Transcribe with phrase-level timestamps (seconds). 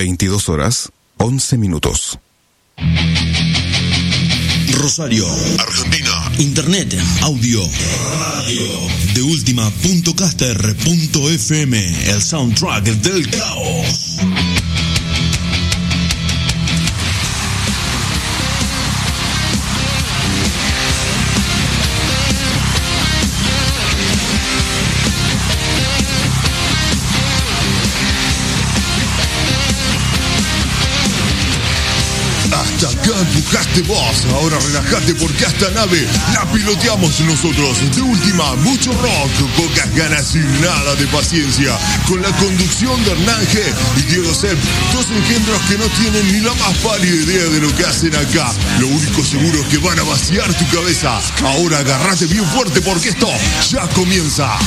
[0.00, 0.88] 22 horas,
[1.18, 2.18] 11 minutos.
[4.72, 5.26] Rosario,
[5.58, 6.32] Argentina.
[6.38, 7.60] Internet, audio,
[8.18, 8.62] radio.
[9.12, 14.16] De última punto caster punto FM, el soundtrack del caos.
[33.86, 37.78] Vos, ahora relajate porque esta nave la piloteamos nosotros.
[37.94, 41.76] De última, mucho rock, pocas ganas y nada de paciencia.
[42.06, 43.40] Con la conducción de Hernán
[43.96, 44.58] y Diego Sepp,
[44.92, 48.52] dos engendros que no tienen ni la más pálida idea de lo que hacen acá.
[48.78, 51.20] Lo único seguro es que van a vaciar tu cabeza.
[51.42, 53.28] Ahora agarrate bien fuerte porque esto
[53.68, 54.58] ya comienza.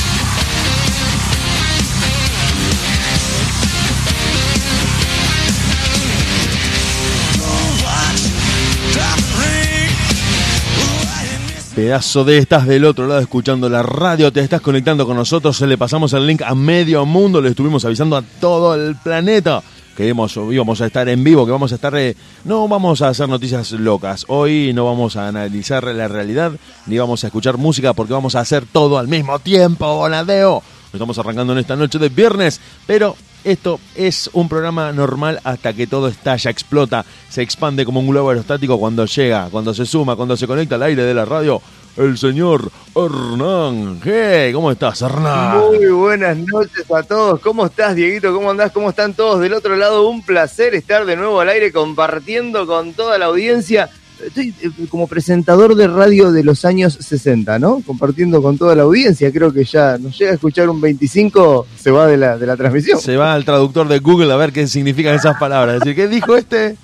[11.74, 15.76] Pedazo de estás del otro lado escuchando la radio, te estás conectando con nosotros, le
[15.76, 19.60] pasamos el link a medio mundo, le estuvimos avisando a todo el planeta
[19.96, 21.92] que hemos, íbamos a estar en vivo, que vamos a estar...
[21.96, 22.14] eh,
[22.44, 26.52] no vamos a hacer noticias locas, hoy no vamos a analizar la realidad,
[26.86, 30.62] ni vamos a escuchar música porque vamos a hacer todo al mismo tiempo, bonadeo.
[30.92, 35.86] Estamos arrancando en esta noche de viernes, pero esto es un programa normal hasta que
[35.86, 40.36] todo estalla, explota, se expande como un globo aerostático cuando llega, cuando se suma, cuando
[40.36, 41.60] se conecta al aire de la radio.
[41.96, 44.00] El señor Hernán.
[44.02, 45.58] Hey, ¿Cómo estás, Hernán?
[45.58, 47.38] Muy buenas noches a todos.
[47.40, 48.34] ¿Cómo estás, Dieguito?
[48.34, 48.72] ¿Cómo andás?
[48.72, 50.08] ¿Cómo están todos del otro lado?
[50.08, 53.90] Un placer estar de nuevo al aire compartiendo con toda la audiencia.
[54.26, 57.82] Estoy eh, como presentador de radio de los años 60, ¿no?
[57.86, 59.30] Compartiendo con toda la audiencia.
[59.32, 62.56] Creo que ya nos llega a escuchar un 25, se va de la, de la
[62.56, 63.00] transmisión.
[63.00, 65.76] Se va al traductor de Google a ver qué significan esas palabras.
[65.76, 66.76] Es decir, ¿qué dijo este?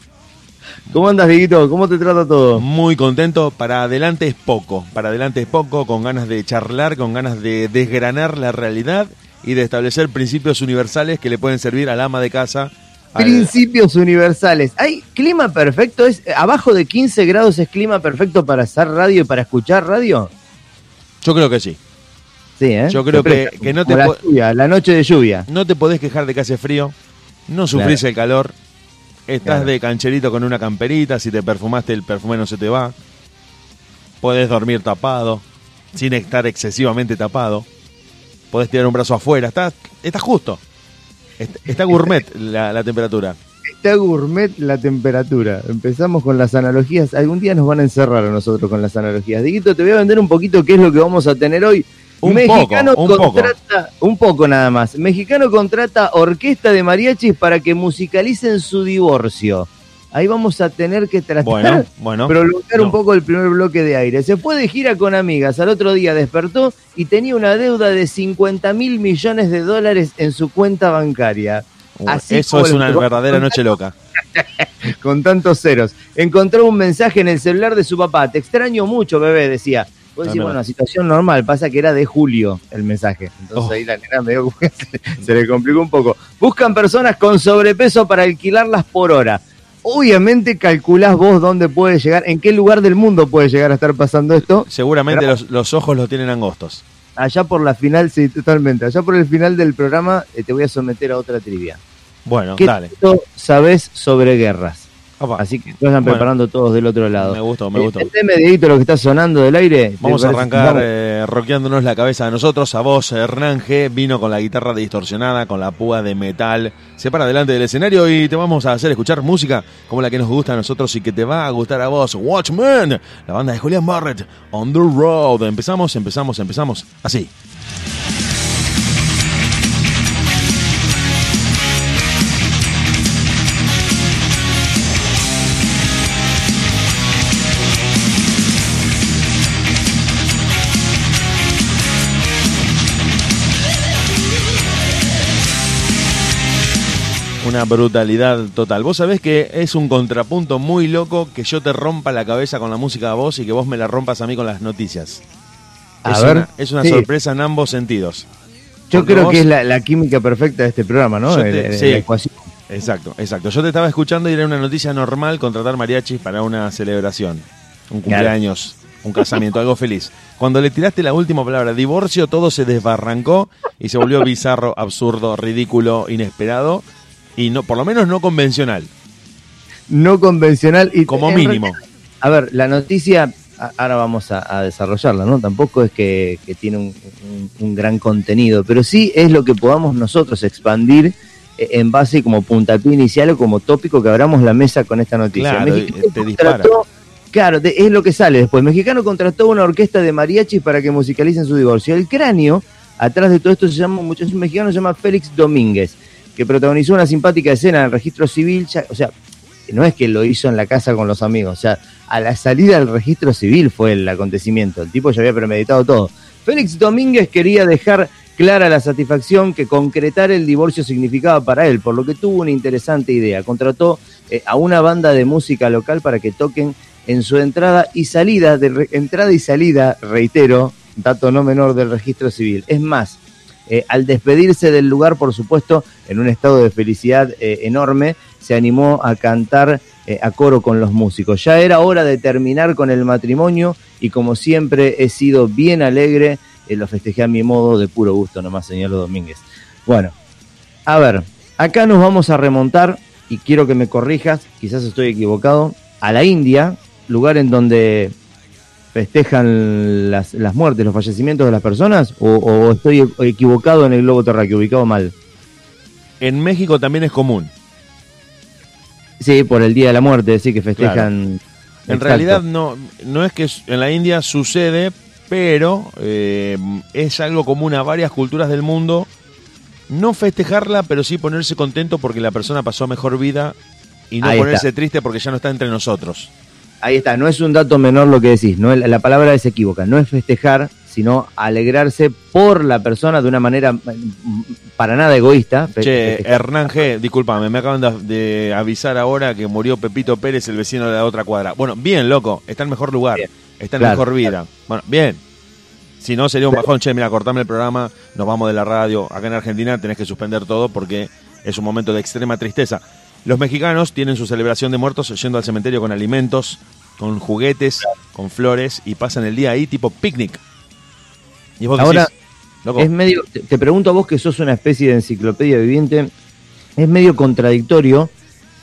[0.92, 1.70] ¿Cómo andas, Dieguito?
[1.70, 2.61] ¿Cómo te trata todo?
[2.61, 3.50] Muy contento.
[3.50, 4.84] Para adelante es poco.
[4.92, 9.06] Para adelante es poco, con ganas de charlar, con ganas de desgranar la realidad
[9.45, 12.70] y de establecer principios universales que le pueden servir al ama de casa.
[13.15, 14.73] Al- Principios universales.
[14.77, 16.07] ¿Hay clima perfecto?
[16.07, 20.31] ¿Es abajo de 15 grados es clima perfecto para hacer radio y para escuchar radio?
[21.23, 21.77] Yo creo que sí.
[22.59, 22.89] Sí, ¿eh?
[22.91, 25.45] Yo creo que- que no te la lluvia, la noche de lluvia.
[25.48, 26.93] No te podés quejar de que hace frío,
[27.48, 28.09] no sufrís Claro.
[28.11, 28.55] el calor,
[29.27, 29.65] estás Claro.
[29.65, 32.92] de cancherito con una camperita, si te perfumaste el perfume no se te va,
[34.21, 35.41] podés dormir tapado,
[35.95, 37.65] sin estar excesivamente tapado,
[38.51, 39.73] podés tirar un brazo afuera, está,
[40.03, 40.59] está justo,
[41.64, 43.34] está, gourmet la, la temperatura.
[43.70, 45.62] Está gourmet la temperatura.
[45.68, 47.14] Empezamos con las analogías.
[47.14, 49.42] Algún día nos van a encerrar a nosotros con las analogías.
[49.42, 51.84] Diguito, te voy a vender un poquito qué es lo que vamos a tener hoy.
[52.20, 53.33] Un Mexicano poco, un poco.
[53.33, 54.98] contrata, un poco nada más.
[54.98, 59.67] Mexicano contrata orquesta de mariachis para que musicalicen su divorcio.
[60.13, 62.29] Ahí vamos a tener que tratar Bueno, bueno.
[62.29, 64.23] prolongar un poco el primer bloque de aire.
[64.23, 68.07] Se fue de gira con amigas, al otro día despertó y tenía una deuda de
[68.07, 71.65] 50 mil millones de dólares en su cuenta bancaria.
[72.07, 73.95] Así Eso es una verdadera noche loca.
[75.03, 75.95] con tantos ceros.
[76.17, 78.31] Encontró un mensaje en el celular de su papá.
[78.31, 79.87] Te extraño mucho, bebé, decía.
[80.17, 83.31] Vos decís, bueno, situación normal, pasa que era de julio el mensaje.
[83.42, 83.73] Entonces Oh.
[83.73, 86.17] ahí la nena medio se, se le complicó un poco.
[86.39, 89.41] Buscan personas con sobrepeso para alquilarlas por hora.
[89.83, 93.95] Obviamente calculás vos dónde puede llegar, en qué lugar del mundo puede llegar a estar
[93.95, 94.67] pasando esto.
[94.68, 96.83] Seguramente Pero- los, los ojos los tienen angostos.
[97.17, 98.85] Allá por la final, sí, totalmente.
[98.86, 101.79] Allá por el final del programa eh, te voy a someter a otra trivia.
[102.24, 102.89] Bueno, ¿Qué dale.
[102.89, 104.86] tanto sabés sobre guerras?
[105.23, 106.17] Opa, Así que vayan Bueno.
[106.17, 107.35] preparando todos del otro lado.
[107.35, 108.01] me gustó, me gustó.
[108.01, 109.95] Entendeme, Dieguito, lo que está sonando del aire.
[110.01, 112.75] Vamos ¿Te a arrancar eh, rockeándonos la cabeza a nosotros.
[112.75, 113.91] A vos, Hernán G.
[113.92, 116.73] Vino con la guitarra distorsionada, con la púa de metal.
[116.97, 120.19] Se para delante del escenario y te vamos a hacer escuchar música como la que
[120.19, 122.14] nos gusta a nosotros y que te va a gustar a vos.
[122.14, 125.42] Watchmen, la banda de Julian Barrett, On the Road.
[125.42, 126.86] Empezamos, empezamos, empezamos.
[127.03, 127.29] Así.
[147.50, 148.82] Una brutalidad total.
[148.85, 152.70] Vos sabés que es un contrapunto muy loco que yo te rompa la cabeza con
[152.70, 155.20] la música a vos y que vos me la rompas a mí con las noticias.
[156.05, 156.88] A es ver, una, es una sí.
[156.91, 158.26] sorpresa en ambos sentidos.
[158.91, 161.35] Yo porque creo vos- que es la, la química perfecta de este programa, ¿no?
[161.37, 161.91] Te- el- sí.
[161.91, 162.35] la ecuación.
[162.69, 163.50] Exacto, exacto.
[163.50, 167.41] Yo te estaba escuchando y era una noticia normal contratar mariachis para una celebración,
[167.91, 170.12] un cumpleaños, un casamiento, algo feliz.
[170.38, 173.49] Cuando le tiraste la última palabra, divorcio, todo se desbarrancó
[173.81, 176.85] y se volvió bizarro, absurdo, ridículo, inesperado.
[177.41, 178.85] Y no, por lo menos no convencional.
[179.89, 181.67] No convencional y Como mínimo.
[181.67, 181.89] realidad,
[182.21, 183.33] a ver, la noticia,
[183.77, 185.41] ahora vamos a, a desarrollarla, ¿no?
[185.41, 186.95] Tampoco es que, que tiene un,
[187.29, 191.15] un- un gran contenido, pero sí es lo que podamos nosotros expandir
[191.59, 195.19] eh, en base como puntapié inicial o como tópico que abramos la mesa con esta
[195.19, 195.51] noticia.
[195.51, 196.51] Claro, Mexicano y te dispara.
[196.59, 196.87] contrató-
[197.33, 198.63] Claro, es lo que sale después.
[198.65, 201.95] Mexicano contrató una orquesta de mariachis para que musicalicen su divorcio.
[201.95, 202.61] El cráneo,
[202.99, 205.95] atrás de todo esto, se llama, un mexicano, se llama Félix Domínguez,
[206.37, 208.67] que protagonizó una simpática escena en el registro civil.
[208.67, 209.11] ya- o sea,
[209.73, 211.79] no es que lo hizo en la casa con los amigos, o sea,
[212.09, 214.82] a la salida del registro civil fue el acontecimiento.
[214.82, 216.11] El tipo ya había premeditado todo.
[216.44, 221.94] Félix Domínguez quería dejar clara la satisfacción que concretar el divorcio significaba para él, por
[221.94, 223.43] lo que tuvo una interesante idea.
[223.43, 223.99] Contrató
[224.31, 226.75] eh, a una banda de música local para que toquen
[227.06, 231.91] en su entrada y salida, de re- entrada y salida, reitero, dato no menor del
[231.91, 232.65] registro civil.
[232.67, 233.19] Es más,
[233.70, 238.56] eh, al despedirse del lugar, por supuesto, en un estado de felicidad eh, enorme, se
[238.56, 241.44] animó a cantar eh, a coro con los músicos.
[241.44, 246.38] Ya era hora de terminar con el matrimonio y como siempre he sido bien alegre,
[246.69, 249.38] lo festejé a mi modo de puro gusto, nomás señaló Domínguez.
[249.87, 250.11] Bueno,
[250.84, 251.22] a ver,
[251.56, 256.25] acá nos vamos a remontar, y quiero que me corrijas, quizás estoy equivocado, a la
[256.25, 256.76] India,
[257.08, 258.12] lugar en donde
[258.93, 264.03] festejan las, las muertes, los fallecimientos de las personas, o, o estoy equivocado en el
[264.03, 265.13] globo terráqueo, ubicado mal.
[266.21, 267.49] En México también es común.
[269.21, 271.23] Sí, por el Día de la Muerte, sí que festejan.
[271.23, 271.41] En
[271.85, 272.05] Exacto.
[272.05, 274.93] realidad no, no es que en la India sucede,
[275.29, 276.57] pero eh,
[276.93, 279.07] es algo común a varias culturas del mundo.
[279.89, 283.55] No festejarla, pero sí ponerse contento porque la persona pasó mejor vida
[284.09, 284.77] y no Ahí ponerse está.
[284.77, 286.31] triste porque ya no está entre nosotros.
[286.81, 289.44] Ahí está, no es un dato menor lo que decís, no la la palabra es
[289.44, 293.81] equívoca, no es festejar, sino alegrarse por la persona de una manera mm,
[294.77, 295.69] para nada egoísta.
[295.79, 296.23] Che.
[296.23, 300.87] Hernán G, discúlpame, me acaban de, de avisar ahora que murió Pepito Pérez, el vecino
[300.87, 301.53] de la otra cuadra.
[301.53, 304.47] Bueno, bien, loco, está en mejor lugar, Bien, está en claro, mejor vida.
[304.67, 305.17] Bueno, bien.
[306.00, 309.06] Si no, sería un bajón, che, mira, cortame el programa, nos vamos de la radio.
[309.12, 311.11] Acá en Argentina tenés que suspender todo porque
[311.44, 312.81] es un momento de extrema tristeza.
[313.25, 316.58] Los mexicanos tienen su celebración de muertos yendo al cementerio con alimentos,
[316.99, 317.81] con juguetes,
[318.12, 320.38] con flores y pasan el día ahí tipo picnic.
[321.58, 322.19] Y vos Ahora, decís,
[322.64, 326.11] loco, Es medio, te, pregunto a vos que sos una especie de enciclopedia viviente,
[326.76, 328.08] es medio contradictorio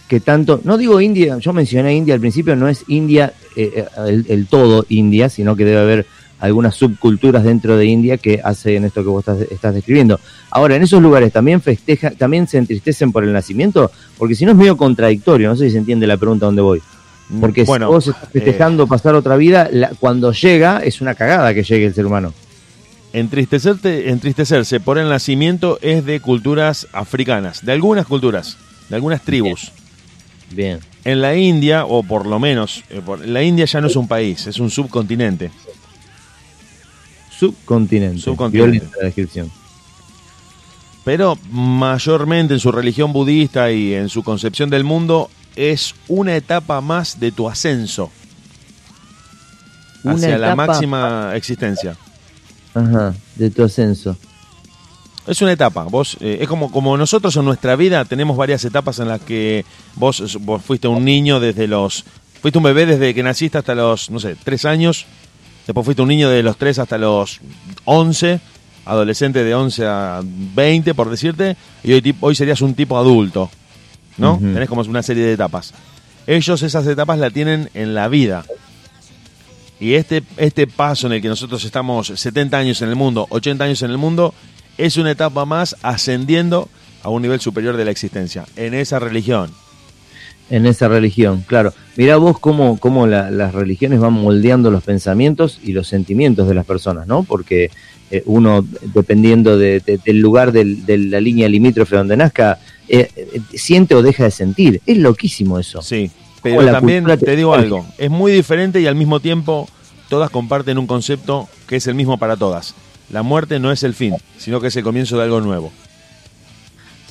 [0.07, 3.85] que tanto, no digo India, yo mencioné India al principio, no es India eh, eh,
[4.07, 6.05] el, el todo India, sino que debe haber
[6.39, 10.19] algunas subculturas dentro de India que hacen esto que vos estás, estás describiendo.
[10.51, 14.51] Ahora, en esos lugares también festejan, también se entristecen por el nacimiento, porque si no
[14.51, 16.81] es medio contradictorio, no sé si se entiende la pregunta a dónde voy.
[17.41, 21.53] Porque bueno, si vos estás festejando pasar otra vida, la- cuando llega es una cagada
[21.53, 22.33] que llegue el ser humano.
[23.13, 28.57] Entristecerte, entristecerse por el nacimiento es de culturas africanas, de algunas culturas,
[28.89, 29.71] de algunas tribus.
[30.51, 30.79] Bien.
[31.03, 34.45] En la India, o por lo menos, eh, la India ya no es un país,
[34.47, 35.51] es un subcontinente.
[37.37, 38.21] Subcontinente.
[38.21, 38.71] Subcontinente.
[38.71, 39.51] Violenta la descripción.
[41.03, 46.81] Pero mayormente en su religión budista y en su concepción del mundo es una etapa
[46.81, 48.11] más de tu ascenso
[50.03, 51.95] Una hacia la máxima existencia.
[52.73, 54.17] Ajá, de tu ascenso.
[55.25, 55.83] Es una etapa.
[55.83, 59.65] Vos, eh, es como, como nosotros en nuestra vida tenemos varias etapas en las que
[59.95, 62.05] vos, vos fuiste un niño desde los.
[62.41, 65.05] Fuiste un bebé desde que naciste hasta los, no sé, tres años.
[65.67, 67.39] Después fuiste un niño de los tres hasta los
[67.85, 68.39] 11.
[68.85, 71.57] Adolescente de 11 a 20, por decirte.
[71.83, 73.51] Y hoy, hoy serías un tipo adulto.
[74.17, 74.35] ¿no?
[74.35, 74.53] Ujú.
[74.53, 75.73] Tenés como una serie de etapas.
[76.25, 78.45] Ellos esas etapas la tienen en la vida.
[79.79, 83.63] Y este, este paso en el que nosotros estamos 70 años en el mundo, 80
[83.63, 84.33] años en el mundo,
[84.77, 86.67] es una etapa más ascendiendo
[87.03, 89.51] a un nivel superior de la existencia, en esa religión.
[90.49, 91.73] En esa religión, claro.
[91.97, 96.53] Mirá vos cómo, cómo la- las religiones van moldeando los pensamientos y los sentimientos de
[96.55, 97.23] las personas, ¿no?
[97.23, 97.69] Porque
[98.09, 103.09] eh, uno, dependiendo de- de- del lugar del- de la línea limítrofe donde nazca, eh,
[103.17, 104.81] eh, siente o deja de sentir.
[104.85, 105.81] Es loquísimo eso.
[105.81, 106.09] Sí,
[106.41, 109.67] pero también te digo algo, es muy diferente y al mismo tiempo
[110.07, 112.75] todas comparten un concepto que es el mismo para todas.
[113.09, 115.73] La muerte no es el fin, sino que es el comienzo de algo nuevo.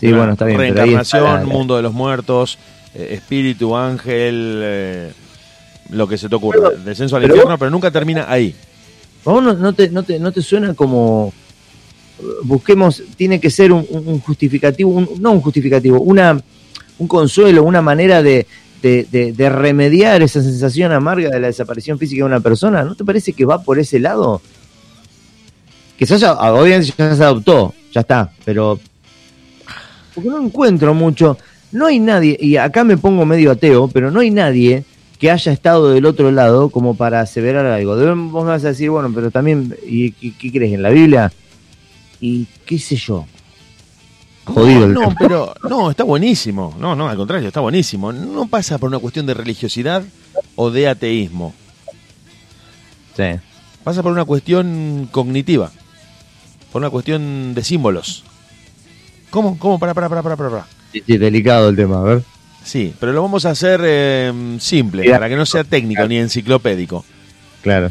[0.01, 0.57] Sí, bueno, está bien.
[0.59, 2.59] pero ahí está Reencarnación, la- la- mundo de los muertos,
[2.99, 5.13] espíritu, ángel, eh,
[5.91, 6.71] lo que se te ocurra.
[6.71, 8.55] Pero- Descenso al pero infierno, pero nunca termina ahí.
[9.25, 11.33] ¿A vos no, no te, no, te, no te suena como
[12.21, 13.85] eh, busquemos, tiene que ser un,
[14.21, 16.41] justificativo, un- no un justificativo, una,
[16.99, 18.47] un consuelo, una manera de,
[18.83, 22.85] de, de- de remediar esa sensación amarga de la desaparición física de una persona?
[22.85, 24.41] ¿No te parece que va por ese lado?
[25.99, 28.79] Que se haya, obviamente ya se adoptó, ya está, pero
[30.15, 31.37] porque no encuentro mucho.
[31.73, 34.85] No hay nadie, y acá me pongo medio ateo, pero no hay nadie
[35.19, 37.97] que haya estado del otro lado como para aseverar algo.
[38.31, 41.33] Vos me vas a decir, bueno, pero también, ¿y qué, qué crees en la Biblia?
[42.21, 43.27] Y qué sé yo.
[44.45, 45.17] Jodido el No, tema.
[45.19, 46.75] pero no, está buenísimo.
[46.79, 48.13] No, no, al contrario, está buenísimo.
[48.13, 50.05] No pasa por una cuestión de religiosidad
[50.55, 51.53] o de ateísmo.
[53.17, 53.25] Sí.
[53.83, 55.71] Pasa por una cuestión cognitiva.
[56.73, 58.23] Por una cuestión de símbolos.
[59.31, 59.59] ¿Cómo?
[59.59, 59.79] ¿Cómo?
[59.79, 60.67] Para, para, para, para, para.
[60.97, 62.23] Sí, sí, delicado el tema, a ver.
[62.65, 67.05] Sí, pero lo vamos a hacer eh, simple, para que no sea técnico ni enciclopédico.
[67.63, 67.91] Claro.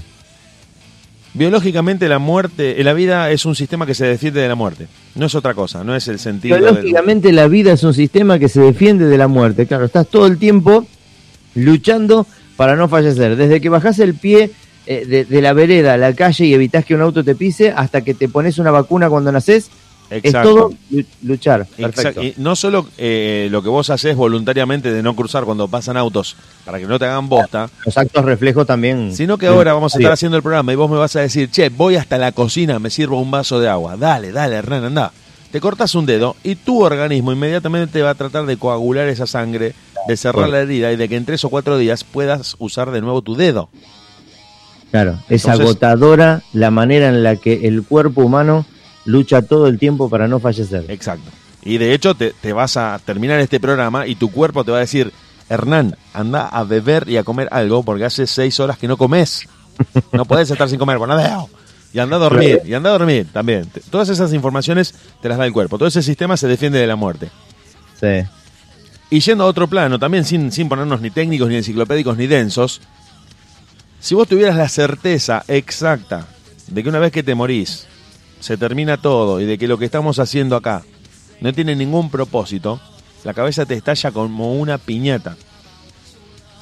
[1.34, 4.88] Biológicamente la muerte, eh, la vida es un sistema que se defiende de la muerte.
[5.16, 6.64] No es otra cosa, no es el sentido del...
[6.64, 9.68] Biológicamente la vida es un sistema que se defiende de la muerte.
[9.68, 10.88] Claro, estás todo el tiempo
[11.54, 13.36] luchando para no fallecer.
[13.36, 14.52] Desde que bajás el pie
[14.88, 17.72] eh, de, de la vereda a la calle y evitas que un auto te pise,
[17.72, 19.70] hasta que te pones una vacuna cuando naces,
[20.10, 21.66] es todo lu- luchar.
[21.66, 21.86] Perfecto.
[22.02, 22.24] Exacto.
[22.24, 26.36] Y no solo eh, lo que vos haces voluntariamente de no cruzar cuando pasan autos
[26.66, 29.16] para que no te hagan bosta, Los actos reflejos también.
[29.16, 31.50] sino que ahora vamos a estar haciendo el programa y vos me vas a decir,
[31.50, 33.98] che, voy hasta la cocina, me sirvo un vaso de agua.
[33.98, 35.12] Dale, dale, Hernán, anda.
[35.52, 39.26] Te cortas un dedo y tu organismo inmediatamente te va a tratar de coagular esa
[39.26, 39.74] sangre,
[40.08, 43.00] de cerrar la herida y de que en tres o cuatro días puedas usar de
[43.02, 43.70] nuevo tu dedo.
[44.92, 48.66] Claro, es Entonces- agotadora la manera en la que el cuerpo humano
[49.06, 50.86] lucha todo el tiempo para no fallecer.
[50.90, 51.30] Exacto.
[51.64, 54.78] Y de hecho te, te vas a terminar este programa y tu cuerpo te va
[54.78, 55.12] a decir,
[55.50, 59.48] Hernán, anda a beber y a comer algo porque hace seis horas que no comes.
[60.14, 61.50] No puedes estar sin comer, bueno, veo.
[61.94, 63.70] Y anda a dormir, y anda a dormir también.
[63.90, 65.78] Todas esas informaciones te las da el cuerpo.
[65.78, 67.30] Todo ese sistema se defiende de la muerte.
[68.00, 68.28] Sí.
[69.10, 72.82] Y yendo a otro plano, también sin, sin ponernos ni técnicos, ni enciclopédicos, ni densos,
[74.00, 76.28] si vos tuvieras la certeza exacta
[76.68, 77.88] de que una vez que te morís,
[78.40, 80.84] se termina todo y de que lo que estamos haciendo acá
[81.42, 82.80] no tiene ningún propósito,
[83.24, 85.36] la cabeza te estalla como una piñata.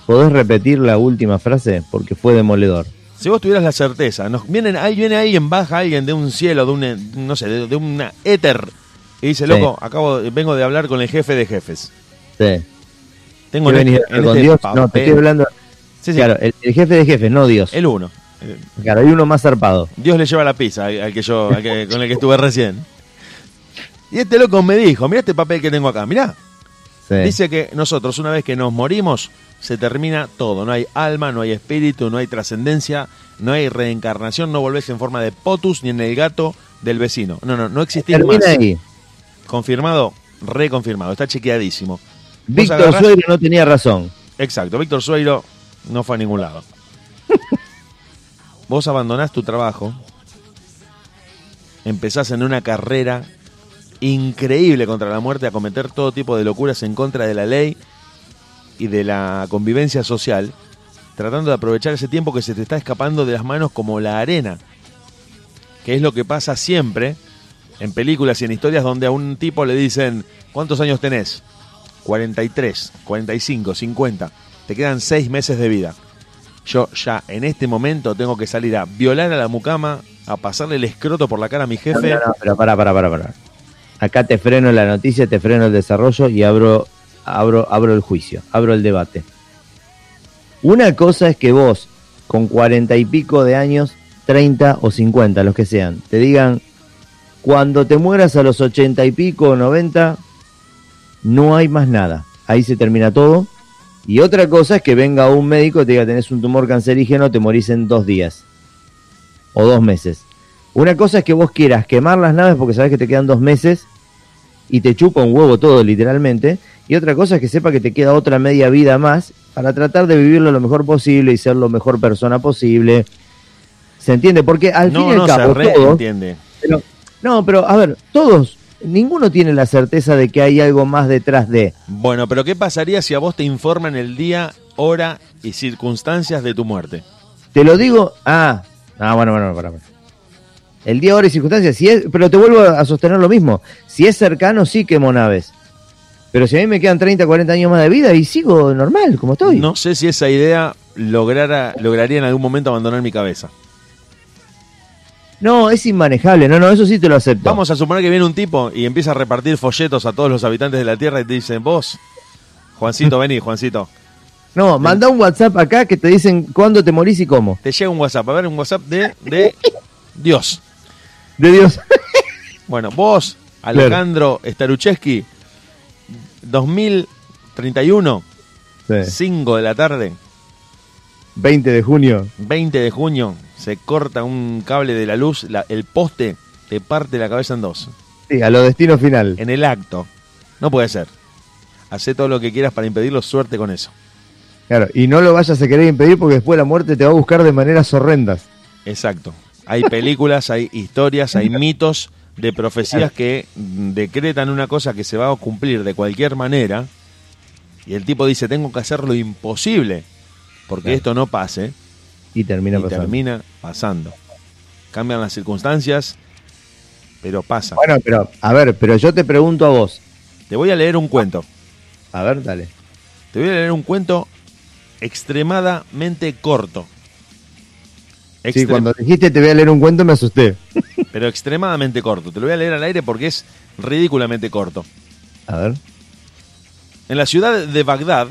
[0.06, 1.84] ¿Podés repetir la última frase?
[1.92, 2.86] Porque fue demoledor.
[3.20, 6.66] Si vos tuvieras la certeza, nos vienen, ahí viene alguien, baja alguien de un cielo,
[6.66, 8.68] de un, no sé, de, de una éter,
[9.22, 9.50] y dice, Sí.
[9.50, 11.92] loco, acabo, vengo de hablar con el jefe de jefes.
[12.38, 12.62] Sí.
[13.52, 14.60] Tengo ¿Qué en este, en con este Dios?
[14.76, 15.48] No, te estoy hablando.
[16.02, 17.74] Sí, sí, Claro, el, el jefe de jefes, no Dios.
[17.74, 18.12] el uno.
[18.82, 19.90] Claro, hay uno más zarpado.
[19.98, 22.36] Dios le lleva la pizza al, al que yo, al que- con el que estuve
[22.38, 22.84] recién.
[24.12, 26.36] Y este loco me dijo, mira este papel que tengo acá, mirá.
[27.08, 27.16] Sí.
[27.16, 30.66] Dice que nosotros una vez que nos morimos, se termina todo.
[30.66, 33.08] No hay alma, no hay espíritu, no hay trascendencia,
[33.40, 37.40] no hay reencarnación, no volvés en forma de potus ni en el gato del vecino.
[37.44, 38.48] No, no, no existís Termina más.
[38.58, 38.78] ahí.
[39.48, 40.14] Confirmado,
[40.46, 42.00] reconfirmado, está chequeadísimo.
[42.48, 44.12] Víctor agarrás- Suegro no tenía razón.
[44.38, 45.44] Exacto, Víctor Sueiro
[45.90, 46.64] no fue a ningún lado.
[48.68, 49.94] Vos abandonás tu trabajo,
[51.86, 53.24] empezás en una carrera
[54.00, 57.78] increíble contra la muerte, a cometer todo tipo de locuras en contra de la ley
[58.80, 60.54] y de la convivencia social,
[61.16, 64.20] tratando de aprovechar ese tiempo que se te está escapando de las manos como la
[64.20, 64.58] arena,
[65.86, 67.16] que es lo que pasa siempre
[67.80, 71.44] en películas y en historias donde a un tipo le dicen, ¿cuántos años tenés?
[72.04, 74.32] 43, 45, 50.
[74.68, 75.96] Te quedan 6 meses de vida.
[76.66, 80.78] Yo ya en este momento tengo que salir a violar a la mucama, a pasarle
[80.78, 82.10] el escroto por la cara a mi No, jefe.
[82.10, 83.34] no, no, pero para, para, para, para.
[84.00, 86.88] Acá te freno la noticia, te freno el desarrollo y abro,
[87.26, 89.24] abro, abro el juicio, abro el debate.
[90.62, 91.88] Una cosa es que vos,
[92.28, 93.94] con cuarenta y pico de años,
[94.26, 96.62] 30 o 50, los que sean, te digan,
[97.42, 100.18] cuando te mueras a los ochenta y pico o 90,
[101.24, 102.24] no hay más nada.
[102.48, 103.48] Ahí se termina todo.
[104.06, 107.32] Y otra cosa es que venga un médico y te diga, tenés un tumor cancerígeno,
[107.32, 108.44] te morís en dos días.
[109.54, 110.22] O dos meses.
[110.74, 113.40] Una cosa es que vos quieras quemar las naves porque sabes que te quedan dos
[113.40, 113.86] meses
[114.70, 116.58] y te chupa un huevo todo literalmente.
[116.88, 120.08] Y otra cosa es que sepa que te queda otra media vida más para tratar
[120.08, 123.06] de vivirlo lo mejor posible y ser lo mejor persona posible.
[124.00, 124.44] ¿Se entiende?
[124.44, 126.36] Porque al fin y al no se cabo, reentiende.
[126.60, 126.82] pero-
[127.22, 131.50] no, pero a ver, todos, ninguno tiene la certeza de que hay algo más detrás
[131.50, 131.74] de.
[131.88, 136.54] Bueno, pero ¿qué pasaría si a vos te informan el día, hora y circunstancias de
[136.54, 137.04] tu muerte?
[137.54, 138.64] Te lo digo, ah,
[139.00, 139.84] ah, bueno, bueno, para, para.
[140.86, 143.62] El día, hora y circunstancias, si es, pero te vuelvo a sostener lo mismo.
[143.88, 145.54] Si es cercano, sí quemo naves.
[146.32, 149.18] Pero si a mí me quedan 30, 40 años más de vida y sigo normal,
[149.20, 149.60] como estoy.
[149.60, 153.50] No sé si esa idea lograra, lograría en algún momento abandonar mi cabeza.
[155.44, 157.44] No, es inmanejable, no, no, eso sí te lo acepto.
[157.44, 160.44] Vamos a suponer que viene un tipo y empieza a repartir folletos a todos los
[160.46, 162.00] habitantes de la Tierra y te dicen, vos,
[162.80, 163.90] Juancito, vení, Juancito.
[164.56, 167.60] No, manda un WhatsApp acá que te dicen cuándo te morís y cómo.
[167.62, 169.54] Te llega un WhatsApp, a ver, un WhatsApp de, de
[170.16, 170.62] Dios.
[171.38, 171.80] De Dios.
[172.66, 175.26] Bueno, vos, Alejandro Starucheski,
[176.44, 178.24] 2031,
[178.88, 178.94] Sí.
[179.12, 180.14] 5 de la tarde,
[181.36, 182.28] 20 de junio.
[182.38, 186.36] 20 de junio, se corta un cable de la luz, la- el poste
[186.70, 187.90] te parte la cabeza en dos.
[188.30, 189.36] Sí, a lo destino final.
[189.38, 190.08] En el acto.
[190.60, 191.08] No puede ser.
[191.90, 193.92] Hacé todo lo que quieras para impedirlo, suerte con eso.
[194.68, 197.14] Claro, y no lo vayas a querer impedir porque después la muerte te va a
[197.14, 198.46] buscar de maneras horrendas.
[198.86, 199.34] Exacto.
[199.66, 205.32] Hay películas, hay historias, hay mitos de profecías que decretan una cosa que se va
[205.32, 206.86] a cumplir de cualquier manera.
[207.86, 210.04] Y el tipo dice, tengo que hacer lo imposible
[210.68, 210.98] porque Claro.
[210.98, 211.74] esto no pase.
[212.34, 213.02] Y termina y pasando.
[213.02, 214.14] termina pasando.
[214.92, 216.18] Cambian las circunstancias,
[217.22, 217.76] pero pasa.
[217.76, 220.02] Bueno, pero, a ver, pero yo te pregunto a vos.
[220.50, 221.44] Te voy a leer un cuento.
[222.12, 222.68] A ver, dale.
[223.32, 224.28] Te voy a leer un cuento
[225.02, 226.86] extremadamente corto.
[228.44, 230.56] Sí, Extrem- cuando dijiste te voy a leer un cuento me asusté.
[231.12, 232.32] Pero extremadamente corto.
[232.32, 233.46] Te lo voy a leer al aire porque es
[233.78, 234.86] ridículamente corto.
[235.48, 235.74] A ver.
[237.10, 238.28] En la ciudad de Bagdad,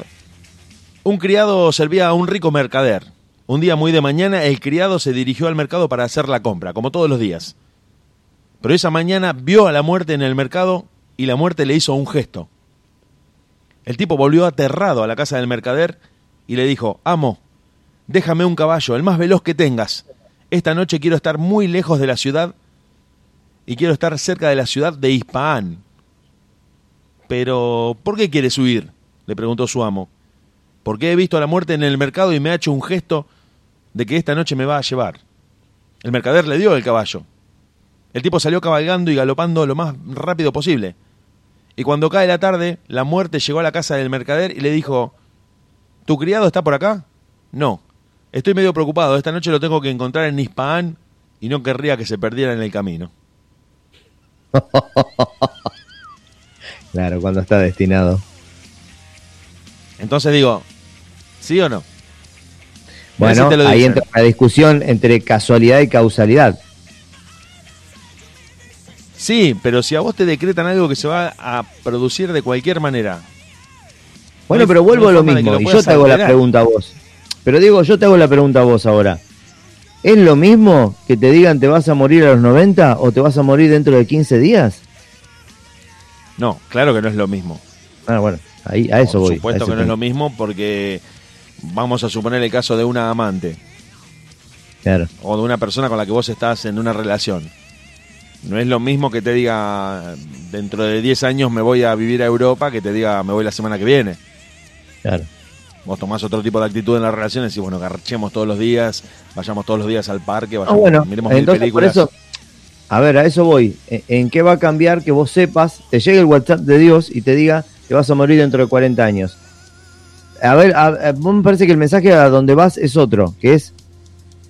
[1.02, 3.04] un criado servía a un rico mercader.
[3.52, 6.72] Un día muy de mañana, el criado se dirigió al mercado para hacer la compra,
[6.72, 7.54] como todos los días.
[8.62, 10.86] Pero esa mañana vio a la muerte en el mercado
[11.18, 12.48] y la muerte le hizo un gesto.
[13.84, 15.98] El tipo volvió aterrado a la casa del mercader
[16.46, 17.40] y le dijo, Amo,
[18.06, 20.06] déjame un caballo, el más veloz que tengas.
[20.50, 22.54] Esta noche quiero estar muy lejos de la ciudad
[23.66, 25.76] y quiero estar cerca de la ciudad de Ispahan.
[27.28, 28.92] Pero, ¿por qué quieres huir?
[29.26, 30.08] le preguntó su amo.
[30.82, 33.26] Porque he visto a la muerte en el mercado y me ha hecho un gesto
[33.94, 35.20] de que esta noche me va a llevar.
[36.02, 37.24] El mercader le dio el caballo.
[38.12, 40.94] El tipo salió cabalgando y galopando lo más rápido posible.
[41.76, 44.70] Y cuando cae la tarde, la muerte llegó a la casa del mercader y le
[44.70, 45.14] dijo,
[46.04, 47.04] ¿Tu criado está por acá?
[47.52, 47.80] No.
[48.32, 49.16] Estoy medio preocupado.
[49.16, 50.96] Esta noche lo tengo que encontrar en Ispahan
[51.40, 53.10] y no querría que se perdiera en el camino.
[56.92, 58.20] Claro, cuando está destinado.
[59.98, 60.62] Entonces digo,
[61.40, 61.82] ¿sí o no?
[63.18, 66.58] Bueno, Así te lo ahí entra la discusión entre casualidad y causalidad.
[69.16, 72.80] Sí, pero si a vos te decretan algo que se va a producir de cualquier
[72.80, 73.20] manera.
[74.48, 75.52] Bueno, hay- pero vuelvo no a lo mismo.
[75.52, 76.92] lo Y yo te hago la pregunta a vos.
[77.44, 79.20] Pero digo, yo te hago la pregunta a vos ahora.
[80.02, 83.20] ¿Es lo mismo que te digan te vas a morir a los 90 o te
[83.20, 84.80] vas a morir dentro de 15 días?
[86.38, 87.60] No, claro que no es lo mismo.
[88.08, 89.36] Ah, bueno, ahí, a eso Por voy.
[89.36, 91.00] supuesto a eso que no es lo mismo porque
[91.62, 93.56] vamos a suponer el caso de una amante
[94.82, 95.06] Claro.
[95.22, 97.48] o de una persona con la que vos estás en una relación.
[98.42, 100.14] No es lo mismo que te diga
[100.50, 103.44] dentro de 10 años me voy a vivir a Europa que te diga me voy
[103.44, 104.16] la semana que viene.
[105.02, 105.24] Claro.
[105.84, 109.02] Vos tomás otro tipo de actitud en las relaciones y bueno, garchemos todos los días,
[109.36, 111.90] vayamos todos los días al parque, Ah, vayamos, bueno, miremos mil entonces por películas.
[111.92, 112.10] eso,
[112.88, 113.76] a ver, a eso voy.
[113.88, 117.08] ¿En, en qué va a cambiar que vos sepas, te llegue el WhatsApp de Dios
[117.14, 119.36] y te diga te vas a morir dentro de 40 años?
[120.42, 123.54] A ver, a, a- me parece que el mensaje a donde vas es otro, que
[123.54, 123.72] es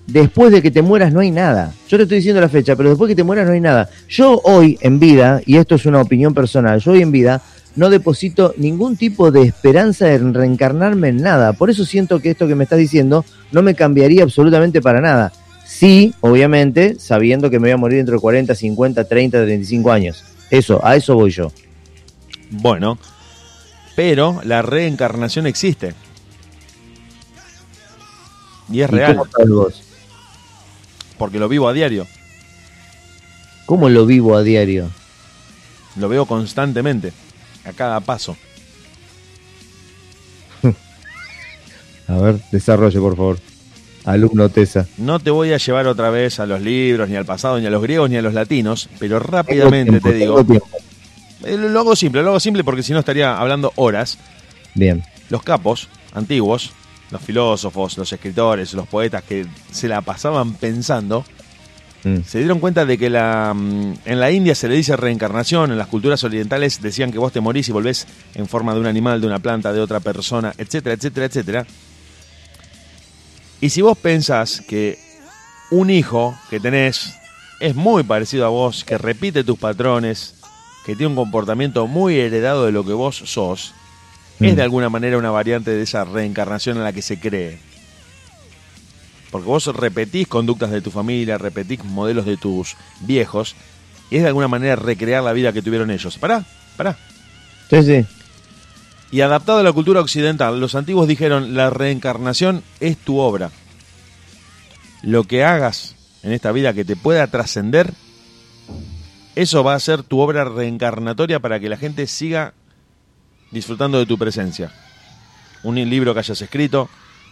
[0.07, 1.73] después de que te mueras no hay nada.
[1.87, 3.89] Yo te estoy diciendo la fecha, pero después de que te mueras no hay nada.
[4.09, 7.41] Yo hoy en vida, y esto es una opinión personal, yo hoy en vida
[7.75, 11.53] no deposito ningún tipo de esperanza en reencarnarme en nada.
[11.53, 15.31] Por eso siento que esto que me estás diciendo no me cambiaría absolutamente para nada.
[15.65, 20.23] Sí, obviamente, sabiendo que me voy a morir dentro de 40, 50, 30, 35 años.
[20.51, 21.51] Eso, a eso voy yo.
[22.51, 22.99] Bueno,
[23.95, 25.93] pero la reencarnación existe.
[28.69, 29.81] Y es ¿Y real, ¿Cómo vos?
[31.17, 32.07] porque lo vivo a diario,
[33.65, 34.89] ¿Cómo lo vivo a diario?
[35.95, 37.13] lo veo constantemente,
[37.65, 38.35] a cada paso.
[42.07, 43.39] A ver, desarrolle, por favor.
[44.05, 44.85] Alumno Tesa.
[44.97, 47.69] No te voy a llevar otra vez a los libros, ni al pasado, ni a
[47.69, 50.67] los griegos, ni a los latinos, pero rápidamente te digo, tiempo.
[51.43, 54.17] Eh, lo hago simple, lo hago simple porque si no estaría hablando horas.
[54.75, 55.03] Bien.
[55.29, 56.71] Los capos antiguos,
[57.11, 61.25] los filósofos, los escritores, los poetas que se la pasaban pensando,
[62.03, 62.17] Mm.
[62.25, 65.77] se dieron cuenta de que la, mm, en la India se le dice reencarnación, en
[65.77, 69.21] las culturas orientales decían que vos te morís y volvés en forma de un animal,
[69.21, 71.65] de una planta, de otra persona, etcétera, etcétera, etcétera.
[73.61, 74.99] Y si vos pensás que
[75.71, 77.13] un hijo que tenés
[77.61, 80.35] es muy parecido a vos, que repite tus patrones,
[80.85, 83.73] que tiene un comportamiento muy heredado de lo que vos sos,
[84.39, 84.55] es Mm.
[84.55, 87.59] de alguna manera una variante de esa reencarnación en la que se cree.
[89.31, 93.55] Porque vos repetís conductas de tu familia, repetís modelos de tus viejos,
[94.09, 96.17] y es de alguna manera recrear la vida que tuvieron ellos.
[96.17, 96.45] Pará,
[96.77, 96.97] pará.
[97.69, 98.05] Sí, sí.
[99.11, 103.51] Y adaptado a la cultura occidental, los antiguos dijeron, la reencarnación es tu obra.
[105.01, 107.93] Lo que hagas en esta vida que te pueda trascender,
[109.35, 112.53] eso va a ser tu obra reencarnatoria para que la gente siga
[113.51, 114.71] disfrutando de tu presencia.
[115.63, 116.89] Un libro que hayas escrito,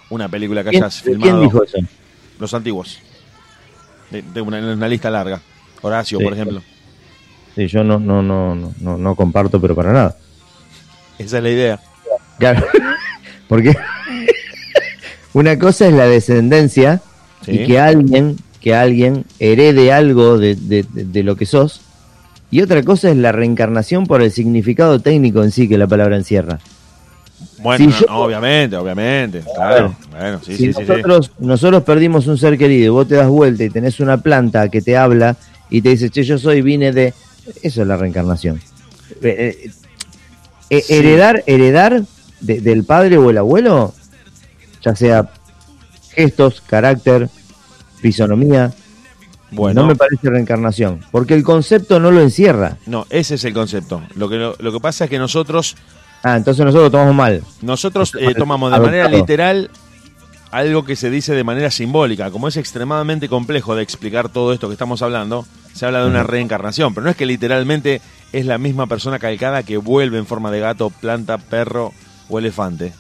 [0.09, 1.31] una película que ¿Quién, hayas filmado.
[1.39, 1.77] ¿Quién dijo eso?
[2.39, 2.99] Los antiguos.
[4.09, 5.41] De, de una, una lista larga.
[5.81, 6.23] Horacio, Sí.
[6.23, 6.61] por ejemplo.
[7.55, 10.15] Sí, yo no, no, no, no, no, no comparto, pero para nada.
[11.19, 11.79] Esa es la idea.
[12.39, 12.65] Claro.
[13.47, 13.75] Porque
[15.33, 17.01] una cosa es la descendencia
[17.45, 17.51] Sí.
[17.53, 21.81] y que alguien, que alguien herede algo de, de- de- de lo que sos.
[22.51, 26.17] Y otra cosa es la reencarnación por el significado técnico en sí que la palabra
[26.17, 26.59] encierra.
[27.59, 29.41] Bueno, Si no, yo- no, obviamente, obviamente.
[29.55, 29.95] Claro.
[30.11, 30.79] Bueno, sí, si sí, sí, sí.
[30.87, 34.67] nosotros, nosotros perdimos un ser querido y vos te das vuelta y tenés una planta
[34.69, 35.37] que te habla
[35.69, 37.13] y te dice, che, yo soy, vine de...
[37.63, 38.59] Eso es la reencarnación.
[39.21, 39.71] Eh, eh,
[40.69, 40.83] eh.
[40.89, 42.01] Heredar, heredar
[42.41, 43.93] de- del padre o el abuelo,
[44.83, 45.29] ya sea
[46.13, 47.29] gestos, carácter,
[48.01, 48.73] fisonomía,
[49.51, 52.77] Bueno, no me parece reencarnación, porque el concepto no lo encierra.
[52.85, 54.01] no, ese es el concepto.
[54.15, 55.75] Lo que, lo, lo que pasa es que nosotros
[56.23, 57.43] Ah, entonces nosotros lo tomamos mal.
[57.63, 59.71] Nosotros eh, tomamos de manera literal
[60.51, 62.29] algo que se dice de manera simbólica.
[62.29, 66.21] Como es extremadamente complejo de explicar todo esto que estamos hablando, se habla de una
[66.23, 68.01] reencarnación, pero no es que literalmente
[68.33, 71.91] es la misma persona calcada que vuelve en forma de gato, planta, perro
[72.29, 72.93] o elefante.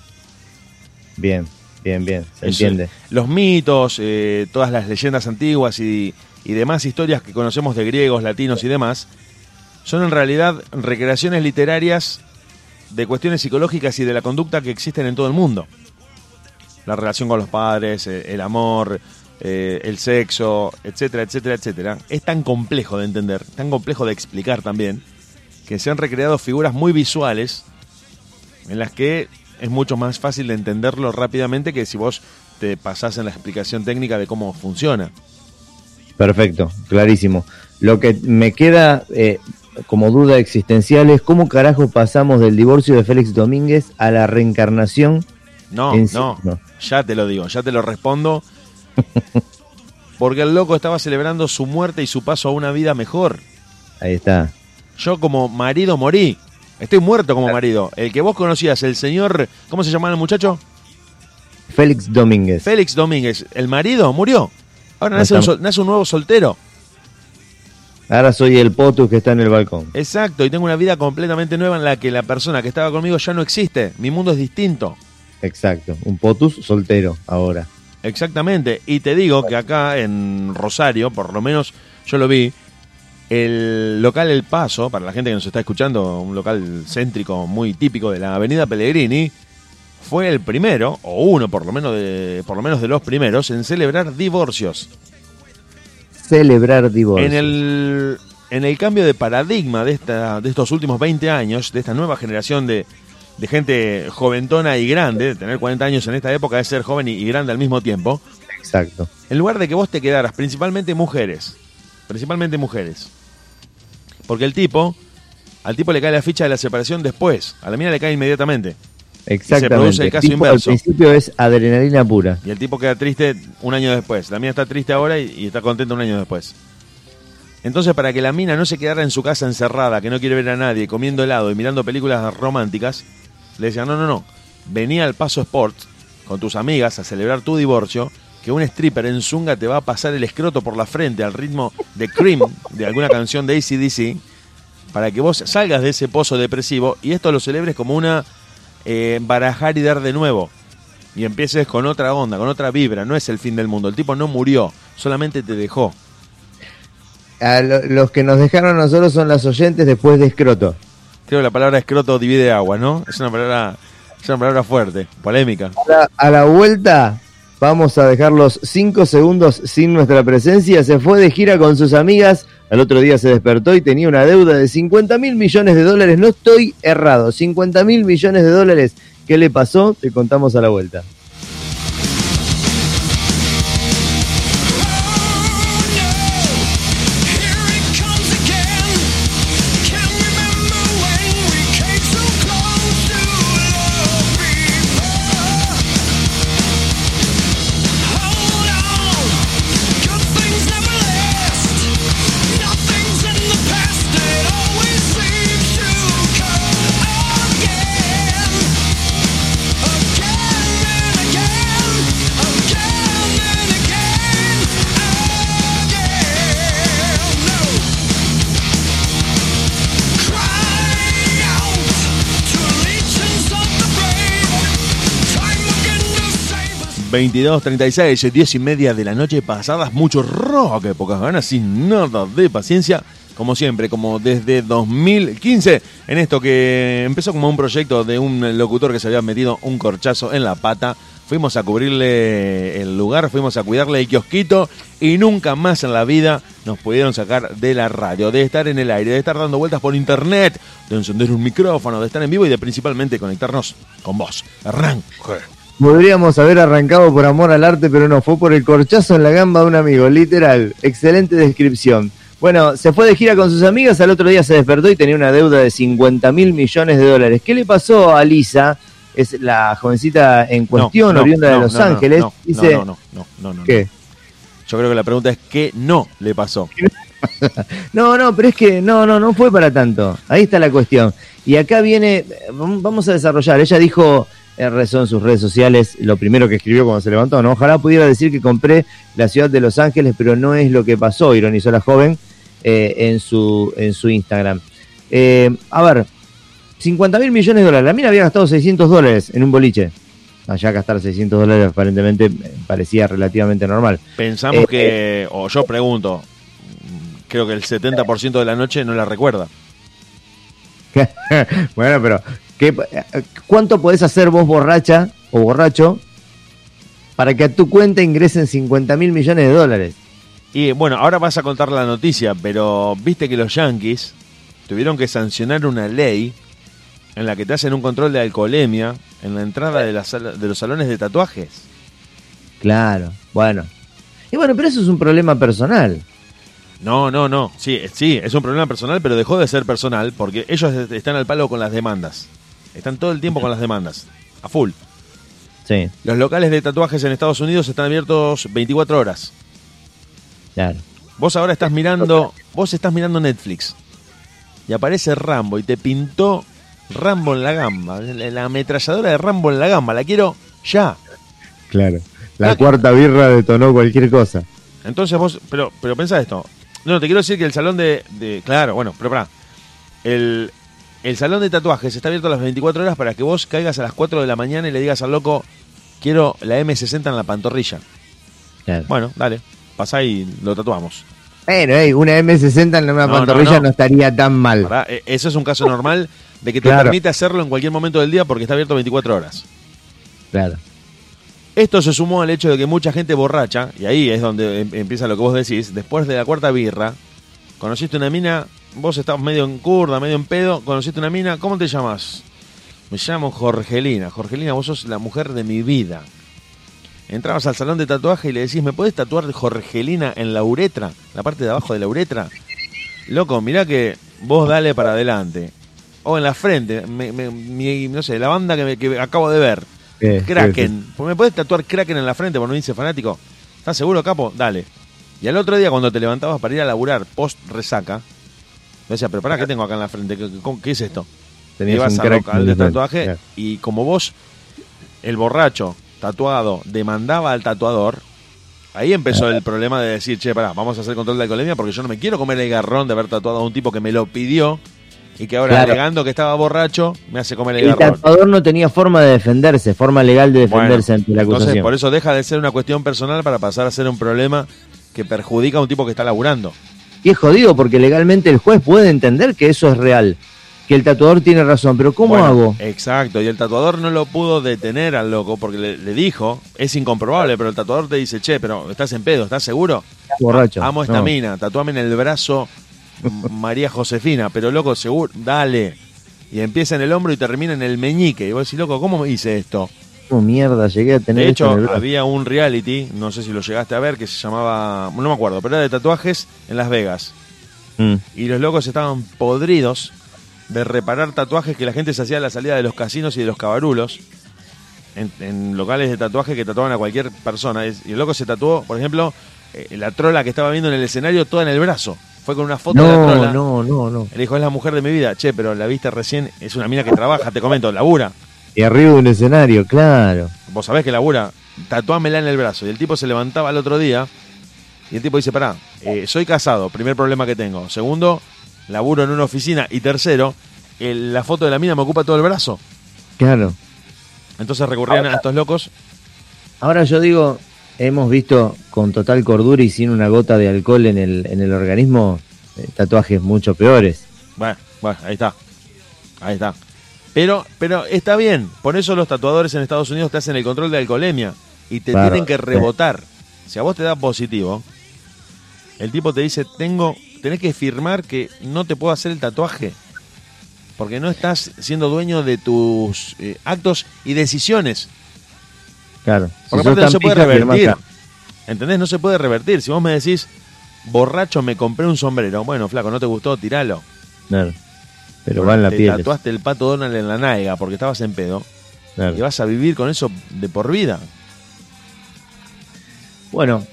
[1.17, 1.45] Bien,
[1.83, 2.89] bien, bien, se Eso- entiende.
[3.09, 8.23] Los mitos, eh, todas las leyendas antiguas y, y demás historias que conocemos de griegos,
[8.23, 9.07] latinos y demás,
[9.83, 12.21] son en realidad recreaciones literarias
[12.91, 15.67] de cuestiones psicológicas y de la conducta que existen en todo el mundo.
[16.85, 18.99] La relación con los padres, eh, el amor,
[19.39, 21.97] eh, el sexo, etcétera, etcétera, etcétera.
[22.09, 25.03] Es tan complejo de entender, tan complejo de explicar también,
[25.67, 27.63] que se han recreado figuras muy visuales
[28.69, 32.21] en las que es mucho más fácil de entenderlo rápidamente que si vos
[32.59, 35.11] te pasás en la explicación técnica de cómo funciona.
[36.17, 37.45] Perfecto, clarísimo.
[37.79, 39.39] Lo que me queda eh,
[39.87, 45.25] como duda existencial es cómo carajo pasamos del divorcio de Félix Domínguez a la reencarnación.
[45.71, 46.59] No, En no, no.
[46.81, 48.43] ya te lo digo, ya te lo respondo.
[50.19, 53.39] Porque el loco estaba celebrando su muerte y su paso a una vida mejor.
[53.99, 54.51] Ahí está.
[54.97, 56.37] Yo como marido morí.
[56.79, 57.91] Estoy muerto como marido.
[57.95, 60.59] El que vos conocías, el señor, ¿cómo se llamaba el muchacho?
[61.73, 62.63] Félix Domínguez.
[62.63, 63.45] Félix Domínguez.
[63.53, 64.51] El marido murió.
[65.01, 66.55] Ahora nace un, Estamos- sol- nace un nuevo soltero.
[68.07, 69.87] Ahora soy el potus que está en el balcón.
[69.93, 73.17] Exacto, y tengo una vida completamente nueva en la que la persona que estaba conmigo
[73.17, 73.93] ya no existe.
[73.99, 74.97] Mi mundo es distinto.
[75.41, 77.67] Exacto, un potus soltero ahora.
[78.03, 78.81] Exactamente.
[78.85, 81.73] Y te digo que acá en Rosario, por lo menos
[82.05, 82.51] yo lo vi,
[83.29, 87.73] el local El Paso, para la gente que nos está escuchando, un local céntrico muy
[87.73, 89.31] típico de la Avenida Pellegrini,
[90.01, 93.49] fue el primero, o uno por lo menos de, por lo menos de los primeros,
[93.49, 94.89] en celebrar divorcios.
[96.27, 97.25] Celebrar divorcio.
[97.25, 98.17] En el,
[98.49, 102.17] en el cambio de paradigma de, esta, de estos últimos 20 años, de esta nueva
[102.17, 102.85] generación de,
[103.37, 107.13] de gente joventona y grande, tener 40 años en esta época es ser joven y,
[107.13, 108.21] y grande al mismo tiempo,
[108.59, 109.09] Exacto.
[109.29, 111.55] en lugar de que vos te quedaras, principalmente mujeres,
[112.07, 113.09] principalmente mujeres,
[114.27, 114.95] porque el tipo,
[115.63, 118.13] al tipo le cae la ficha de la separación después, a la mina le cae
[118.13, 118.75] inmediatamente,
[119.25, 119.69] Exactamente.
[119.69, 120.71] produce el caso tipo, inverso.
[120.71, 122.39] Al principio es adrenalina pura.
[122.45, 125.47] y el tipo queda triste un año después, la mina está triste ahora y, y
[125.47, 126.55] está contenta un año después.
[127.63, 130.35] Entonces, para que la mina no se quedara en su casa encerrada, que no quiere
[130.35, 133.03] ver a nadie, comiendo helado y mirando películas románticas,
[133.59, 134.23] le decían, no, no, no,
[134.65, 135.75] venía al Paso Sport
[136.25, 138.11] con tus amigas a celebrar tu divorcio,
[138.43, 141.33] que un stripper en zunga te va a pasar el escroto por la frente al
[141.33, 144.17] ritmo de Cream, de alguna canción de ACDC,
[144.91, 148.25] para que vos salgas de ese pozo depresivo y esto lo celebres como una
[148.85, 150.49] eh, barajar y dar de nuevo.
[151.15, 153.03] Y empieces con otra onda, con otra vibra.
[153.05, 153.89] No es el fin del mundo.
[153.89, 155.93] El tipo no murió, solamente te dejó.
[157.41, 160.75] A lo- los que nos dejaron a nosotros son las oyentes después de escroto.
[161.27, 163.03] Creo que la palabra escroto divide agua, ¿no?
[163.07, 163.75] Es una palabra,
[164.21, 165.71] es una palabra fuerte, polémica.
[165.75, 167.19] A la, a la vuelta
[167.61, 170.83] vamos a dejar los 5 segundos sin nuestra presencia.
[170.83, 172.47] Se fue de gira con sus amigas.
[172.71, 176.17] Al otro día se despertó y tenía una deuda de 50 mil millones de dólares.
[176.17, 177.31] No estoy errado.
[177.31, 178.93] 50 mil millones de dólares.
[179.27, 179.95] ¿Qué le pasó?
[179.97, 181.03] Te contamos a la vuelta.
[227.11, 232.49] 22.36, 10 y media de la noche pasadas, mucho rock, pocas ganas, sin nada de
[232.49, 233.03] paciencia,
[233.35, 238.93] como siempre, como desde 2015, en esto que empezó como un proyecto de un locutor
[238.93, 240.95] que se había metido un corchazo en la pata.
[241.27, 244.69] Fuimos a cubrirle el lugar, fuimos a cuidarle el kiosquito
[245.01, 248.79] y nunca más en la vida nos pudieron sacar de la radio, de estar en
[248.79, 250.57] el aire, de estar dando vueltas por internet,
[250.89, 254.45] de encender un micrófono, de estar en vivo y de principalmente conectarnos con vos.
[254.63, 255.60] Arranque.
[255.81, 259.31] Podríamos haber arrancado por amor al arte, pero no, fue por el corchazo en la
[259.31, 260.75] gamba de un amigo, literal.
[260.83, 262.11] Excelente descripción.
[262.39, 265.15] Bueno, se fue de gira con sus amigas, al otro día se despertó y tenía
[265.15, 267.41] una deuda de 50 mil millones de dólares.
[267.43, 268.77] ¿Qué le pasó a Lisa?
[269.15, 272.25] Es la jovencita en cuestión, oriunda de Los Ángeles.
[272.45, 273.63] Dice, no, no, no, no, no.
[273.63, 273.87] ¿Qué?
[274.67, 276.69] Yo creo que la pregunta es ¿qué no le pasó?
[277.93, 280.15] no, no, pero es que no, no, no fue para tanto.
[280.27, 281.11] Ahí está la cuestión.
[281.43, 283.59] Y acá viene, vamos a desarrollar.
[283.59, 284.27] Ella dijo,
[284.69, 287.53] rezó en sus redes sociales, lo primero que escribió cuando se levantó, ¿no?
[287.53, 290.97] Ojalá pudiera decir que compré la ciudad de Los Ángeles, pero no es lo que
[290.97, 292.17] pasó, ironizó la joven
[292.63, 294.59] eh, en, su, en su Instagram.
[295.09, 296.05] Eh, a ver,
[296.77, 297.85] 50 mil millones de dólares.
[297.85, 299.91] La mina había gastado 600 dólares en un boliche.
[300.47, 303.99] Allá gastar 600 dólares aparentemente eh, parecía relativamente normal.
[304.15, 306.21] Pensamos que, o yo pregunto,
[307.27, 309.47] creo que el 70% de la noche no la recuerda.
[311.75, 312.21] bueno, pero
[312.61, 312.75] ¿qué,
[313.47, 315.99] ¿cuánto podés hacer vos borracha o borracho
[317.15, 319.95] para que a tu cuenta ingresen 50 mil millones de dólares?
[320.53, 324.13] Y bueno, ahora vas a contar la noticia, pero viste que los yankees
[324.67, 326.33] tuvieron que sancionar una ley
[327.15, 328.93] en la que te hacen un control de alcoholemia
[329.23, 331.49] en la entrada de, la de los salones de tatuajes.
[332.59, 333.65] Claro, bueno.
[334.31, 335.99] Y bueno, pero eso es un problema personal.
[336.81, 337.51] No, no, no.
[337.57, 341.25] Sí, sí, es un problema personal, pero dejó de ser personal porque ellos están al
[341.25, 342.27] palo con las demandas.
[342.75, 344.07] Están todo el tiempo con las demandas.
[344.41, 344.71] A full.
[345.65, 345.89] Sí.
[346.03, 349.33] Los locales de tatuajes en Estados Unidos están abiertos 24 horas.
[350.53, 350.79] Claro.
[351.17, 353.75] Vos ahora estás mirando, vos estás mirando Netflix
[354.67, 356.43] y aparece Rambo y te pintó
[356.89, 360.97] Rambo en la gamba, la ametralladora de Rambo en la gamba, la quiero ya.
[361.69, 361.99] Claro.
[362.37, 364.43] La cuarta birra detonó cualquier cosa.
[364.83, 366.45] Entonces vos, pero, pero pensá esto.
[366.85, 369.27] No, te quiero decir que el salón de, claro, bueno, pero pará.
[370.03, 370.51] El,
[371.03, 373.83] el salón de tatuajes está abierto a las 24 horas para que vos caigas a
[373.83, 375.43] las 4 de la mañana y le digas al loco,
[376.01, 377.79] quiero la M60 en la pantorrilla.
[378.87, 379.41] Bueno, dale,
[379.75, 381.03] pasá y lo tatuamos.
[381.45, 384.67] Bueno, una M60 en una pantorrilla no, estaría tan mal.
[384.87, 386.07] E, eso es un caso normal
[386.41, 389.43] de que te permite hacerlo en cualquier momento del día porque está abierto 24 horas.
[390.31, 390.57] Claro.
[391.55, 394.69] Esto se sumó al hecho de que mucha gente borracha, y ahí es donde em,
[394.73, 396.93] empieza lo que vos decís, después de la cuarta birra,
[397.57, 401.57] conociste una mina, vos estabas medio en curda, medio en pedo, conociste una mina, ¿cómo
[401.57, 402.23] te llamas?
[402.89, 404.09] Me llamo Jorgelina.
[404.09, 406.03] Jorgelina, vos sos la mujer de mi vida.
[407.07, 410.91] Entrabas al salón de tatuaje y le decís, ¿me podés tatuar Jorgelina en la uretra?
[411.13, 412.29] La parte de abajo de la uretra.
[413.07, 415.51] Loco, mirá que vos dale para adelante.
[416.03, 419.63] O en la frente, no sé, la banda que, acabo de ver.
[420.25, 420.93] Kraken.
[420.99, 423.19] ¿Me podés tatuar Kraken en la frente por no dice fanático?
[423.57, 424.33] ¿Estás seguro, capo?
[424.35, 424.65] Dale.
[425.21, 428.01] Y al otro día, cuando te levantabas para ir a laburar post resaca,
[428.91, 430.17] me decía, pero pará, ¿qué tengo acá en la frente?
[430.17, 431.05] ¿Qué, es esto?
[431.57, 434.11] Tenías ibas al local de tatuaje y como vos,
[435.01, 437.99] el borracho, tatuado demandaba al tatuador,
[438.73, 441.71] ahí empezó el problema de decir, che, pará, vamos a hacer control de alcoholemia porque
[441.71, 443.93] yo no me quiero comer el garrón de haber tatuado a un tipo que me
[443.93, 444.59] lo pidió
[445.17, 447.81] y que ahora alegando que estaba borracho me hace comer el, garrón.
[447.81, 451.49] El tatuador no tenía forma de defenderse, forma legal de defenderse ante la acusación.
[451.49, 454.47] Entonces, por eso deja de ser una cuestión personal para pasar a ser un problema
[454.93, 456.51] que perjudica a un tipo que está laburando.
[457.03, 460.17] Y es jodido porque legalmente el juez puede entender que eso es real
[460.71, 462.55] que el tatuador tiene razón, pero ¿cómo hago?
[462.59, 467.37] Exacto, y el tatuador no lo pudo detener al loco porque le, dijo, es incomprobable,
[467.37, 469.83] pero el tatuador te dice, che, pero estás en pedo, ¿estás seguro?
[470.21, 470.63] Borracho.
[470.63, 472.47] Amo esta mina, tatuame en el brazo
[473.31, 475.75] María Josefina, pero loco, seguro, dale.
[476.31, 478.29] Y empieza en el hombro y termina en el meñique.
[478.29, 479.69] Y vos decís, loco, ¿cómo hice esto?
[480.11, 483.75] ¿Cómo mierda llegué a tener De hecho, había un reality, no sé si lo llegaste
[483.75, 487.13] a ver, que se llamaba, no me acuerdo, pero era de tatuajes en Las Vegas.
[487.77, 487.93] Mm.
[488.17, 489.93] Y los locos estaban podridos
[490.49, 493.21] de reparar tatuajes que la gente se hacía a la salida de los casinos y
[493.21, 494.01] de los cabarulos.
[494.97, 497.65] En, locales de tatuaje que tatuaban a cualquier persona.
[497.65, 499.13] Y el loco se tatuó, por ejemplo,
[499.53, 501.95] eh, la trola que estaba viendo en el escenario toda en el brazo.
[502.25, 503.31] Fue con una foto de la trola.
[503.31, 504.09] No, no, no.
[504.11, 505.15] Le dijo, es la mujer de mi vida.
[505.15, 508.11] Che, pero la viste recién, es una mina que trabaja, te comento, labura.
[508.55, 510.29] Y arriba de un escenario, claro.
[510.49, 511.31] Vos sabés que labura,
[511.69, 512.65] tatuámela en el brazo.
[512.65, 514.07] Y el tipo se levantaba el otro día
[514.91, 517.69] y el tipo dice, pará, eh, soy casado, primer problema que tengo.
[517.69, 518.21] Segundo,
[518.67, 519.67] laburo en una oficina.
[519.69, 520.35] Y tercero,
[520.79, 522.59] la foto de la mina me ocupa todo el brazo.
[523.17, 523.53] Claro.
[524.39, 525.69] Entonces recurrían a estos locos
[526.61, 527.39] Ahora yo digo,
[527.79, 531.51] hemos visto con total cordura y sin una gota de alcohol en el, en el
[531.51, 532.19] organismo
[532.55, 534.05] eh, tatuajes mucho peores.
[534.35, 535.33] Bueno, bueno, ahí está.
[536.21, 536.53] Ahí está.
[537.13, 538.49] Pero, pero está bien.
[538.61, 541.33] Por eso los tatuadores en Estados Unidos te hacen el control de alcoholemia
[541.69, 543.03] y te Claro, tienen que rebotar.
[543.47, 544.63] Si a vos te da positivo,
[545.79, 549.73] el tipo te dice, tengo, tenés que firmar que no te puedo hacer el tatuaje.
[550.77, 554.87] Porque no estás siendo dueño de tus eh, actos y decisiones.
[556.03, 556.27] Claro.
[556.27, 557.75] Si Porque sos aparte no se puede revertir.
[558.47, 558.79] ¿Entendés?
[558.79, 559.61] No se puede revertir.
[559.61, 560.27] Si vos me decís,
[560.85, 562.43] borracho, me compré un sombrero.
[562.43, 563.37] Bueno, flaco, ¿no te gustó?
[563.37, 563.83] Tiralo.
[564.27, 564.53] Claro.
[565.25, 565.97] Pero va en la te piel.
[565.97, 568.43] tatuaste el pato Donald en la naiga porque estabas en pedo.
[568.95, 569.17] claro.
[569.17, 570.99] Y vas a vivir con eso de por vida.
[573.31, 573.65] Bueno,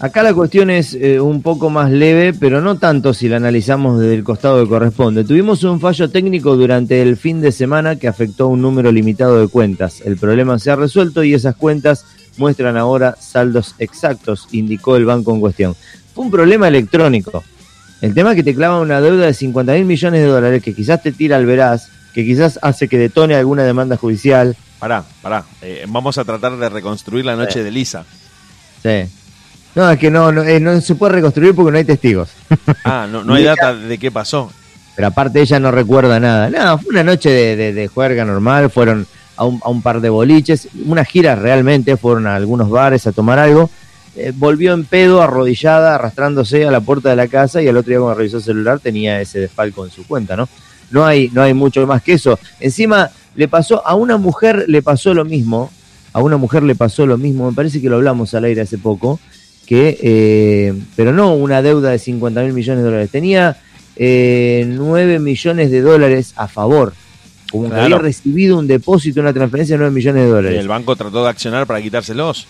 [0.00, 4.00] acá la cuestión es eh, un poco más leve, pero no tanto si la analizamos
[4.00, 5.24] desde el costado que corresponde.
[5.24, 9.40] Tuvimos un fallo técnico durante el fin de semana que afectó a un número limitado
[9.40, 10.00] de cuentas.
[10.04, 12.04] El problema se ha resuelto y esas cuentas
[12.38, 15.76] muestran ahora saldos exactos, indicó el banco en cuestión.
[16.14, 17.44] Fue un problema electrónico.
[18.00, 20.74] El tema es que te clava una deuda de 50 mil millones de dólares que
[20.74, 24.56] quizás te tira al veraz, que quizás hace que detone alguna demanda judicial.
[24.78, 25.44] Pará, pará.
[25.62, 28.04] Eh, vamos a tratar de reconstruir la noche de Lisa.
[28.82, 29.04] Sí.
[29.74, 32.30] No, es que no, no, eh, no se puede reconstruir porque no hay testigos.
[32.84, 34.52] Ah, no, no hay data de qué pasó.
[34.94, 36.50] Pero aparte ella no recuerda nada.
[36.50, 40.00] No, fue una noche de, de, de juerga normal, fueron a un, a un par
[40.00, 43.70] de boliches, una gira realmente, fueron a algunos bares a tomar algo.
[44.16, 47.90] Eh, volvió en pedo, arrodillada, arrastrándose a la puerta de la casa y al otro
[47.90, 50.48] día cuando revisó el celular tenía ese desfalco en su cuenta, ¿no?
[50.90, 52.38] No hay, no hay mucho más que eso.
[52.60, 55.72] Encima le pasó, a una mujer le pasó lo mismo,
[56.12, 58.78] a una mujer le pasó lo mismo, me parece que lo hablamos al aire hace
[58.78, 59.18] poco,
[59.66, 63.56] que, eh, pero no una deuda de 50 mil millones de dólares, tenía
[63.96, 66.92] eh, 9 millones de dólares a favor.
[67.50, 70.60] Como que había recibido un depósito, una transferencia de 9 millones de Y dólares.
[70.60, 72.46] el banco trató de accionar para quitárselos.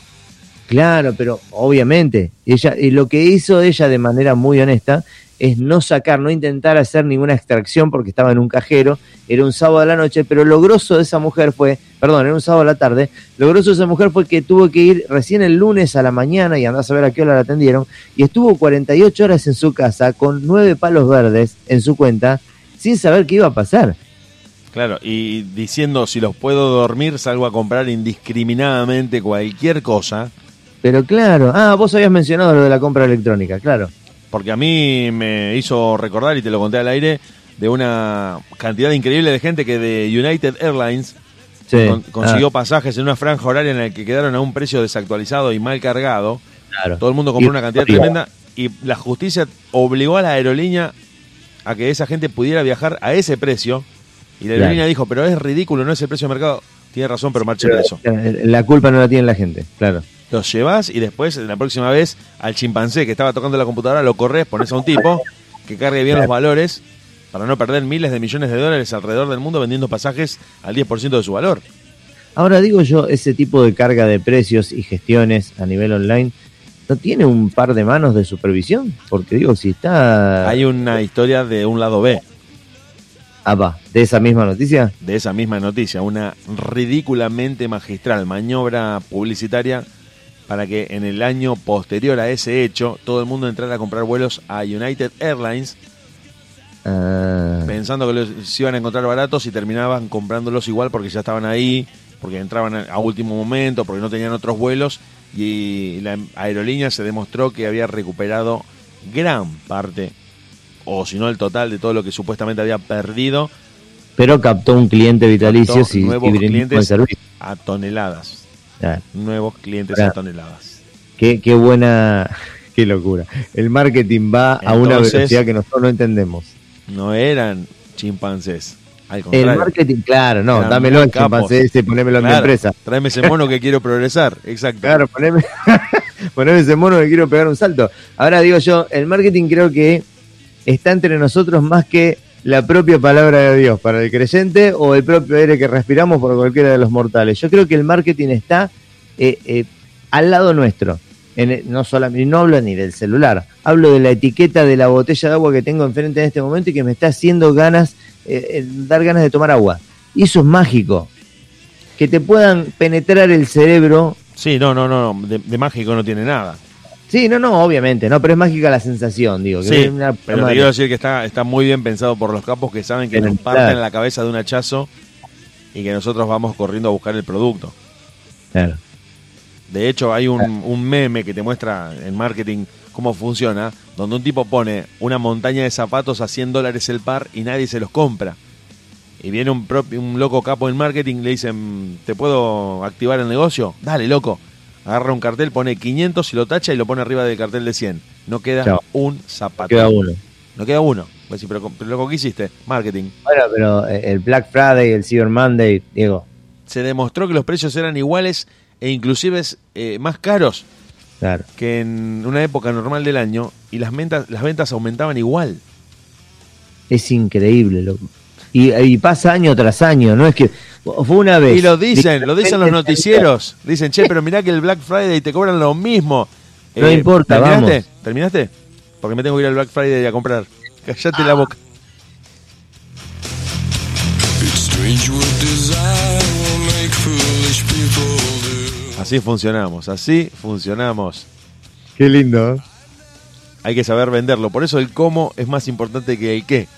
[0.66, 5.05] Claro, pero obviamente, ella, y lo que hizo ella de manera muy honesta
[5.38, 8.98] es no sacar, no intentar hacer ninguna extracción porque estaba en un cajero,
[9.29, 12.35] era un sábado a la noche, pero lo grosso de esa mujer fue, perdón, era
[12.35, 15.05] un sábado a la tarde, lo grosso de esa mujer fue que tuvo que ir
[15.09, 17.87] recién el lunes a la mañana y andás a ver a qué hora la atendieron,
[18.16, 22.40] y estuvo 48 horas en su casa con nueve palos verdes en su cuenta
[22.79, 23.96] sin saber qué iba a pasar.
[24.72, 30.31] Claro, y diciendo si los puedo dormir, salgo a comprar indiscriminadamente cualquier cosa.
[30.84, 33.88] Pero claro, ah, vos habías mencionado lo de la compra electrónica, claro.
[34.28, 37.20] Porque a mí me hizo recordar, y te lo conté al aire,
[37.56, 41.16] de una cantidad increíble de gente que de United Airlines
[41.66, 41.86] Sí.
[41.88, 44.82] con- consiguió Ah, pasajes en una franja horaria en la que quedaron a un precio
[44.82, 46.38] desactualizado y mal cargado.
[46.82, 46.98] claro.
[46.98, 50.92] Todo el mundo compró Y- una cantidad tremenda y la justicia obligó a la aerolínea
[51.64, 53.84] a que esa gente pudiera viajar a ese precio.
[54.38, 54.62] Y la Claro.
[54.64, 56.62] aerolínea dijo, pero es ridículo, no es el precio de mercado.
[56.94, 57.98] Tiene razón, pero marche preso.
[58.04, 60.04] La culpa no la tiene la gente, claro.
[60.30, 64.14] Los llevas y después, la próxima vez, al chimpancé que estaba tocando la computadora, lo
[64.14, 65.20] corres, pones a un tipo
[65.66, 66.83] que cargue bien los valores
[67.33, 71.16] para no perder miles de millones de dólares alrededor del mundo vendiendo pasajes al 10%
[71.16, 71.61] de su valor.
[72.37, 76.30] Ahora digo yo, ese tipo de carga de precios y gestiones a nivel online,
[76.88, 78.94] ¿no tiene un par de manos de supervisión?
[79.09, 80.48] Porque digo, si está...
[80.48, 82.22] Hay una historia de un lado B
[83.44, 84.92] Ah, va, de esa misma noticia.
[85.00, 89.85] de esa misma noticia, una ridículamente magistral maniobra publicitaria
[90.48, 94.04] para que en el año posterior a ese hecho todo el mundo entrara a comprar
[94.04, 95.76] vuelos a United Airlines
[96.85, 101.46] Ah, pensando que los iban a encontrar baratos y terminaban comprándolos igual porque ya estaban
[101.46, 101.88] ahí,
[102.20, 105.00] porque entraban a a último momento, porque no tenían otros vuelos
[105.35, 108.64] y la aerolínea se demostró que había recuperado
[109.14, 110.12] gran parte,
[110.84, 113.50] o si no el total de todo lo que supuestamente había perdido
[114.16, 116.92] pero captó un cliente vitalicio si nuevos clientes.
[117.40, 118.44] a toneladas.
[118.82, 120.80] Ah, Nuevos clientes Ahora, a toneladas.
[121.16, 122.30] qué, qué buena,
[122.76, 123.24] qué locura.
[123.54, 126.44] El marketing va a una velocidad que nosotros no entendemos.
[126.88, 127.66] No eran
[127.96, 128.76] chimpancés.
[129.08, 132.72] Al El marketing, claro, no, Eran dámelo al chimpancé ese, ponémelo en mi Claro, empresa.
[132.85, 134.38] Tráeme ese mono que quiero progresar.
[134.44, 134.80] Exacto.
[134.80, 135.44] Claro, poneme,
[136.35, 137.90] poneme ese mono que quiero pegar un salto.
[138.16, 140.02] Ahora digo yo, el marketing creo que
[140.67, 145.02] está entre nosotros más que la propia palabra de Dios para el creyente o el
[145.04, 147.40] propio aire que respiramos por cualquiera de los mortales.
[147.40, 148.71] Yo creo que el marketing está
[149.17, 149.65] eh, eh,
[150.10, 150.98] al lado nuestro.
[151.37, 154.88] En el- no solamente no hablo ni del celular, hablo de la etiqueta de la
[154.88, 157.94] botella de agua que tengo enfrente en este momento y que me está haciendo ganas,
[158.27, 159.79] eh, eh, dar ganas de tomar agua.
[160.15, 161.08] Y eso es mágico.
[161.98, 165.15] Que te puedan penetrar el cerebro Sí, no, no, no.
[165.15, 166.56] no, De, de mágico no tiene nada.
[167.09, 169.61] Sí, no, no, obviamente, no, pero es mágica la sensación, digo.
[169.61, 172.33] que Sí, es una- pero te quiero decir que está, está muy bien pensado por
[172.33, 173.81] los capos que saben que Pero, nos parten claro.
[173.81, 174.88] la cabeza de un hachazo
[175.75, 177.73] y que nosotros vamos corriendo a buscar el producto.
[178.52, 178.75] Claro.
[179.73, 184.23] De hecho, hay un, un meme que te muestra en marketing cómo funciona, donde un
[184.23, 187.90] tipo pone una montaña de zapatos a 100 dólares el par y nadie se los
[187.90, 188.37] compra.
[189.23, 193.19] Y viene un, propio, un loco capo en marketing y le dicen, ¿te puedo activar
[193.21, 193.75] el negocio?
[193.83, 194.38] Dale, loco.
[194.85, 197.72] Agarra un cartel, pone 500 y lo tacha y lo pone arriba del cartel de
[197.72, 198.00] 100.
[198.26, 198.82] No queda Chao.
[198.92, 199.68] un zapato.
[199.68, 200.12] Queda uno.
[200.56, 201.06] No queda uno.
[201.28, 202.50] Pues sí, pero, pero loco, ¿qué hiciste?
[202.66, 203.04] Marketing.
[203.22, 206.26] Bueno, pero eh, el Black Friday, el Cyber Monday, Diego,
[206.66, 208.46] Se demostró que los precios eran iguales
[208.80, 209.40] e inclusive
[209.74, 210.64] eh, más caros
[211.18, 211.44] claro.
[211.56, 215.58] que en una época normal del año y las ventas, las ventas aumentaban igual.
[216.90, 218.06] Es increíble, loco.
[218.55, 220.48] Y, y pasa año tras año, no es que
[220.85, 221.59] fue una vez.
[221.59, 223.57] Y lo dicen, lo dicen los noticieros.
[223.65, 226.29] Dicen, che, pero mirá que el Black Friday te cobran lo mismo.
[226.75, 227.71] Eh, No importa, ¿terminaste?
[227.81, 228.02] vamos.
[228.05, 228.50] ¿Terminaste?
[229.00, 230.44] Porque me tengo que ir al Black Friday a comprar.
[230.87, 231.57] Callate la boca.
[238.98, 241.27] Así funcionamos, así funcionamos.
[241.96, 242.57] Qué lindo.
[243.63, 244.50] Hay que saber venderlo.
[244.50, 246.69] Por eso el cómo es más importante que el qué.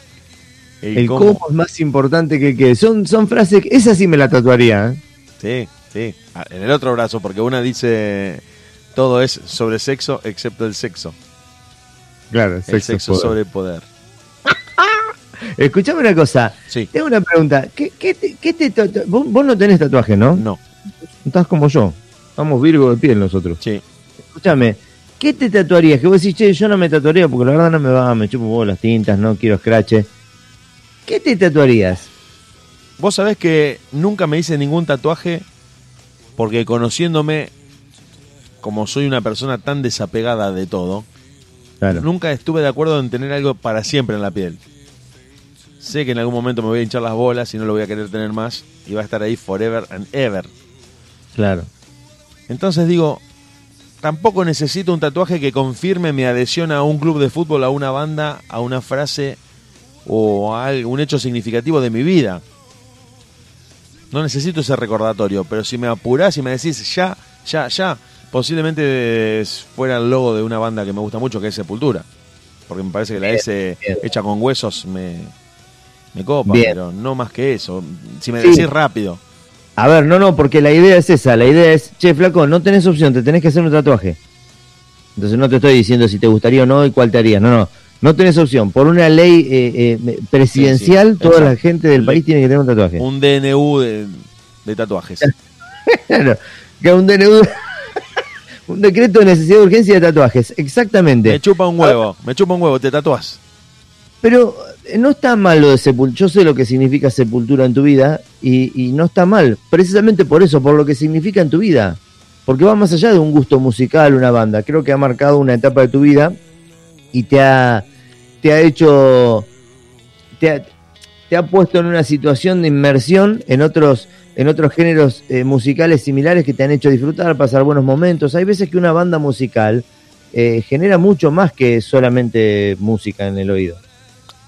[0.82, 2.76] El cómo es más importante que el qué.
[2.76, 4.92] Son, son frases, que- esa sí me la tatuaría.
[4.92, 4.96] ¿eh?
[5.40, 6.14] Sí, sí.
[6.34, 8.40] Ah, En el otro brazo, porque una dice
[8.94, 11.14] todo es sobre sexo excepto el sexo.
[12.30, 13.82] Claro, El sexo sobre poder.
[15.56, 16.52] Escuchame una cosa.
[16.68, 16.88] Sí.
[16.90, 17.68] Tengo una pregunta.
[17.74, 20.34] ¿Qué, qué te, qué te tatu- vos, vos no tenés tatuaje, ¿no?
[20.36, 20.58] No,
[21.24, 21.92] Estás como yo.
[22.36, 23.58] Vamos Virgo de piel nosotros.
[23.60, 23.80] sí.
[24.28, 24.76] Escúchame.
[25.18, 25.98] ¿Qué te tatuarías?
[25.98, 28.28] Que vos decís, che, yo no me tatuaría porque la verdad no me va, me
[28.28, 29.94] chupo vos las tintas, no quiero scratch.
[31.06, 32.08] ¿Qué te tatuarías?
[32.98, 35.42] Vos sabés que nunca me hice ningún tatuaje
[36.36, 37.50] porque conociéndome
[38.60, 41.04] como soy una persona tan desapegada de todo,
[41.78, 42.00] Claro.
[42.00, 44.58] nunca estuve de acuerdo en tener algo para siempre en la piel.
[45.78, 47.82] Sé que en algún momento me voy a hinchar las bolas y no lo voy
[47.82, 50.46] a querer tener más y va a estar ahí forever and ever.
[51.36, 51.62] Claro.
[52.48, 53.20] Entonces digo,
[54.00, 57.90] tampoco necesito un tatuaje que confirme mi adhesión a un club de fútbol, a una
[57.92, 59.38] banda, a una frase
[60.08, 62.40] o a algún hecho significativo de mi vida.
[64.12, 67.96] No necesito ese recordatorio, pero si me apurás y me decís ya, ya, ya,
[68.30, 69.42] posiblemente
[69.74, 72.04] fuera el logo de una banda que me gusta mucho, que es Sepultura.
[72.68, 73.98] Porque me parece que la Bien, S bien.
[74.02, 75.18] hecha con huesos me,
[76.14, 76.66] me copa, Bien.
[76.70, 77.82] pero no más que eso.
[78.20, 78.50] Si me Sí.
[78.50, 79.18] decís rápido,
[79.78, 81.36] A ver, no, no, porque la idea es esa.
[81.36, 84.16] La idea es, che, flaco, no tenés opción, te tenés que hacer un tatuaje.
[85.16, 87.42] Entonces no te estoy diciendo si te gustaría o no y cuál te harías.
[87.42, 87.68] No, no.
[88.00, 88.70] No tenés opción.
[88.72, 92.46] Por una ley eh, eh, presidencial, Sí, sí, toda la gente del país tiene que
[92.46, 92.98] tener un tatuaje.
[93.00, 94.06] un DNU de,
[94.64, 95.20] de tatuajes.
[96.08, 96.36] Claro,
[96.82, 97.42] que un DNU,
[98.66, 101.28] un decreto de necesidad de urgencia de tatuajes, exactamente.
[101.30, 103.38] Me chupa un huevo, me chupa un huevo, te tatuás.
[104.20, 106.18] Pero eh, no está mal lo de sepultura.
[106.18, 109.58] Yo sé lo que significa sepultura en tu vida y, y no está mal.
[109.70, 111.96] Precisamente por eso, por lo que significa en tu vida.
[112.44, 114.64] Porque va más allá de un gusto musical, una banda.
[114.64, 116.32] Creo que ha marcado una etapa de tu vida
[117.12, 117.84] y te ha,
[118.40, 119.44] te ha hecho.
[120.38, 120.62] Te ha,
[121.28, 126.02] te ha puesto en una situación de inmersión en otros, en otros géneros eh, musicales
[126.02, 128.34] similares que te han hecho disfrutar, pasar buenos momentos.
[128.34, 129.84] Hay veces que una banda musical
[130.32, 133.76] eh, genera mucho más que solamente música en el oído.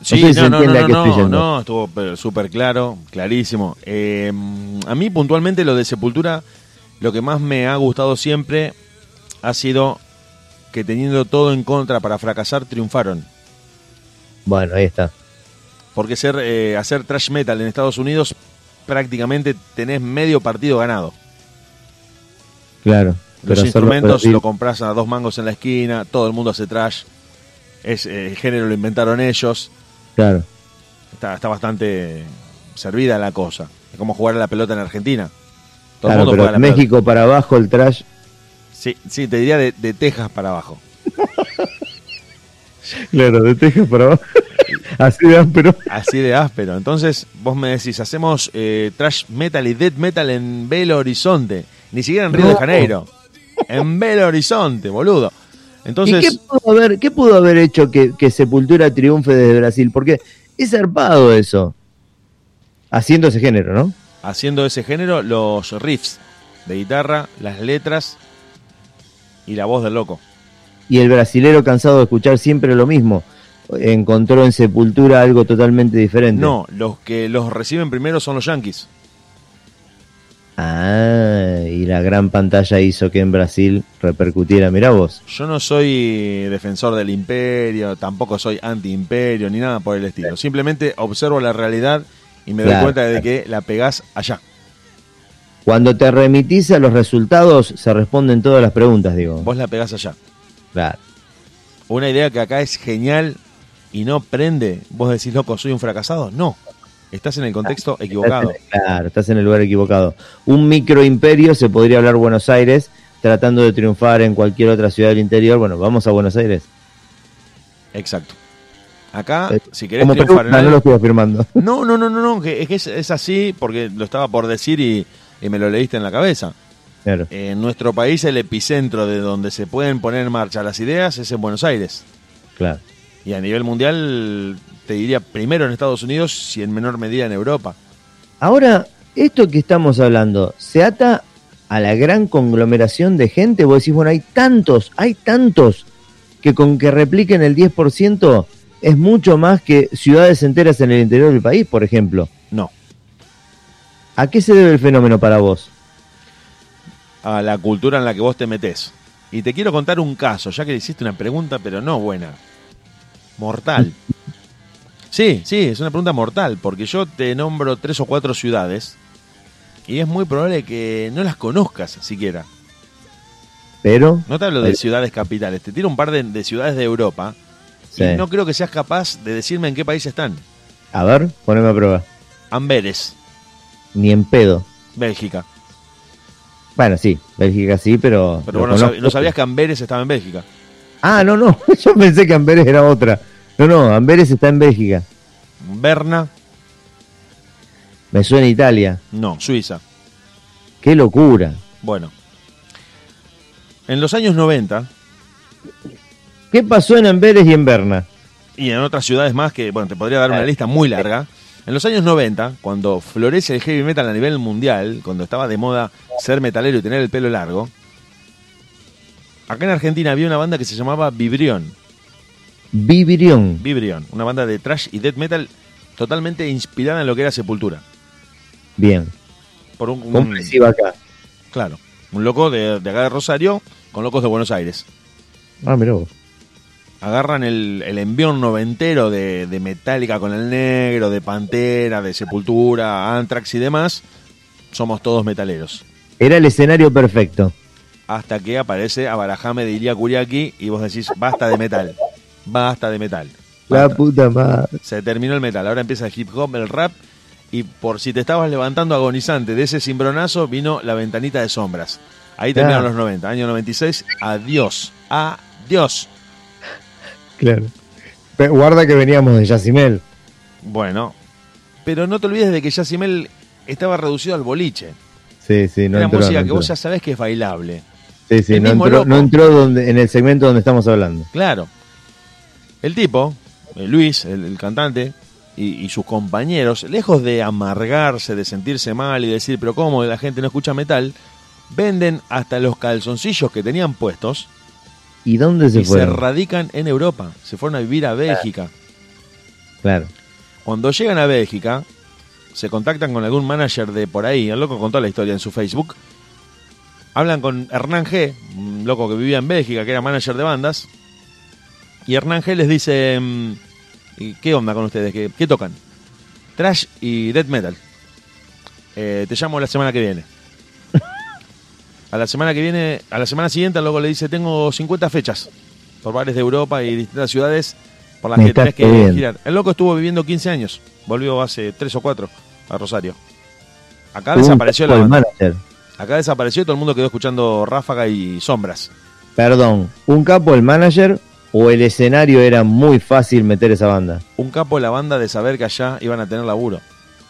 [0.02, 3.76] Sí, sé si se no, no, no, no, no, estuvo súper claro, clarísimo.
[3.84, 4.32] Eh,
[4.86, 6.44] a mí puntualmente lo de Sepultura,
[7.00, 8.74] lo que más me ha gustado siempre
[9.42, 9.98] ha sido
[10.72, 13.24] que teniendo todo en contra para fracasar, triunfaron.
[14.44, 15.10] Bueno, ahí está.
[15.94, 18.34] Porque ser, eh, hacer trash metal en Estados Unidos
[18.86, 21.12] prácticamente tenés medio partido ganado.
[22.82, 23.16] Claro.
[23.42, 27.02] Los instrumentos lo compras a dos mangos en la esquina, todo el mundo hace trash.
[27.82, 29.70] Es, eh, el género lo inventaron ellos.
[30.16, 30.42] Claro.
[31.12, 32.24] Está, está bastante
[32.74, 33.68] servida la cosa.
[33.92, 35.30] Es como jugar a la pelota en Argentina.
[36.00, 36.76] Todo Claro, el mundo pero juega a la pelota.
[36.76, 38.02] México para abajo el trash.
[38.78, 40.78] Sí, sí, te diría de, de Texas para abajo.
[43.10, 44.22] Claro, de Texas para abajo.
[44.98, 45.76] Así de áspero.
[45.90, 46.74] Así de áspero.
[46.74, 51.66] Entonces, vos me decís, hacemos eh, trash metal y death metal en Belo Horizonte.
[51.92, 52.54] Ni siquiera en Río de.
[52.54, 53.06] Janeiro.
[53.68, 55.30] En Belo Horizonte, boludo.
[55.84, 59.90] ¿Y Entonces, qué pudo haber, qué pudo haber hecho que, que Sepultura triunfe desde Brasil?
[59.92, 60.22] Porque
[60.56, 61.74] es zarpado eso.
[62.90, 63.92] Haciendo ese género, ¿no?
[64.22, 66.18] haciendo ese género, los riffs
[66.66, 68.18] de guitarra, las letras
[69.48, 70.20] y la voz del loco.
[70.88, 73.22] Y el brasilero cansado de escuchar siempre lo mismo.
[73.78, 76.40] Encontró en Sepultura algo totalmente diferente.
[76.40, 78.88] No, los que los reciben primero son los yankees.
[80.56, 84.70] Ah, y la gran pantalla hizo que en Brasil repercutiera.
[84.70, 85.22] Mirá vos.
[85.28, 90.36] Yo no soy defensor del imperio, tampoco soy anti-imperio, ni nada por el estilo.
[90.36, 92.02] Simplemente observo la realidad
[92.44, 94.40] y me doy cuenta de que la pegás allá.
[95.68, 99.42] Cuando te remitís a los resultados, se responden todas las preguntas, digo.
[99.42, 100.14] Vos la pegás allá.
[100.72, 100.98] Claro.
[101.88, 103.36] Una idea que acá es genial
[103.92, 104.80] y no prende.
[104.88, 106.30] Vos decís, loco, soy un fracasado.
[106.30, 106.56] No.
[107.12, 108.50] Estás en el contexto equivocado.
[108.50, 110.14] Estás claro, estás en el lugar equivocado.
[110.46, 112.90] Un microimperio se podría hablar Buenos Aires,
[113.20, 115.58] tratando de triunfar en cualquier otra ciudad del interior.
[115.58, 116.62] Bueno, vamos a Buenos Aires.
[117.92, 118.32] Exacto.
[119.12, 121.44] Acá, Eh, si querés triunfar en no lo estoy afirmando.
[121.52, 124.46] No, no, no, no, no, que es que es, es así porque lo estaba por
[124.46, 125.06] decir y,
[125.40, 126.52] y me lo leíste en la cabeza.
[127.04, 127.26] Claro.
[127.30, 131.30] En nuestro país el epicentro de donde se pueden poner en marcha las ideas es
[131.32, 132.02] en Buenos Aires.
[132.56, 132.80] Claro.
[133.24, 137.32] Y a nivel mundial, te diría primero en Estados Unidos y en menor medida en
[137.32, 137.74] Europa.
[138.40, 138.86] Ahora,
[139.16, 141.24] esto que estamos hablando, ¿se ata
[141.68, 143.64] a la gran conglomeración de gente?
[143.64, 145.86] Vos decís, bueno, hay tantos, hay tantos,
[146.40, 148.46] que con que repliquen el 10%
[148.80, 152.28] es mucho más que ciudades enteras en el interior del país, por ejemplo.
[154.18, 155.70] ¿A qué se debe el fenómeno para vos?
[157.22, 158.92] a la cultura en la que vos te metés.
[159.30, 162.32] Y te quiero contar un caso, ya que le hiciste una pregunta, pero no buena.
[163.36, 163.92] Mortal.
[165.10, 168.96] Sí, sí, es una pregunta mortal, porque yo te nombro tres o cuatro ciudades
[169.86, 172.44] y es muy probable que no las conozcas siquiera.
[173.82, 176.82] Pero, No te hablo de ciudades capitales, te tiro un par de, de ciudades de
[176.82, 177.34] Europa
[177.90, 178.02] sí.
[178.02, 180.34] y no creo que seas capaz de decirme en qué país están.
[180.92, 182.02] a ver, poneme a prueba.
[182.50, 183.14] Amberes,
[183.98, 184.64] Ni en pedo.
[184.96, 185.44] Bélgica.
[186.76, 188.42] Bueno, sí, Bélgica sí, pero...
[188.46, 189.02] Pero vos no, sab- conozco.
[189.02, 190.44] no sabías que Amberes estaba en Bélgica.
[191.02, 193.20] Ah, no, no, yo pensé que Amberes era otra.
[193.58, 195.02] No, no, Amberes está en Bélgica.
[195.74, 196.28] Berna,
[198.12, 199.00] Me suena Italia.
[199.12, 199.80] no, Suiza.
[200.80, 201.52] Qué locura.
[201.82, 202.12] Bueno.
[203.88, 204.84] En los años 90
[206.52, 208.04] ¿Qué pasó en Amberes y en Berna?
[208.56, 211.26] y en otras ciudades más que, bueno, te podría dar una lista muy larga.
[211.68, 215.58] En los años 90, cuando florece el heavy metal a nivel mundial, cuando estaba de
[215.58, 217.68] moda ser metalero y tener el pelo largo,
[219.48, 221.70] acá en Argentina había una banda que se llamaba Vibrión.
[222.72, 223.62] Vivirión.
[223.62, 225.46] Vibrión, una banda de trash y death metal
[225.98, 227.82] totalmente inspirada en lo que era Sepultura.
[228.78, 229.06] Bien.
[229.76, 230.94] Por un, un- acá.
[231.52, 231.78] claro,
[232.12, 233.60] un loco de, de acá de Rosario
[233.92, 234.86] con locos de Buenos Aires.
[235.66, 236.08] Ah, mirá vos.
[237.00, 243.16] Agarran el, el envión noventero de, de Metallica con el negro, de Pantera, de Sepultura,
[243.16, 244.02] Anthrax y demás.
[244.72, 245.84] Somos todos metaleros.
[246.18, 247.52] Era el escenario perfecto.
[248.08, 251.94] Hasta que aparece Abarajame de Ilia Kuriaki y vos decís, basta de metal.
[252.46, 253.28] Basta de metal.
[253.68, 254.78] La puta madre.
[254.82, 255.66] Se terminó el metal.
[255.66, 256.92] Ahora empieza el hip hop, el rap.
[257.50, 262.00] Y por si te estabas levantando agonizante de ese cimbronazo, vino la ventanita de sombras.
[262.36, 263.28] Ahí terminaron los 90.
[263.28, 264.04] Año 96.
[264.20, 264.92] Adiós.
[265.08, 266.08] Adiós.
[267.38, 267.64] Claro.
[268.36, 270.00] Pero guarda que veníamos de Yacimel.
[270.62, 271.14] Bueno.
[271.84, 273.30] Pero no te olvides de que Yacimel
[273.66, 274.90] estaba reducido al boliche.
[275.46, 276.20] Sí, sí, no Era entró.
[276.20, 277.82] música no que vos ya sabés que es bailable.
[278.28, 281.24] Sí, sí, el no entró, no entró donde, en el segmento donde estamos hablando.
[281.32, 281.66] Claro.
[282.82, 283.34] El tipo,
[283.74, 285.14] eh, Luis, el, el cantante,
[285.56, 290.18] y, y sus compañeros, lejos de amargarse, de sentirse mal y decir, pero ¿cómo la
[290.18, 291.14] gente no escucha metal?
[291.70, 294.48] Venden hasta los calzoncillos que tenían puestos
[295.28, 296.16] ¿Y dónde se y se fueron?
[296.16, 297.32] radican en Europa.
[297.44, 298.70] Se fueron a vivir a Bélgica.
[299.82, 300.06] Claro.
[300.64, 301.84] Cuando llegan a Bélgica,
[302.54, 304.48] se contactan con algún manager de por ahí.
[304.48, 305.94] El loco contó la historia en su Facebook.
[307.12, 310.88] Hablan con Hernán G, un loco que vivía en Bélgica, que era manager de bandas.
[312.06, 313.52] Y Hernán G les dice: mm,
[314.16, 315.12] ¿y ¿Qué onda con ustedes?
[315.12, 315.72] ¿Qué, qué tocan?
[316.56, 317.76] Trash y death metal.
[318.96, 320.37] Eh, te llamo la semana que viene.
[322.10, 325.50] A la semana que viene, a la semana siguiente, loco le dice: Tengo 50 fechas
[326.02, 327.76] por bares de Europa y distintas ciudades
[328.22, 329.36] por las Me que tenés que girar.
[329.44, 330.80] El loco estuvo viviendo 15 años.
[331.06, 332.28] Volvió hace 3 o 4
[332.70, 333.14] a Rosario.
[334.14, 335.24] Acá desapareció la banda.
[335.98, 338.90] Acá desapareció y todo el mundo quedó escuchando ráfaga y sombras.
[339.34, 341.20] Perdón, ¿un capo el manager
[341.52, 344.20] o el escenario era muy fácil meter esa banda?
[344.36, 346.80] Un capo de la banda de saber que allá iban a tener laburo.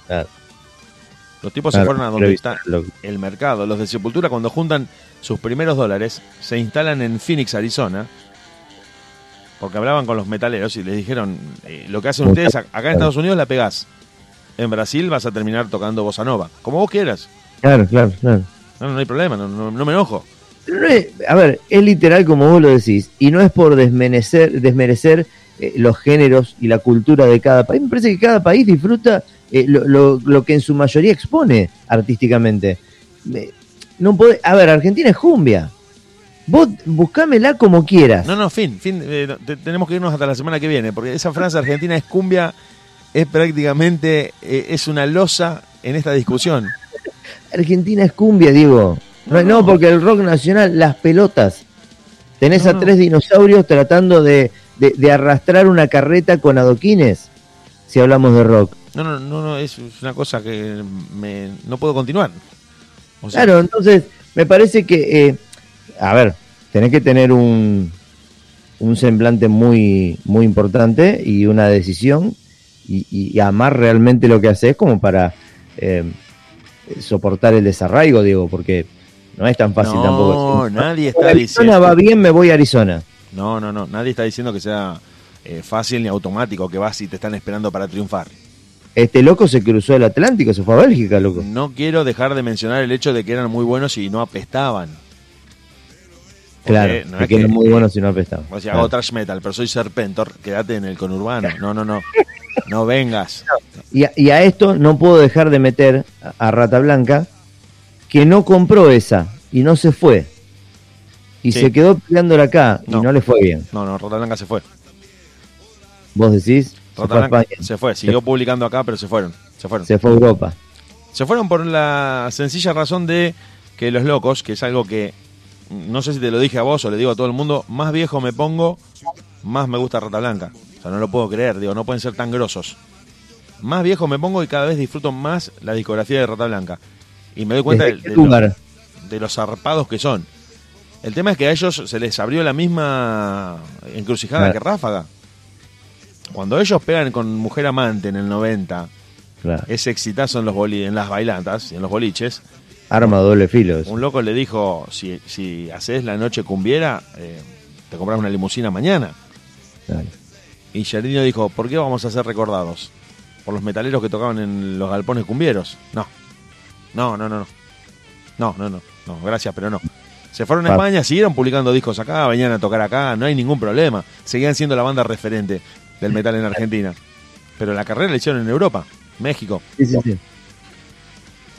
[0.06, 0.28] Claro,
[1.42, 2.56] Los tipos claro, se fueron a donde está
[3.02, 3.66] el mercado.
[3.66, 4.88] Los de Sepultura cuando juntan
[5.20, 8.06] sus primeros dólares se instalan en Phoenix, Arizona.
[9.60, 12.88] Porque hablaban con los metaleros y les dijeron, eh, lo que hacen ustedes ac- acá
[12.88, 13.86] en Estados Unidos la pegás.
[14.56, 16.48] En Brasil vas a terminar tocando bossa nova.
[16.62, 17.28] Como vos quieras.
[17.60, 18.42] Claro, claro, claro.
[18.80, 20.24] No, no hay problema, no, no- no me enojo.
[20.68, 24.60] No es- a ver, es literal como vos lo decís, y no es por desmerecer,
[24.60, 25.26] desmerecer
[25.60, 27.82] eh, los géneros y la cultura de cada país.
[27.82, 31.70] Me parece que cada país disfruta eh, lo, lo- lo que en su mayoría expone
[31.86, 32.78] artísticamente.
[33.24, 33.50] Me-
[33.98, 35.70] no podés- a ver, Argentina es cumbia.
[36.46, 38.26] Vos buscámela como quieras.
[38.26, 39.00] No, no, fin, fin.
[39.04, 42.04] eh, te- tenemos que irnos hasta la semana que viene, porque esa frase argentina es
[42.04, 42.54] cumbia,
[43.12, 46.66] es prácticamente, es una losa en esta discusión.
[47.52, 48.98] Argentina es cumbia, Diego.
[49.26, 51.62] No, no, porque el rock nacional, las pelotas.
[52.38, 57.28] Tenés No, a tres dinosaurios tratando de, de- de arrastrar una carreta con adoquines,
[57.86, 58.72] si hablamos de rock.
[58.94, 60.82] No, no, no, no, es una cosa que
[61.14, 62.30] me, no puedo continuar.
[63.20, 64.04] O sea, Claro, entonces
[64.34, 65.36] me parece que, eh,
[66.00, 66.34] a ver,
[66.72, 67.92] tenés que tener un,
[68.80, 72.34] un semblante muy, muy importante y una decisión
[72.86, 75.34] y, y- y amar realmente lo que haces como para
[75.76, 76.04] eh,
[77.00, 78.86] soportar el desarraigo, digo, porque
[79.36, 80.70] no es tan fácil no, tampoco.
[80.70, 81.80] nadie Si está Arizona diciendo.
[81.80, 83.02] va bien, me voy a Arizona.
[83.32, 85.00] No, no, no, nadie está diciendo que sea
[85.44, 88.28] eh, fácil ni automático, que vas y te están esperando para triunfar.
[88.94, 91.42] Este loco se cruzó el Atlántico, se fue a Bélgica, loco.
[91.44, 94.88] No quiero dejar de mencionar el hecho de que eran muy buenos y no apestaban.
[96.64, 98.42] Porque Claro, no que es que- quedó muy bueno si no apestaba.
[98.50, 98.78] O sea, Claro.
[98.80, 101.48] hago trash metal, pero soy Serpentor, quédate en el conurbano.
[101.60, 102.00] No, no, no.
[102.66, 103.44] No vengas.
[103.92, 106.04] Y a, y a esto no puedo dejar de meter
[106.38, 107.26] a Rata Blanca,
[108.08, 110.26] que no compró esa y no se fue.
[111.42, 111.60] Y Sí.
[111.60, 112.98] se quedó peleándola acá No.
[112.98, 113.66] y no le fue bien.
[113.72, 114.60] No, no, Rota Blanca se fue.
[116.14, 119.06] Vos decís, se Rata fue a Blanca España, se fue, siguió publicando acá, pero se
[119.08, 119.32] fueron.
[119.56, 119.86] Se fueron.
[119.86, 120.52] se fue a Europa.
[121.12, 123.34] Se fueron por la sencilla razón de
[123.76, 125.14] que los locos, que es algo que
[125.70, 127.64] no sé si te lo dije a vos o le digo a todo el mundo,
[127.68, 128.78] más viejo me pongo,
[129.42, 130.50] más me gusta Rata Blanca.
[130.78, 132.76] O sea, no lo puedo creer, digo, no pueden ser tan grosos.
[133.60, 136.78] Más viejo me pongo y cada vez disfruto más la discografía de Rata Blanca.
[137.36, 138.54] Y me doy cuenta de, ¿Desde qué de lo-
[139.10, 140.26] de los zarpados que son.
[141.02, 143.58] El tema es que a ellos se les abrió la misma
[143.94, 144.52] encrucijada Claro.
[144.52, 145.06] que Ráfaga.
[146.32, 148.88] Cuando ellos pegan con Mujer Amante en el 90,
[149.42, 149.62] Claro.
[149.68, 152.42] ese exitazo en, los boli- en las bailantas y en los boliches,
[152.90, 153.78] Arma doble filo.
[153.86, 157.40] un loco le dijo, si, si haces la noche cumbiera, eh,
[157.90, 159.12] te compras una limusina mañana.
[160.74, 162.90] Y Giardino dijo, ¿por qué vamos a ser recordados?
[163.44, 165.78] ¿Por los metaleros que tocaban en los galpones cumbieros?
[165.94, 166.06] No.
[166.94, 167.46] No, no, no, no.
[168.36, 168.80] No, no, no.
[169.06, 169.80] No, gracias, pero no.
[170.38, 170.70] Se fueron a.
[170.70, 174.04] España, siguieron publicando discos acá, venían a tocar acá, no hay ningún problema.
[174.24, 175.60] Seguían siendo la banda referente
[176.00, 176.94] del metal en Argentina.
[177.58, 178.84] Pero la carrera la hicieron en Europa,
[179.18, 179.60] México.
[179.76, 180.10] Sí, sí, sí.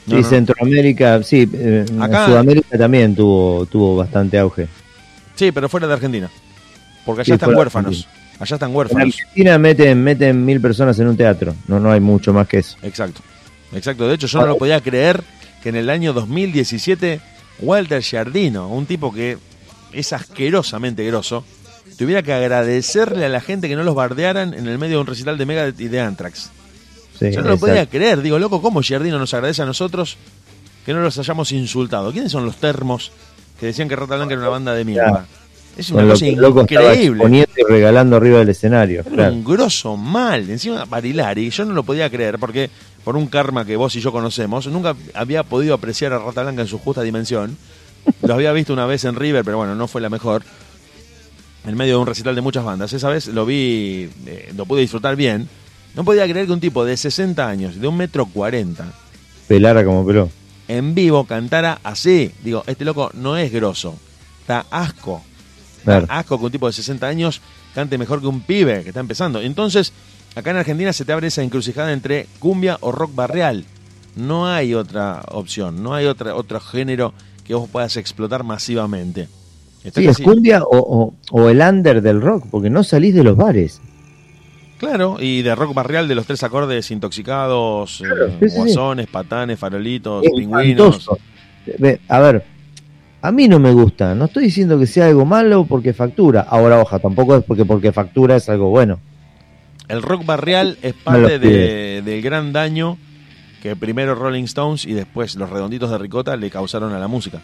[0.06, 0.28] No, Sí, no.
[0.30, 4.66] Centroamérica, sí, eh, en Acá- Sudamérica también tuvo, tuvo bastante auge.
[5.34, 6.30] Sí, pero fuera de Argentina.
[7.04, 8.08] Porque allá Sí, están huérfanos.
[8.38, 9.14] Allá están En huérfanos.
[9.14, 12.78] Argentina meten, meten mil personas en un teatro, no, no hay mucho más que eso.
[12.80, 13.20] Exacto.
[13.74, 14.08] Exacto.
[14.08, 15.22] De hecho, yo no lo podía creer
[15.62, 17.20] que en el año 2017
[17.60, 19.38] Walter Giardino, un tipo que
[19.92, 21.44] es asquerosamente grosso,
[21.98, 25.06] tuviera que agradecerle a la gente que no los bardearan en el medio de un
[25.06, 26.50] recital de Megadeth y de Anthrax.
[27.18, 28.22] Sí, Yo no lo podía creer.
[28.22, 30.16] Digo, loco, ¿cómo Giardino nos agradece a nosotros
[30.86, 32.12] que no los hayamos insultado?
[32.12, 33.12] ¿Quiénes son los termos
[33.58, 35.26] que decían que Rata Blanca era una banda de mierda?
[35.80, 37.46] Es Con una lo cosa que el loco increíble.
[37.56, 39.00] y regalando arriba del escenario.
[39.00, 39.32] Era Claro.
[39.34, 40.48] un grosso mal.
[40.50, 42.70] Encima Barilari, yo no lo podía creer porque
[43.04, 46.62] por un karma que vos y yo conocemos, nunca había podido apreciar a Rata Blanca
[46.62, 47.56] en su justa dimensión.
[48.22, 50.42] Lo había visto una vez en River, pero bueno, no fue la mejor.
[51.66, 52.92] En medio de un recital de muchas bandas.
[52.92, 55.48] Esa vez lo vi, eh, lo pude disfrutar bien.
[55.94, 58.86] No podía creer que un tipo de 60 años, de un metro 40,
[59.48, 60.30] Pelara como peló.
[60.68, 62.30] en vivo cantara así.
[62.42, 63.94] Digo, este loco no es grosso.
[64.40, 65.22] Está asco.
[65.84, 66.06] Claro.
[66.08, 67.40] asco que un tipo de 60 años
[67.74, 69.40] cante mejor que un pibe que está empezando.
[69.40, 69.92] Entonces,
[70.34, 73.64] acá en Argentina se te abre esa encrucijada entre cumbia o rock barrial.
[74.16, 77.14] No hay otra opción, no hay otra, otro género
[77.44, 79.28] que vos puedas explotar masivamente.
[79.84, 83.24] Está Sí, es cumbia o, o- o el under del rock, porque no salís de
[83.24, 83.80] los bares.
[84.78, 88.56] Claro, y de rock barrial de los tres acordes intoxicados, Claro, eh, sí, sí, sí.
[88.56, 91.06] guasones, patanes, farolitos, Es pingüinos.
[92.08, 92.44] A ver,
[93.22, 94.14] a mí no me gusta.
[94.14, 96.40] No estoy diciendo que sea algo malo porque factura.
[96.48, 98.98] Ahora, oja, tampoco es porque porque factura es algo bueno.
[99.88, 102.96] El rock barrial es parte de- del gran daño
[103.62, 107.40] que primero Rolling Stones y después los redonditos de ricota le causaron a la música.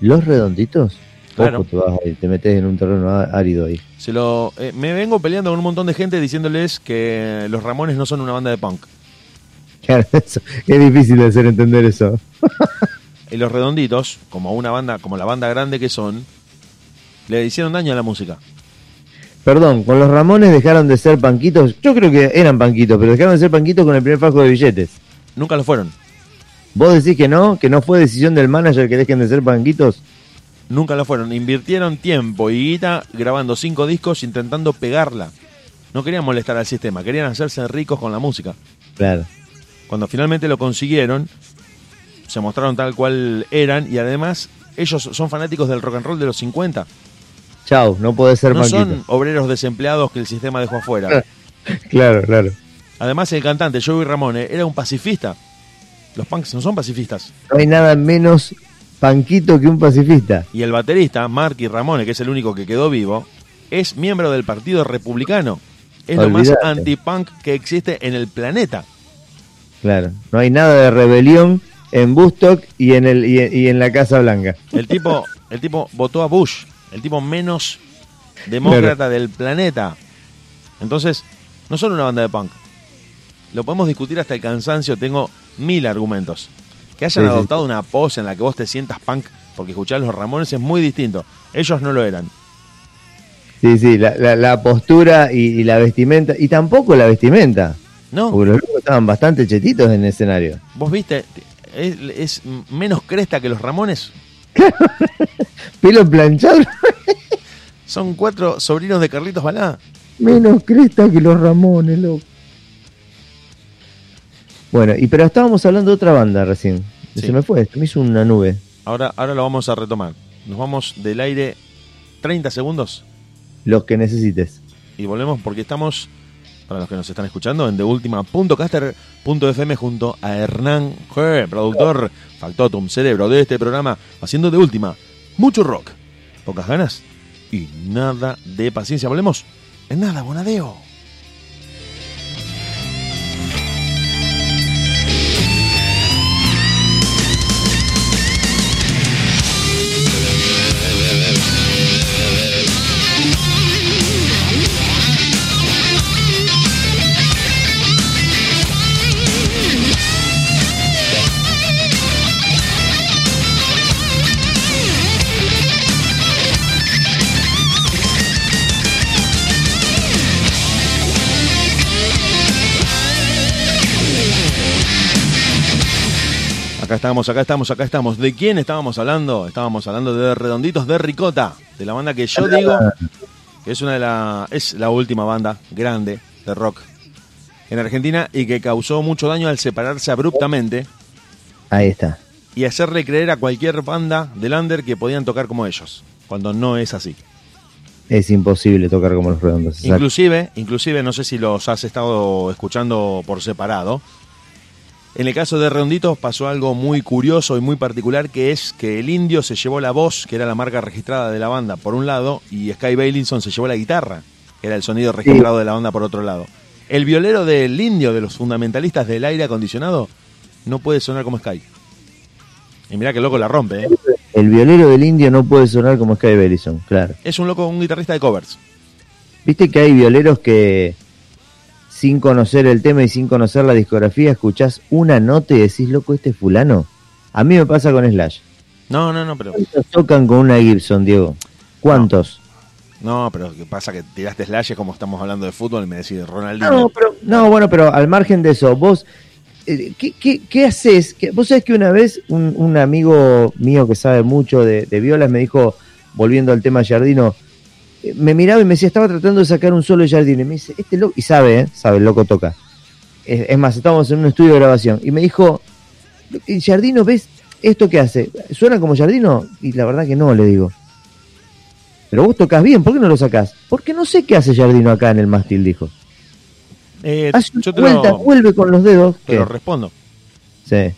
[0.00, 0.96] Los redonditos,
[1.34, 1.64] Claro.
[1.64, 3.80] te, vas ahí, te metes en un terreno árido ahí.
[3.98, 7.96] Se lo, eh, me vengo peleando con un montón de gente diciéndoles que los Ramones
[7.96, 8.86] no son una banda de punk.
[9.84, 12.18] Claro, eso, es difícil de hacer entender eso.
[13.30, 16.24] Y los redonditos, como una banda, como la banda grande que son,
[17.28, 18.38] le hicieron daño a la música.
[19.44, 21.74] Perdón, con los Ramones dejaron de ser panquitos.
[21.82, 24.48] Yo creo que eran panquitos, pero dejaron de ser panquitos con el primer fajo de
[24.48, 24.90] billetes.
[25.36, 25.92] Nunca lo fueron.
[26.74, 27.58] ¿Vos decís que no?
[27.58, 30.00] ¿Que no fue decisión del manager que dejen de ser panquitos?
[30.68, 31.32] Nunca lo fueron.
[31.32, 35.30] Invirtieron tiempo y guita grabando cinco discos intentando pegarla.
[35.92, 38.54] No querían molestar al sistema, querían hacerse ricos con la música.
[38.96, 39.24] Claro.
[39.86, 41.28] Cuando finalmente lo consiguieron,
[42.26, 46.26] se mostraron tal cual eran y además ellos son fanáticos del rock and roll de
[46.26, 46.86] los 50.
[47.66, 51.24] Chau, no podés ser No son obreros desempleados que el sistema dejó afuera.
[51.88, 52.50] Claro, claro.
[52.98, 55.34] Además, el cantante Joey Ramone era un pacifista.
[56.14, 57.32] Los punks no son pacifistas.
[57.50, 58.54] No hay nada menos
[59.00, 60.44] panquito que un pacifista.
[60.52, 63.26] Y el baterista, Marky Ramone, que es el único que quedó vivo,
[63.70, 65.58] es miembro del Partido Republicano.
[66.06, 66.66] Es lo más Olvídate.
[66.66, 68.84] anti-punk que existe en el planeta.
[69.80, 70.12] Claro.
[70.32, 71.62] No hay nada de rebelión
[71.94, 74.56] en Bustock y en, el, y, y en la Casa Blanca.
[74.72, 77.78] El tipo, el tipo votó a Bush, el tipo menos
[78.46, 79.96] demócrata del planeta.
[80.80, 81.22] Entonces,
[81.70, 82.50] no son una banda de punk.
[83.54, 86.48] Lo podemos discutir hasta el cansancio, tengo mil argumentos.
[86.98, 87.32] Que hayan Sí, sí.
[87.32, 89.26] adoptado una pose en la que vos te sientas punk
[89.56, 91.24] porque escuchás los Ramones es muy distinto.
[91.52, 92.28] Ellos no lo eran.
[93.60, 96.34] Sí, sí, la, la- la postura y, y la vestimenta.
[96.36, 97.76] Y tampoco la vestimenta.
[98.12, 100.58] No, Porque los locos estaban bastante chetitos en el escenario.
[100.74, 101.24] vos viste,
[101.76, 104.12] es, es menos cresta que los Ramones.
[105.80, 106.58] Pelo planchado,
[107.86, 109.78] Son cuatro sobrinos de Carlitos Balá.
[110.18, 112.22] menos cresta que los Ramones, loco.
[114.72, 116.84] Bueno, y pero estábamos hablando de otra banda recién.
[117.14, 117.20] Sí.
[117.26, 118.56] Se me fue, se me hizo una nube.
[118.84, 120.14] Ahora, ahora lo vamos a retomar.
[120.46, 121.56] Nos vamos del aire
[122.20, 123.04] 30 segundos
[123.64, 124.60] Los que necesites.
[124.98, 126.08] y volvemos porque estamos,
[126.74, 132.10] para los que nos están escuchando, en TheUltima.caster.fm junto a Hernán G, productor
[132.40, 134.96] Factotum, cerebro de este programa, haciendo de última
[135.36, 135.92] mucho rock,
[136.44, 137.04] pocas ganas
[137.52, 139.08] y nada de paciencia.
[139.08, 139.44] Volvemos
[139.88, 140.74] en nada, Bonadeo.
[176.94, 178.18] Acá estamos, acá estamos, acá estamos.
[178.18, 179.48] ¿De quién estábamos hablando?
[179.48, 182.78] Estábamos hablando de Redonditos de Ricota, de la banda que yo digo
[183.64, 186.82] que es una de la es la última banda grande de rock
[187.68, 190.86] en Argentina y que causó mucho daño al separarse abruptamente
[191.68, 192.18] Ahí está.
[192.54, 196.76] y hacerle creer a cualquier banda del under que podían tocar como ellos, cuando no
[196.76, 197.16] es así.
[198.08, 199.78] Es imposible tocar como los redondos.
[199.78, 199.96] exacto.
[199.96, 204.00] Inclusive, inclusive no sé si los has estado escuchando por separado.
[205.16, 208.98] En el caso de Redonditos pasó algo muy curioso y muy particular que es que
[208.98, 211.94] el indio se llevó la voz, que era la marca registrada de la banda, por
[211.94, 214.22] un lado, y Sky Bailinson se llevó la guitarra,
[214.60, 216.46] que era el sonido registrado de la banda por otro lado.
[216.88, 220.08] El violero del indio, de los fundamentalistas del aire acondicionado,
[220.66, 221.62] no puede sonar como Sky.
[222.90, 223.88] Y mirá que loco la rompe, ¿eh?
[224.32, 227.14] El violero del indio no puede sonar como Sky Bellison, claro.
[227.22, 228.58] Es un loco, un guitarrista de covers.
[229.44, 230.96] Viste que hay violeros que
[232.04, 236.12] sin conocer el tema y sin conocer la discografía escuchás una nota y decís, loco,
[236.12, 236.84] este es fulano.
[237.32, 238.40] A mí me pasa con Slash.
[238.90, 241.34] No, no, no, pero ¿Cuántos tocan con una Gibson, Diego?
[241.80, 242.42] ¿Cuántos?
[243.00, 243.90] No, pero ¿qué pasa?
[243.90, 246.70] Que tiraste slashes como estamos hablando de fútbol y me decís Ronaldinho.
[246.70, 249.06] No, pero, no, bueno, pero al margen de eso, vos,
[249.64, 251.14] eh, ¿qué, qué, qué haces?
[251.14, 255.00] ¿Qué- vos sabés que una vez un, un amigo mío que sabe mucho de, de
[255.00, 255.74] violas me dijo,
[256.12, 257.34] volviendo al tema Jardino,
[258.16, 260.42] me miraba y me decía, estaba tratando de sacar un solo de Jardino.
[260.42, 261.68] Y me dice, este loco, y sabe, ¿eh?
[261.74, 262.54] sabe, el loco toca.
[263.24, 265.00] Es, es más, estábamos en un estudio de grabación.
[265.02, 265.62] Y me dijo,
[266.46, 267.28] "Eh, Jardino, ¿ves
[267.62, 268.30] esto que hace?
[268.52, 269.46] ¿Suena como Jardino?
[269.62, 270.70] Y la verdad que no, le digo.
[272.10, 273.54] Pero vos tocas bien, ¿por qué no lo sacás?
[273.68, 275.88] Porque no sé qué hace Jardino acá en el mástil, dijo.
[277.02, 279.16] Eh, Hace yo te vuelta, lo, vuelve con los dedos.
[279.26, 279.90] te lo respondo.
[280.68, 280.92] Sí.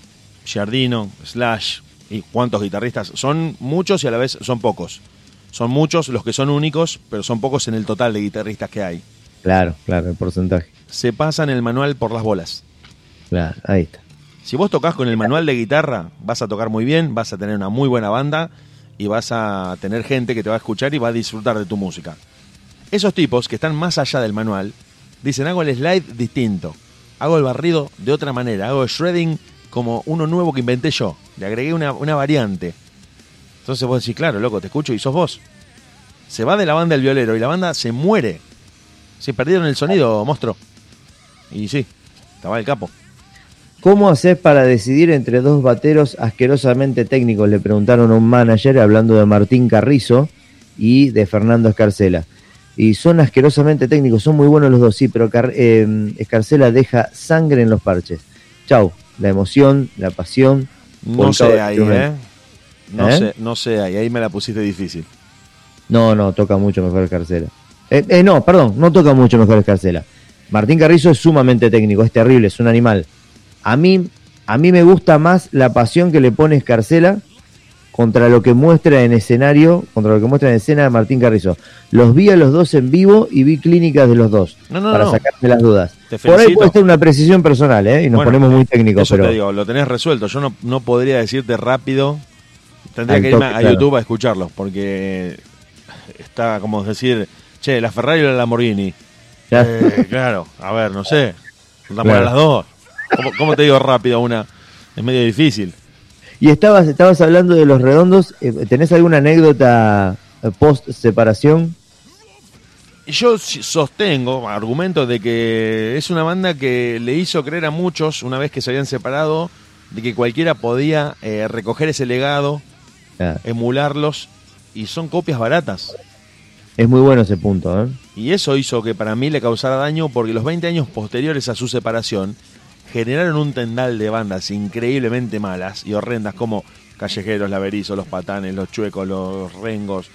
[0.44, 1.78] Giardino, Slash
[2.11, 3.11] y cuántos guitarristas.
[3.14, 5.00] Son muchos y a la vez son pocos.
[5.57, 8.82] Son muchos los que son únicos, pero son pocos en el total de guitarristas que
[8.82, 9.00] hay.
[9.42, 10.66] Claro, claro, el porcentaje.
[10.86, 12.62] Se pasan el manual por las bolas.
[13.30, 14.00] Claro, ahí está.
[14.44, 17.38] Si vos tocas con el manual de guitarra, vas a tocar muy bien, vas a
[17.38, 18.50] tener una muy buena banda
[18.98, 21.64] y vas a tener gente que te va a escuchar y va a disfrutar de
[21.64, 22.18] tu música.
[22.90, 24.74] Esos tipos que están más allá del manual
[25.22, 26.76] dicen hago el slide distinto,
[27.18, 29.38] hago el barrido de otra manera, hago el shredding
[29.70, 32.74] como uno nuevo que inventé yo, le agregué una, una variante.
[33.66, 35.40] Entonces vos decís, claro, loco, te escucho y sos vos.
[36.28, 38.38] Se va de la banda el violero y la banda se muere.
[39.18, 40.56] Se perdieron el sonido, monstruo.
[41.50, 41.84] Y sí,
[42.36, 42.88] estaba el capo.
[43.80, 47.48] ¿Cómo haces para decidir entre dos bateros asquerosamente técnicos?
[47.48, 50.28] Le preguntaron a un manager hablando de Martín Carrizo
[50.78, 52.24] y de Fernando Escarcela.
[52.76, 57.10] Y son asquerosamente técnicos, son muy buenos los dos, sí, pero Car- eh, Escarcela deja
[57.12, 58.20] sangre en los parches.
[58.68, 60.68] Chau, la emoción, la pasión.
[61.04, 62.12] No sé cada ahí, ¿eh?
[62.93, 63.18] No ¿Eh?
[63.18, 65.05] sé, no sé ahí, ahí me la pusiste difícil.
[65.89, 67.47] No, no, toca mucho mejor Escarcela.
[67.91, 70.05] Eh, eh, no, perdón, no toca mucho mejor Escarcela.
[70.51, 73.07] Martín Carrizo es sumamente técnico, es terrible, es un animal.
[73.62, 74.09] A mí
[74.47, 77.18] a mí me gusta más la pasión que le pone Escarcela
[77.91, 81.57] contra lo que muestra en escenario, contra lo que muestra en escena Martín Carrizo.
[81.91, 84.93] Los vi a los dos en vivo y vi clínicas de los dos No, no,
[84.93, 85.11] para no.
[85.11, 85.95] sacarme las dudas.
[86.11, 88.05] Te Por ahí puede ser una precisión personal, ¿eh?
[88.05, 90.26] Y nos Bueno, ponemos muy técnicos, Eso pero te digo, lo tenés resuelto.
[90.26, 92.18] Yo no, no podría decirte rápido.
[92.97, 93.70] Tendría que irme toque, a claro.
[93.74, 95.38] YouTube a escucharlos, porque
[96.18, 97.28] está como decir,
[97.61, 98.92] che, la Ferrari o la Lamborghini.
[99.51, 101.34] Eh, claro, a ver, no sé.
[101.86, 102.14] Claro.
[102.14, 102.66] a las dos.
[103.14, 104.47] ¿Cómo, cómo te digo rápido una?
[104.97, 105.72] Es medio difícil.
[106.40, 108.34] Y estabas, estabas hablando de los redondos.
[108.40, 110.16] eh, ¿Tenés alguna anécdota
[110.59, 111.76] post separación?
[113.07, 118.38] Yo sostengo, argumento de que es una banda que le hizo creer a muchos, una
[118.38, 119.49] vez que se habían separado,
[119.92, 122.61] de que cualquiera podía eh, recoger ese legado,
[123.44, 124.28] emularlos,
[124.74, 125.94] y son copias baratas.
[126.76, 127.88] Es muy bueno ese punto, ¿eh?
[128.14, 131.54] Y eso hizo que para mí le causara daño porque los 20 años posteriores a
[131.54, 132.36] su separación
[132.92, 136.64] generaron un tendal de bandas increíblemente malas y horrendas como
[136.98, 140.08] Callejeros, La Berizo, Los Patanes, Los Chuecos, Los Rengos,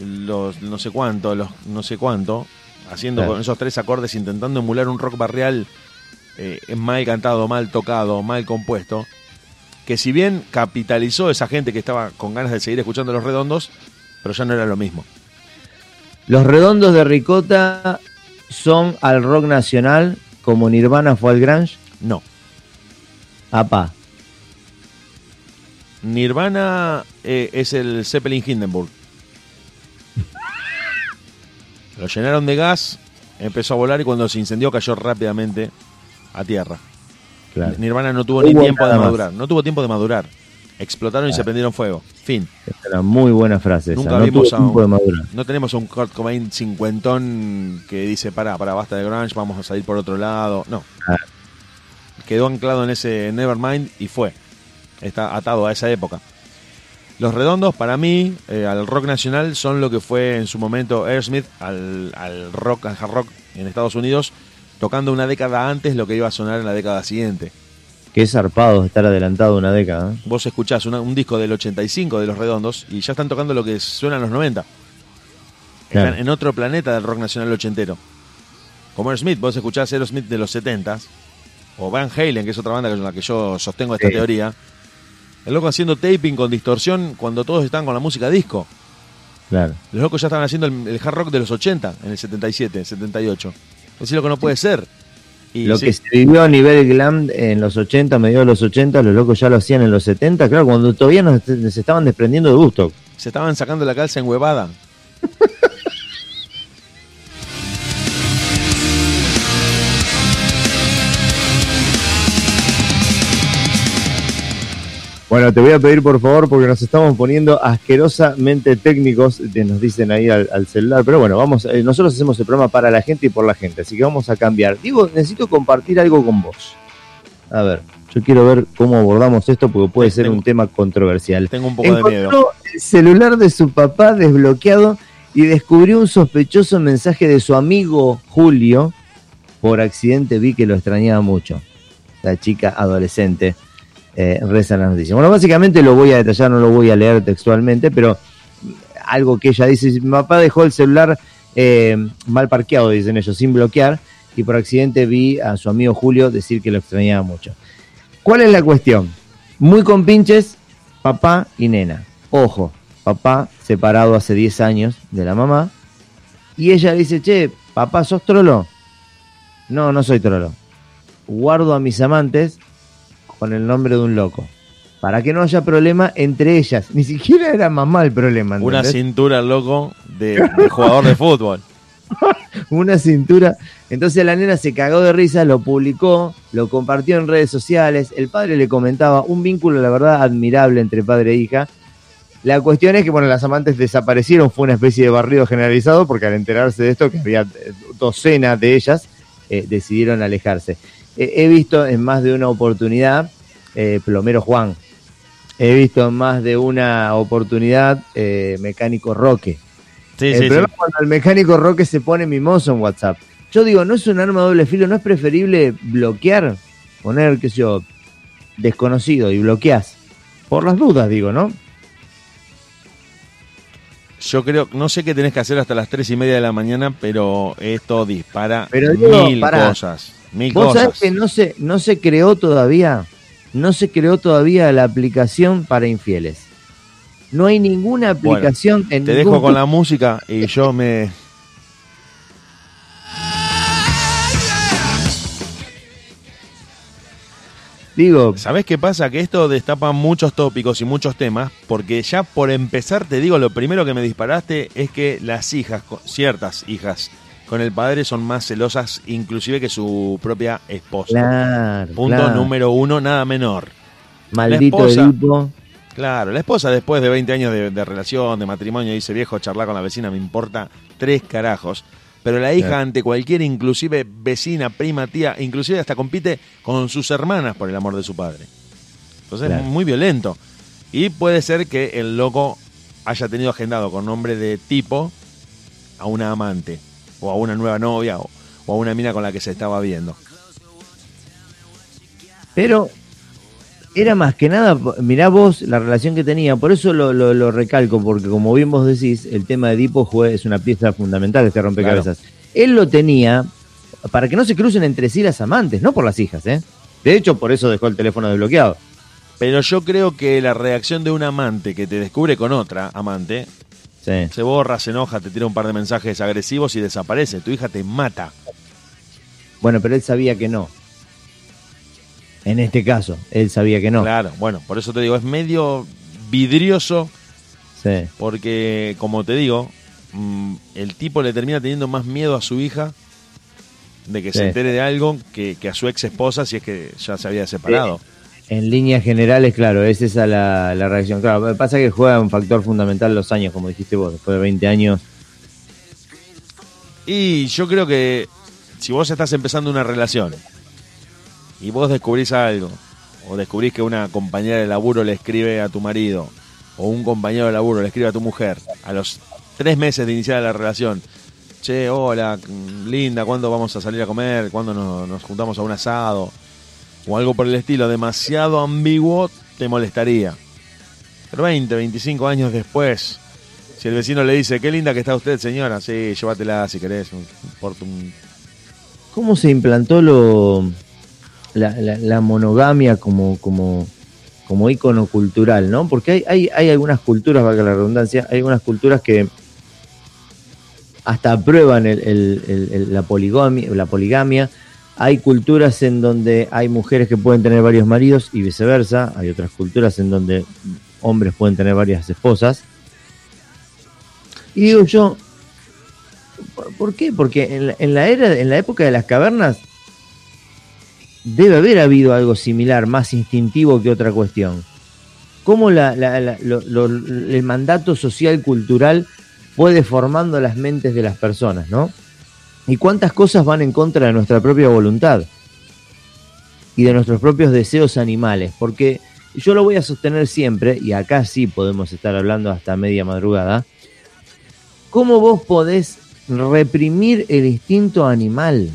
[0.00, 2.46] los no sé cuánto, los no sé cuánto,
[2.90, 3.32] haciendo Claro.
[3.32, 5.66] con esos tres acordes intentando emular un rock barrial
[6.38, 9.06] eh, mal cantado, mal tocado, mal compuesto,
[9.86, 13.70] que si bien capitalizó esa gente que estaba con ganas de seguir escuchando Los Redondos,
[14.22, 15.04] pero ya no era lo mismo.
[16.26, 18.00] Los redondos de Ricota
[18.48, 21.76] son al rock nacional como Nirvana fue al grunge.
[22.00, 22.22] No.
[23.50, 23.92] Apa,
[26.04, 28.88] Nirvana eh, es el Zeppelin Hindenburg.
[31.98, 32.98] Lo llenaron de gas,
[33.38, 35.70] empezó a volar y cuando se incendió cayó rápidamente
[36.34, 36.78] a tierra.
[37.54, 37.74] Claro.
[37.78, 39.00] Nirvana no tuvo ni tiempo de más.
[39.04, 40.26] madurar, no tuvo tiempo de madurar.
[40.78, 42.02] Explotaron y se prendieron fuego.
[42.24, 42.48] Fin.
[42.66, 44.00] Es una muy buena frase esa.
[44.02, 45.24] Nunca no vimos a un- madurar.
[45.32, 49.56] No tenemos a un Kurt Cobain cincuentón que dice, para, para, basta de grunge, vamos
[49.56, 50.64] a salir por otro lado.
[50.68, 50.82] No.
[52.26, 54.32] Quedó anclado en ese Nevermind y fue.
[55.00, 56.20] Está atado a esa época.
[57.20, 61.04] Los redondos, para mí, eh, al rock nacional, son lo que fue en su momento
[61.04, 64.32] Aerosmith al, al rock, al hard rock en Estados Unidos,
[64.84, 67.50] tocando una década antes lo que iba a sonar en la década siguiente.
[68.12, 70.12] Qué zarpado estar adelantado una década.
[70.12, 70.16] ¿eh?
[70.26, 73.64] Vos escuchás una- un disco del 85 de Los Redondos y ya están tocando lo
[73.64, 74.64] que suena en los 90.
[75.88, 76.08] Claro.
[76.08, 77.96] Están en otro planeta del rock nacional ochentero.
[78.94, 80.98] Como Aerosmith, vos escuchás Aerosmith de los 70
[81.78, 84.12] o Van Halen, que es otra banda con la que yo sostengo esta Sí.
[84.12, 84.52] teoría.
[85.46, 88.66] El loco haciendo taping con distorsión cuando todos están con la música disco.
[89.48, 89.74] Claro.
[89.92, 92.84] Los locos ya estaban haciendo el, el hard rock de los 80, en el 77,
[92.84, 93.52] 78.
[94.00, 94.84] Es lo que no puede ser.
[95.52, 98.62] Y lo sí, que se vivió a nivel glam en los 80, mediados de los
[98.62, 102.04] 80, los locos ya lo hacían en los 70, claro, cuando todavía nos, se estaban
[102.04, 102.92] desprendiendo de gusto.
[103.16, 104.68] se estaban sacando la calza en huevada.
[115.34, 119.80] Bueno, te voy a pedir por favor, porque nos estamos poniendo asquerosamente técnicos, te- nos
[119.80, 123.02] dicen ahí al, al celular, pero bueno, vamos, eh, nosotros hacemos el programa para la
[123.02, 124.78] gente y por la gente, así que vamos a cambiar.
[124.80, 126.76] Digo, necesito compartir algo con vos.
[127.50, 127.80] A ver,
[128.14, 131.48] yo quiero ver cómo abordamos esto, porque puede ser Tengo- un tema controversial.
[131.50, 132.26] Tengo un poco de miedo.
[132.28, 134.98] Encontró el celular de su papá desbloqueado
[135.34, 138.92] y descubrió un sospechoso mensaje de su amigo Julio.
[139.60, 141.60] Por accidente vi que lo extrañaba mucho.
[142.22, 143.56] La chica adolescente
[144.16, 145.14] eh, reza la noticia.
[145.14, 148.16] Bueno, básicamente lo voy a detallar, no lo voy a leer textualmente, pero
[149.04, 151.18] algo que ella dice, mi papá dejó el celular
[151.56, 151.96] eh,
[152.26, 153.98] mal parqueado, dicen ellos, sin bloquear,
[154.36, 157.54] y por accidente vi a su amigo Julio decir que lo extrañaba mucho.
[158.22, 159.10] ¿Cuál es la cuestión?
[159.58, 160.56] Muy compinches,
[161.02, 162.04] papá y nena.
[162.30, 162.72] Ojo,
[163.04, 165.70] papá separado hace 10 años de la mamá,
[166.56, 168.66] y ella dice, che, papá, ¿sos trolo?
[169.68, 170.52] No, no soy trolo.
[171.26, 172.58] Guardo a mis amantes
[173.38, 174.46] con el nombre de un loco.
[175.00, 176.86] Para que no haya problema entre ellas.
[176.94, 178.56] Ni siquiera era mamá el problema.
[178.56, 178.92] Una ¿entendés?
[178.92, 181.60] cintura, loco, de, de jugador de fútbol.
[182.70, 183.56] una cintura.
[183.90, 188.14] Entonces la nena se cagó de risa, lo publicó, lo compartió en redes sociales.
[188.16, 191.68] El padre le comentaba un vínculo, la verdad, admirable entre padre e hija.
[192.42, 196.26] La cuestión es que, bueno, las amantes desaparecieron, fue una especie de barrido generalizado, porque
[196.26, 199.08] al enterarse de esto, que había eh, docenas de ellas,
[199.48, 200.76] eh, decidieron alejarse.
[201.16, 203.30] Eh, he visto en más de una oportunidad,
[203.74, 204.76] eh, Plomero Juan,
[205.58, 209.58] he visto en más de una oportunidad, eh, Mecánico Roque.
[210.18, 210.46] Sí, el sí, sí.
[210.46, 213.18] problema es cuando el mecánico Roque se pone mimoso en WhatsApp.
[213.52, 214.86] Yo digo, ¿no es un arma de doble filo?
[214.86, 216.56] ¿No es preferible bloquear?
[217.02, 217.82] Poner, qué sé yo,
[218.56, 219.96] desconocido y bloqueás.
[220.48, 221.52] Por las dudas, digo, ¿no?
[224.20, 226.52] Yo creo, no sé qué tenés que hacer hasta las tres y media de la
[226.52, 230.12] mañana, pero esto dispara Pero digo, mil cosas.
[230.34, 230.82] Mil ¿Vos cosas.
[230.82, 233.06] sabés que no se, no se creó todavía
[233.54, 236.40] no se creó todavía la aplicación para infieles.
[237.30, 241.10] No hay ninguna Bueno, aplicación en Te ningún dejo con la música y yo me...
[247.96, 249.08] Digo, ¿Sabés qué pasa?
[249.08, 253.50] Que esto destapa muchos tópicos y muchos temas, porque ya por empezar te digo, lo
[253.50, 257.12] primero que me disparaste es que las hijas, ciertas hijas,
[257.48, 261.12] con el padre son más celosas inclusive que su propia esposa.
[261.12, 262.34] claro, Punto claro.
[262.34, 263.68] número uno, nada menor.
[264.30, 265.04] Maldito la esposa.
[265.10, 265.50] Edipo.
[265.94, 269.66] Claro, la esposa después de 20 años de, de relación, de matrimonio, dice viejo, charlar
[269.66, 270.68] con la vecina me importa
[270.98, 271.84] tres carajos.
[272.24, 272.82] Pero la hija Claro.
[272.82, 277.94] ante cualquier, inclusive vecina, prima, tía, inclusive hasta compite con sus hermanas por el amor
[277.94, 278.46] de su padre.
[279.24, 280.36] Entonces es muy violento.
[280.90, 282.56] Y puede ser que el loco
[283.04, 285.12] haya tenido agendado con nombre de tipo
[285.98, 286.80] a una amante,
[287.24, 288.28] o a una nueva novia, o,
[288.66, 290.16] o a una mina con la que se estaba viendo.
[292.54, 292.88] Pero
[293.96, 297.50] era más que nada, mirá vos la relación que tenía, por eso lo, lo- lo
[297.50, 301.44] recalco, porque como bien vos decís, el tema de Edipo fue, es una pieza fundamental
[301.44, 302.18] de este rompecabezas.
[302.54, 303.44] Él lo tenía
[304.10, 306.60] para que no se crucen entre sí las amantes, no por las hijas, ¿eh?
[307.04, 308.76] De hecho, por eso dejó el teléfono desbloqueado.
[309.38, 313.46] Pero yo creo que la reacción de un amante que te descubre con otra amante
[314.04, 314.28] Sí.
[314.34, 317.40] se borra, se enoja, te tira un par de mensajes agresivos y desaparece.
[317.40, 318.32] Tu hija te mata.
[319.62, 320.68] Bueno, pero él sabía que no.
[322.44, 324.02] En este caso, él sabía que no.
[324.02, 325.86] Claro, bueno, por eso te digo, es medio
[326.30, 327.08] vidrioso
[327.82, 328.06] Sí.
[328.18, 329.70] porque, como te digo,
[330.12, 332.92] mm, el tipo le termina teniendo más miedo a su hija
[334.06, 334.38] de que Sí.
[334.40, 337.26] se entere de algo que, que a su ex esposa si es que ya se
[337.28, 338.00] había separado.
[338.48, 341.20] En líneas generales, claro, es esa la, la reacción.
[341.20, 344.66] Claro, pasa que juega un factor fundamental los años, como dijiste vos, después de 20
[344.66, 345.00] años.
[347.06, 348.28] Y yo creo que
[348.78, 350.34] si vos estás empezando una relación
[351.60, 352.70] y vos descubrís algo,
[353.28, 356.28] o descubrís que una compañera de laburo le escribe a tu marido,
[356.76, 359.20] o un compañero de laburo le escribe a tu mujer, a los
[359.56, 361.00] tres meses de iniciar la relación,
[361.62, 364.50] che, hola, mm, linda, ¿cuándo vamos a salir a comer?
[364.50, 366.30] ¿Cuándo nos, nos juntamos a un asado?
[367.06, 370.34] O algo por el estilo, demasiado ambiguo, te molestaría.
[371.30, 373.18] Pero 20, 25 años después,
[373.78, 377.08] si el vecino le dice, qué linda que está usted, señora, sí, llévatela si querés,
[377.12, 378.12] un-.
[379.14, 380.64] ¿Cómo se implantó lo,
[381.54, 383.86] la, monogamia como, como,
[384.48, 385.88] como ícono cultural, no?
[385.88, 389.28] Porque hay, hay, hay algunas culturas, valga la redundancia, hay algunas culturas que
[391.04, 394.50] hasta aprueban el- la, poligamia, la poligamia.
[394.96, 399.12] Hay culturas en donde hay mujeres que pueden tener varios maridos y viceversa.
[399.16, 400.44] Hay otras culturas en donde
[401.00, 402.60] hombres pueden tener varias esposas.
[404.54, 405.16] Y digo yo,
[406.54, 407.12] ¿por- ¿por qué?
[407.12, 409.58] Porque en la, en la era, en la época de las cavernas
[411.24, 414.62] debe haber habido algo similar, más instintivo que otra cuestión.
[415.42, 419.06] ¿Cómo la- la- lo- lo- el mandato social cultural
[419.56, 421.90] puede formando las mentes de las personas, ¿no?
[422.66, 425.24] Y cuántas cosas van en contra de nuestra propia voluntad
[426.76, 429.00] y de nuestros propios deseos animales, porque
[429.34, 433.64] yo lo voy a sostener siempre, y acá sí podemos estar hablando hasta media madrugada,
[434.90, 435.98] ¿cómo vos podés
[436.28, 438.70] reprimir el instinto animal?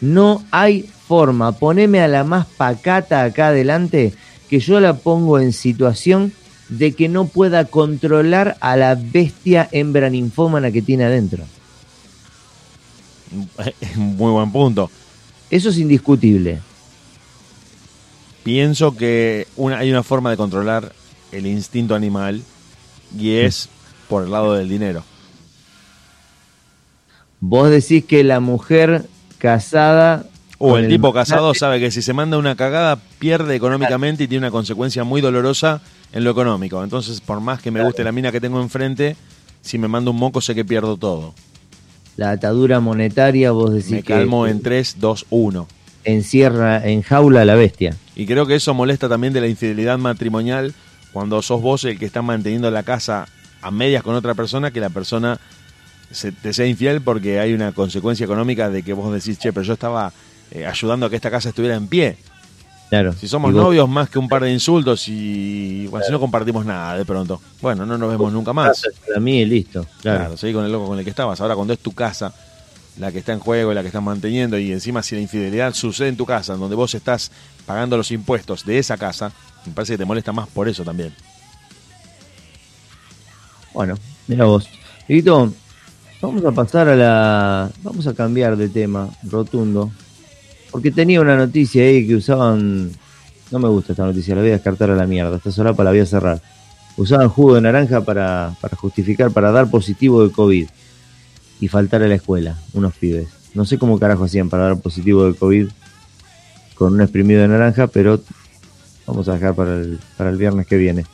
[0.00, 4.14] No hay forma, poneme a la más pacata acá adelante,
[4.48, 6.32] que yo la pongo en situación
[6.68, 11.44] de que no pueda controlar a la bestia hembra ninfómana que tiene adentro.
[13.96, 14.90] Muy buen punto.
[15.50, 16.60] Eso es indiscutible.
[18.42, 20.92] Pienso que una, hay una forma de controlar
[21.32, 22.42] el instinto animal
[23.18, 23.68] y es
[24.08, 25.02] por el lado del dinero.
[27.40, 29.06] Vos decís que la mujer
[29.38, 30.26] casada...
[30.58, 34.28] O con el tipo casado sabe que si se manda una cagada pierde económicamente y
[34.28, 36.82] tiene una consecuencia muy dolorosa en lo económico.
[36.82, 39.16] Entonces, por más que me guste la mina que tengo enfrente,
[39.60, 41.34] si me mando un moco sé que pierdo todo.
[42.16, 45.68] La atadura monetaria, vos decís Me que calmo en 3, 2, 1.
[46.04, 47.94] encierra, enjaula a la bestia.
[48.14, 50.74] Y creo que eso molesta también de la infidelidad matrimonial
[51.12, 53.26] cuando sos vos el que está manteniendo la casa
[53.62, 55.40] a medias con otra persona, que la persona
[56.10, 59.64] se, te sea infiel porque hay una consecuencia económica de que vos decís, che, pero
[59.64, 60.12] yo estaba
[60.50, 62.16] eh, ayudando a que esta casa estuviera en pie.
[62.88, 63.12] Claro.
[63.14, 66.64] Si somos vos- novios, más que un par de insultos y bueno, si no compartimos
[66.64, 67.40] nada de pronto.
[67.60, 68.82] Bueno, no nos vemos nunca más.
[69.06, 69.84] Para mí, listo.
[70.02, 70.18] Claro.
[70.20, 71.40] Claro, seguí con el loco con el que estabas.
[71.40, 72.32] Ahora cuando es tu casa
[72.98, 76.08] la que está en juego, la que estás manteniendo y encima si la infidelidad sucede
[76.08, 77.30] en tu casa, en donde vos estás
[77.66, 79.32] pagando los impuestos de esa casa,
[79.66, 81.12] me parece que te molesta más por eso también.
[83.74, 83.94] Bueno,
[84.28, 84.68] mira vos.
[85.08, 85.52] Vito,
[86.20, 87.70] vamos a pasar a la.
[87.82, 89.90] Vamos a cambiar de tema, rotundo.
[90.76, 92.90] Porque tenía una noticia ahí que usaban
[93.50, 95.38] No me gusta esta noticia, la voy a descartar a la mierda.
[95.38, 96.42] Esta solapa la voy a cerrar.
[96.98, 100.68] Usaban jugo de naranja para, justificar, para dar positivo de COVID
[101.60, 103.26] y faltar a la escuela, unos pibes.
[103.54, 105.68] No sé cómo carajo hacían para dar positivo de COVID
[106.74, 108.20] con un exprimido de naranja, pero
[109.06, 111.06] vamos a dejar para el, para el viernes que viene.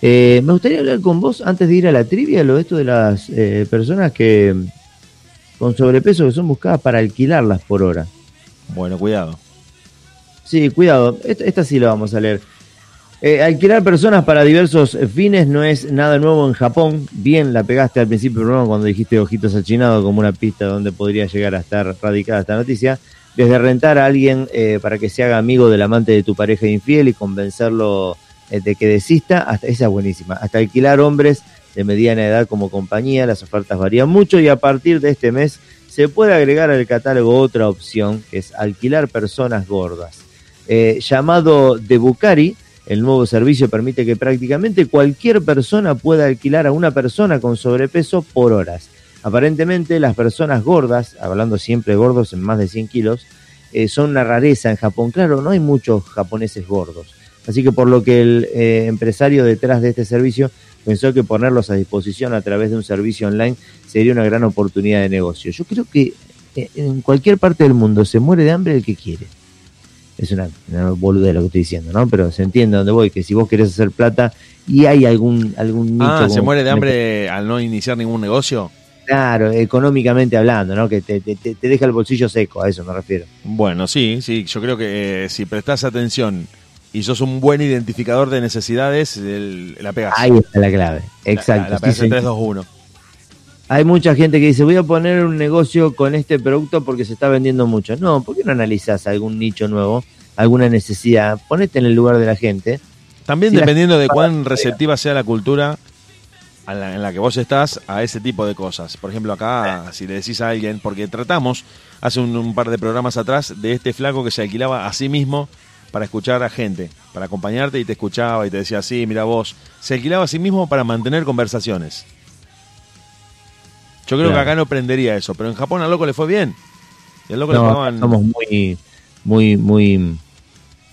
[0.00, 2.76] Eh, me gustaría hablar con vos antes de ir a la trivia, lo de esto
[2.78, 4.56] de las eh, personas que
[5.58, 8.06] con sobrepeso que son buscadas para alquilarlas por hora.
[8.74, 9.38] Bueno, cuidado.
[10.44, 12.40] Sí, cuidado, esta, sí la vamos a leer.
[13.20, 17.06] Eh, alquilar personas para diversos fines no es nada nuevo en Japón.
[17.12, 21.26] Bien la pegaste al principio del cuando dijiste ojitos achinados como una pista donde podría
[21.26, 22.98] llegar a estar radicada esta noticia.
[23.36, 26.66] Desde rentar a alguien eh, para que se haga amigo del amante de tu pareja
[26.66, 28.16] infiel y convencerlo
[28.50, 30.34] eh, de que desista, hasta esa es buenísima.
[30.34, 31.42] Hasta alquilar hombres
[31.74, 35.60] de mediana edad como compañía, las ofertas varían mucho y a partir de este mes
[35.98, 40.20] se puede agregar al catálogo otra opción que es alquilar personas gordas.
[40.68, 46.70] Eh, llamado de Bucari, el nuevo servicio permite que prácticamente cualquier persona pueda alquilar a
[46.70, 48.90] una persona con sobrepeso por horas.
[49.24, 53.26] Aparentemente las personas gordas, hablando siempre de gordos en más de 100 kilos,
[53.72, 55.10] eh, son una rareza en Japón.
[55.10, 57.12] Claro, no hay muchos japoneses gordos.
[57.48, 60.52] Así que por lo que el eh, empresario detrás de este servicio
[60.84, 63.56] pensó que ponerlos a disposición a través de un servicio online
[63.86, 65.50] sería una gran oportunidad de negocio.
[65.50, 66.12] Yo creo que
[66.56, 69.26] eh, en cualquier parte del mundo se muere de hambre el que quiere.
[70.16, 72.08] Es una, una boludez lo que estoy diciendo, ¿no?
[72.08, 74.32] Pero se entiende a dónde voy, que si vos querés hacer plata
[74.66, 76.04] y hay algún, algún nicho...
[76.10, 78.70] Ah, se muere de hambre al no iniciar ningún negocio.
[79.06, 80.88] Claro, económicamente hablando, ¿no?
[80.88, 83.24] Que te, te- te- te deja el bolsillo seco, a eso me refiero.
[83.44, 86.46] Bueno, sí, sí, yo creo que eh, si prestás atención
[86.92, 90.14] y sos un buen identificador de necesidades, el- la pegas.
[90.16, 91.02] Ahí está la clave.
[91.24, 91.62] Exacto.
[91.64, 92.10] La, la sí, pegas en señor.
[92.18, 92.64] 3, 2, 1.
[93.70, 97.12] Hay mucha gente que dice, voy a poner un negocio con este producto porque se
[97.12, 97.96] está vendiendo mucho.
[97.96, 100.02] No, ¿por qué no analizás algún nicho nuevo,
[100.36, 101.38] alguna necesidad?
[101.48, 102.80] Ponete en el lugar de la gente.
[103.26, 105.78] También dependiendo de cuán receptiva sea la cultura
[106.66, 108.96] la- en la que vos estás a ese tipo de cosas.
[108.96, 111.64] Por ejemplo, acá, si le decís a alguien, porque tratamos
[112.00, 115.10] hace un, un par de programas atrás de este flaco que se alquilaba a sí
[115.10, 115.48] mismo
[115.90, 119.54] para escuchar a gente, para acompañarte y te escuchaba y te decía, sí, mira vos,
[119.80, 122.04] se alquilaba a sí mismo para mantener conversaciones.
[124.06, 124.34] Yo creo Claro.
[124.34, 126.54] que acá no prendería eso, pero en Japón al loco le fue bien.
[127.28, 127.98] Y al loco le pagaban...
[128.00, 128.78] somos muy,
[129.24, 130.18] muy, muy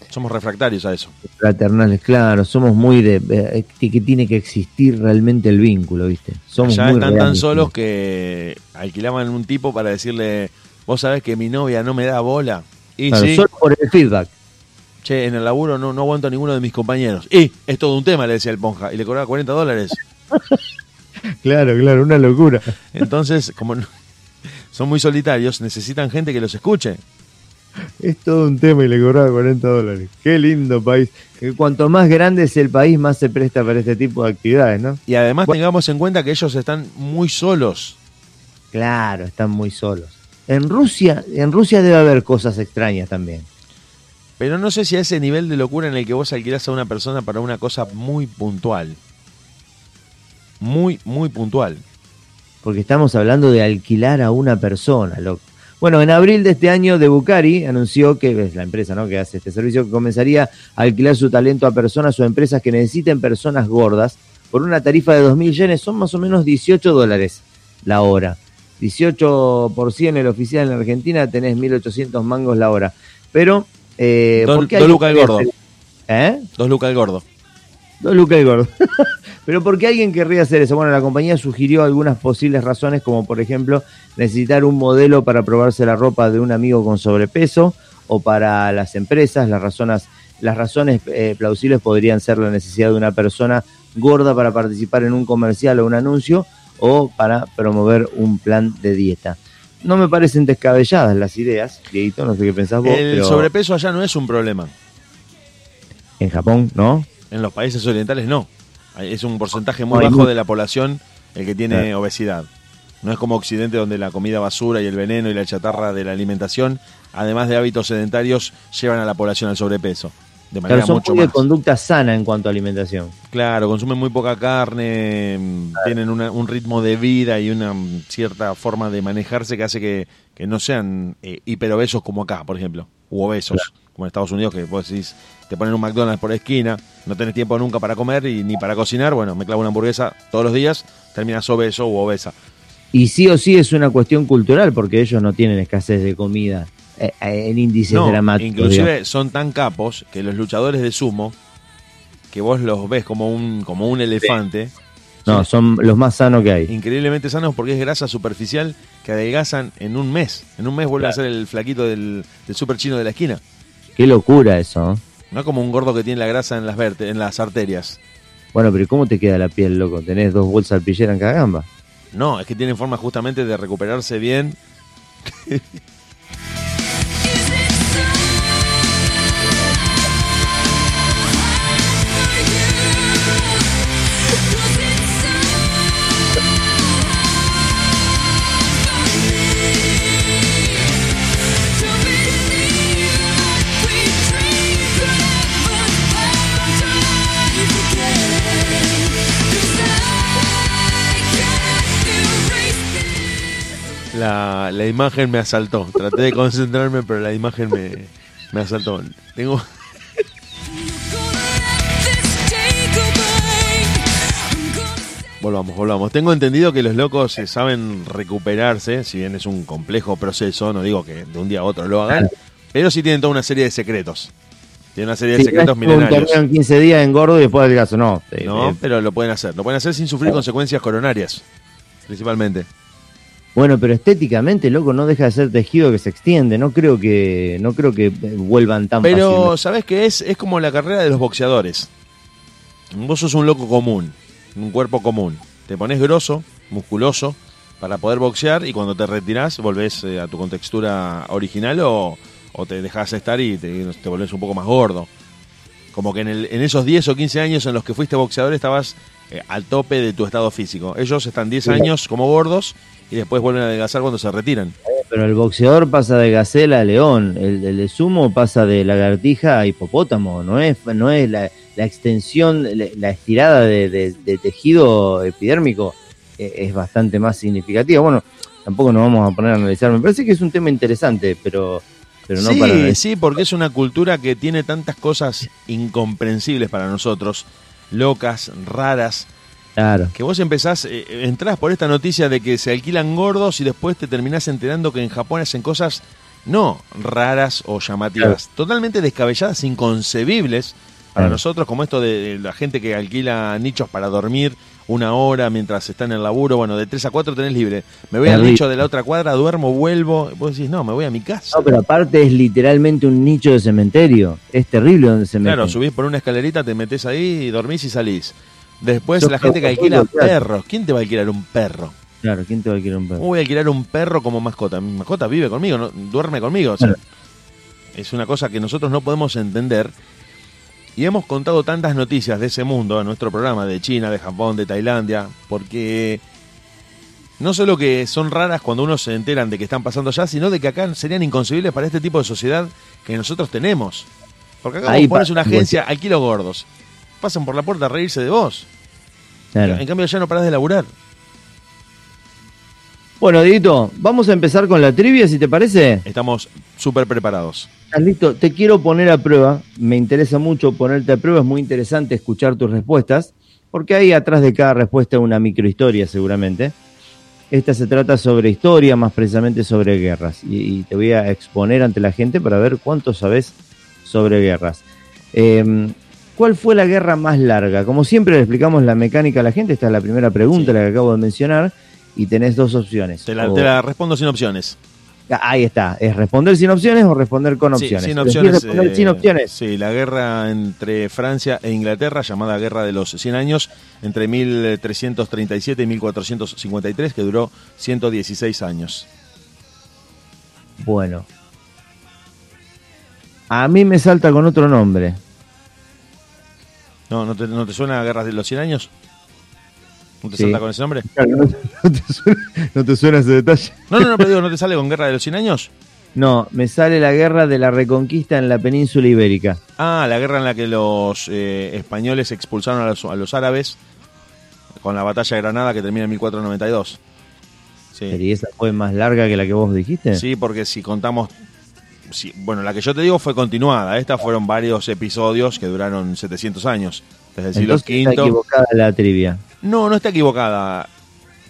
[0.09, 1.09] somos refractarios a eso.
[1.37, 2.45] fraternales, claro.
[2.45, 6.33] Somos muy de, de- que tiene que existir realmente el vínculo, ¿viste?
[6.47, 7.71] Somos ya muy están tan solos ¿no?
[7.71, 10.49] que alquilaban un tipo para decirle,
[10.85, 12.63] vos sabés que mi novia no me da bola.
[12.97, 14.29] Y Claro, sí, Solo por el feedback.
[15.05, 17.27] Che, en el laburo no, no aguanto a ninguno de mis compañeros.
[17.31, 19.91] Y es todo un tema, le decía el Ponja, y le cobraba 40 dólares.
[21.41, 22.61] Claro, claro, una locura.
[22.93, 23.87] Entonces, como no-
[24.69, 26.97] son muy solitarios, necesitan gente que los escuche.
[27.99, 30.09] Es todo un tema y le cobraba 40 dólares.
[30.23, 31.09] Qué lindo país.
[31.39, 34.81] Que cuanto más grande es el país, más se presta para este tipo de actividades,
[34.81, 34.99] ¿no?
[35.07, 35.61] Y además Bueno.
[35.61, 37.95] tengamos en cuenta que ellos están muy solos.
[38.71, 40.09] Claro, están muy solos.
[40.47, 43.41] En Rusia, en Rusia debe haber cosas extrañas también.
[44.37, 46.71] Pero no sé si a ese nivel de locura en el que vos alquilás a
[46.71, 48.95] una persona para una cosa muy puntual.
[50.59, 51.77] Muy, muy puntual.
[52.63, 55.41] Porque estamos hablando de alquilar a una persona, loco.
[55.79, 59.07] Bueno, en abril de este año, De Bucari anunció que es la empresa ¿no?
[59.07, 62.71] que hace este servicio que comenzaría a alquilar su talento a personas o empresas que
[62.71, 64.17] necesiten personas gordas
[64.51, 67.41] por una tarifa de 2.000 yenes, son más o menos 18 dólares
[67.83, 68.37] la hora.
[68.79, 72.93] 18 por 100 el oficial en Argentina, tenés 1.800 mangos la hora.
[73.31, 75.37] Pero, eh, Dos- ¿por qué dos lucas el gordo.
[75.39, 75.49] hacer-
[76.07, 76.41] ¿Eh?
[76.57, 77.23] Dos lucas el gordo.
[78.01, 78.67] Dos lucas el gordo.
[79.45, 80.75] Pero ¿por qué alguien querría hacer eso?
[80.75, 83.83] Bueno, la compañía sugirió algunas posibles razones, como por ejemplo
[84.17, 87.73] necesitar un modelo para probarse la ropa de un amigo con sobrepeso,
[88.07, 90.05] o para las empresas, las razones,
[90.41, 93.63] las razones eh, plausibles podrían ser la necesidad de una persona
[93.95, 96.45] gorda para participar en un comercial o un anuncio,
[96.79, 99.37] o para promover un plan de dieta.
[99.85, 103.73] No me parecen descabelladas las ideas, Dieguito, no sé qué pensás vos, El pero sobrepeso
[103.73, 104.67] allá no es un problema.
[106.19, 107.05] en Japón, ¿no?
[107.31, 108.47] En los países orientales no.
[108.99, 110.99] Es un porcentaje muy No, bajo de la población
[111.35, 111.99] el que tiene Claro.
[112.01, 112.45] obesidad.
[113.03, 116.03] No es como Occidente donde la comida basura y el veneno y la chatarra de
[116.05, 116.79] la alimentación,
[117.13, 120.11] además de hábitos sedentarios, llevan a la población al sobrepeso.
[120.51, 121.33] De manera Claro, son mucho muy de más.
[121.33, 123.09] conducta sana en cuanto a alimentación.
[123.29, 128.03] Claro, consumen muy poca carne, mm, tienen una- un ritmo de vida y una mm,
[128.07, 132.57] cierta forma de manejarse que hace que, que no sean eh, hiperobesos como acá, por
[132.57, 135.15] ejemplo, u obesos, como en Estados Unidos, que vos decís,
[135.49, 138.75] te ponen un McDonald's por esquina, no tenés tiempo nunca para comer y ni para
[138.75, 142.33] cocinar, bueno, me clavo una hamburguesa todos los días, terminas obeso u obesa.
[142.91, 146.65] Y sí o sí es una cuestión cultural, porque ellos no tienen escasez de comida
[146.97, 148.49] eh, eh, en índices No, dramáticos.
[148.51, 149.07] inclusive digamos.
[149.07, 151.33] son tan capos que los luchadores de sumo,
[152.31, 154.69] que vos los ves como un, como un elefante,
[155.25, 156.65] No, son los más sanos que hay.
[156.73, 160.43] increíblemente sanos porque es grasa superficial que adelgazan en un mes.
[160.57, 163.39] En un mes vuelve a ser el flaquito del, del super chino de la esquina.
[163.95, 164.93] Qué locura eso.
[164.93, 164.95] ¿eh?
[165.31, 167.99] No como un gordo que tiene la grasa en las, verte- en las arterias.
[168.53, 170.01] Bueno, pero ¿cómo te queda la piel, loco?
[170.01, 171.63] ¿Tenés dos bolsas alpillera en cada gamba?
[172.13, 174.53] No, es que tienen forma justamente de recuperarse bien.
[204.25, 205.87] La, la imagen me asaltó.
[205.95, 207.91] Traté de concentrarme, pero la imagen me,
[208.53, 208.99] me asaltó.
[209.35, 209.61] Tengo,
[215.41, 216.11] volvamos, volvamos.
[216.11, 220.81] Tengo entendido que los locos eh, saben recuperarse, si bien es un complejo proceso, no
[220.81, 222.27] digo que de un día a otro lo hagan,
[222.73, 224.31] pero sí tienen toda una serie de secretos.
[224.95, 226.25] Tienen una serie de Sí, secretos un milenarios.
[226.31, 227.97] torneo en 15 días engordo y después del caso.
[227.97, 229.55] No, eh, No, eh, pero lo pueden hacer.
[229.55, 231.43] Lo pueden hacer sin sufrir consecuencias coronarias,
[232.07, 232.65] principalmente.
[233.55, 236.57] Bueno, pero estéticamente, loco, no deja de ser tejido que se extiende.
[236.57, 239.57] No creo que no creo que eh, vuelvan tan Pero, fácilmente.
[239.61, 240.21] ¿sabes qué es?
[240.21, 241.87] Es como la carrera de los boxeadores.
[242.95, 244.11] Vos sos un loco común,
[244.55, 245.37] un cuerpo común.
[245.67, 247.33] Te pones grosso, musculoso,
[247.79, 252.17] para poder boxear y cuando te retirás volvés eh, a tu contextura original o,
[252.53, 255.07] o te dejas estar y te, te volvés un poco más gordo.
[255.93, 258.53] Como que en, el- en esos 10 o 15 años en los que fuiste boxeador
[258.53, 258.95] estabas
[259.31, 260.93] eh, al tope de tu estado físico.
[260.97, 262.75] Ellos están 10 años como gordos
[263.11, 264.73] y después vuelven a adelgazar cuando se retiran.
[265.09, 269.59] Pero el boxeador pasa de gacela a león, el, el de sumo pasa de lagartija
[269.59, 272.67] a hipopótamo, no es, no es la, la extensión,
[272.97, 275.93] la, estirada de, de- de tejido epidérmico
[276.39, 278.01] eh, es bastante más significativa.
[278.01, 278.23] Bueno,
[278.63, 281.83] tampoco nos vamos a poner a analizar, me parece que es un tema interesante, pero,
[282.27, 282.95] pero no sí, para...
[282.95, 287.45] sí, porque es una cultura que tiene tantas cosas incomprensibles para nosotros,
[287.91, 289.27] locas, raras,
[289.75, 290.07] Claro.
[290.13, 293.95] que vos empezás, eh, entrás por esta noticia de que se alquilan gordos y después
[293.97, 296.01] te terminás enterando que en Japón hacen cosas
[296.45, 300.75] no raras o llamativas, totalmente descabelladas, inconcebibles
[301.13, 301.33] para Claro.
[301.35, 304.53] nosotros, como esto de, la gente que alquila nichos para dormir
[304.87, 307.83] una hora mientras está en el laburo, bueno, de 3 a 4 tenés libre.
[308.11, 311.05] Me voy al nicho de la otra cuadra, duermo, vuelvo, vos decís, no, me voy
[311.05, 311.57] a mi casa.
[311.57, 314.37] No, pero aparte es literalmente un nicho de cementerio.
[314.53, 315.73] Es terrible donde se Claro, meten.
[315.73, 318.33] subís por una escalerita, te metes ahí, dormís y salís.
[318.81, 320.65] Después Yo la gente que alquila perros.
[320.67, 321.93] ¿Quién te va a alquilar un perro?
[322.21, 323.19] Claro, ¿quién te va a querer un perro?
[323.21, 324.81] Voy a alquilar un perro como mascota.
[324.81, 326.73] Mi mascota vive conmigo, no, duerme conmigo.
[326.73, 327.01] o sea, Claro.
[327.95, 329.89] Es una cosa que nosotros no podemos entender.
[330.97, 334.55] Y hemos contado tantas noticias de ese mundo en nuestro programa, de China, de Japón,
[334.55, 336.19] de Tailandia, porque
[337.39, 340.49] no solo que son raras cuando uno se enteran de que están pasando allá, sino
[340.49, 342.67] de que acá serían inconcebibles para este tipo de sociedad
[343.05, 344.05] que nosotros tenemos.
[344.61, 346.65] Porque acá Ahí vos pones una agencia, alquilo gordos.
[347.25, 348.67] Pasan por la puerta a reírse de vos.
[349.51, 349.77] Claro.
[349.79, 350.85] En cambio ya no parás de laburar.
[353.19, 356.01] Bueno, Dito, vamos a empezar con la trivia, si te parece.
[356.05, 356.47] Estamos
[356.77, 357.67] súper preparados.
[357.85, 358.35] ¿Estás listo?
[358.35, 359.63] Te quiero poner a prueba.
[359.79, 361.39] Me interesa mucho ponerte a prueba.
[361.39, 363.33] Es muy interesante escuchar tus respuestas,
[363.71, 366.73] porque hay atrás de cada respuesta una microhistoria, seguramente.
[367.49, 370.43] Esta se trata sobre historia, más precisamente sobre guerras.
[370.43, 373.51] Y, y te voy a exponer ante la gente para ver cuánto sabes
[374.03, 374.83] sobre guerras.
[375.33, 375.87] Eh,
[376.35, 377.85] ¿Cuál fue la guerra más larga?
[377.85, 379.73] Como siempre le explicamos la mecánica a la gente.
[379.73, 380.73] Esta es la primera pregunta, Sí.
[380.77, 381.71] la que acabo de mencionar.
[382.17, 383.23] Y tenés dos opciones.
[383.25, 384.77] Te la, O- te la respondo sin opciones.
[385.29, 385.97] Ah, Ahí está.
[385.99, 388.05] ¿Es responder sin opciones o responder con Sí, opciones?
[388.05, 388.63] sin ¿Prefieres opciones.
[388.63, 389.51] responder eh, sin opciones?
[389.51, 393.69] Sí, la guerra entre Francia e Inglaterra, llamada Guerra de los 100 Años,
[394.03, 399.07] entre 1337 y 1453, que duró 116 años.
[400.85, 401.25] Bueno.
[403.49, 405.15] A mí me salta con otro nombre.
[407.09, 408.89] ¿No, no, te, no te suena Guerra de los 100 Años?
[410.23, 410.43] ¿No te Sí.
[410.43, 411.01] salta con ese nombre?
[411.83, 413.71] ¿No te, suena, no te suena ese detalle?
[413.91, 415.69] No, no, no, pero digo, ¿no te sale con Guerra de los 100 Años?
[416.15, 419.57] No, me sale la guerra de la reconquista en la península ibérica.
[419.77, 423.77] Ah, la guerra en la que los eh, españoles expulsaron a los, a los árabes
[424.81, 426.99] con la batalla de Granada que termina en 1492.
[427.91, 428.05] Sí.
[428.05, 430.15] ¿Y esa fue más larga que la que vos dijiste?
[430.15, 431.29] Sí, porque si contamos.
[432.37, 433.97] Bueno, la que yo te digo fue continuada.
[433.97, 437.03] Estas fueron varios episodios que duraron 700 años.
[437.35, 438.21] Desde el siglo Entonces está V.
[438.27, 439.37] equivocada la trivia.
[439.61, 440.87] No, no está equivocada.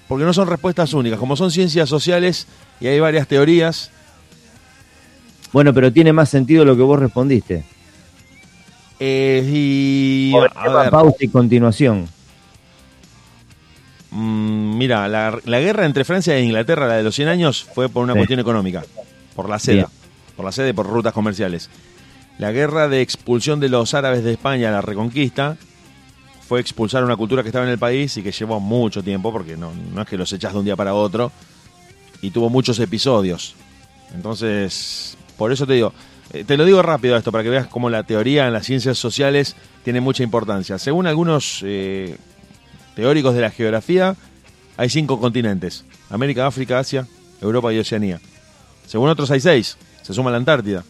[0.07, 1.19] Porque no son respuestas únicas.
[1.19, 2.47] Como son ciencias sociales
[2.79, 3.91] y hay varias teorías,
[5.53, 7.63] Bueno, pero tiene más sentido lo que vos respondiste.
[8.99, 10.33] Eh, y.
[10.35, 12.07] A ver, pausa y continuación.
[14.11, 17.89] mm, mira, la, la guerra entre Francia e Inglaterra, la de los 100 años, fue
[17.89, 18.19] por una Sí.
[18.19, 18.83] cuestión económica.
[19.35, 19.75] Por la seda.
[19.75, 19.87] Bien.
[20.35, 21.69] Por la seda y por rutas comerciales.
[22.37, 25.57] La guerra de expulsión de los árabes de España a la reconquista
[26.47, 29.57] fue expulsar una cultura que estaba en el país y que llevó mucho tiempo, porque
[29.57, 31.31] no, no es que los echás de un día para otro,
[32.21, 33.55] y tuvo muchos episodios.
[34.13, 35.93] Entonces, por eso te digo,
[36.33, 38.97] eh, te lo digo rápido esto, para que veas cómo la teoría en las ciencias
[38.97, 40.77] sociales tiene mucha importancia.
[40.77, 42.17] Según algunos eh,
[42.95, 44.15] teóricos de la geografía,
[44.77, 47.07] hay cinco continentes, América, África, Asia,
[47.41, 48.19] Europa y Oceanía.
[48.85, 50.83] Según otros hay seis, se suma la Antártida.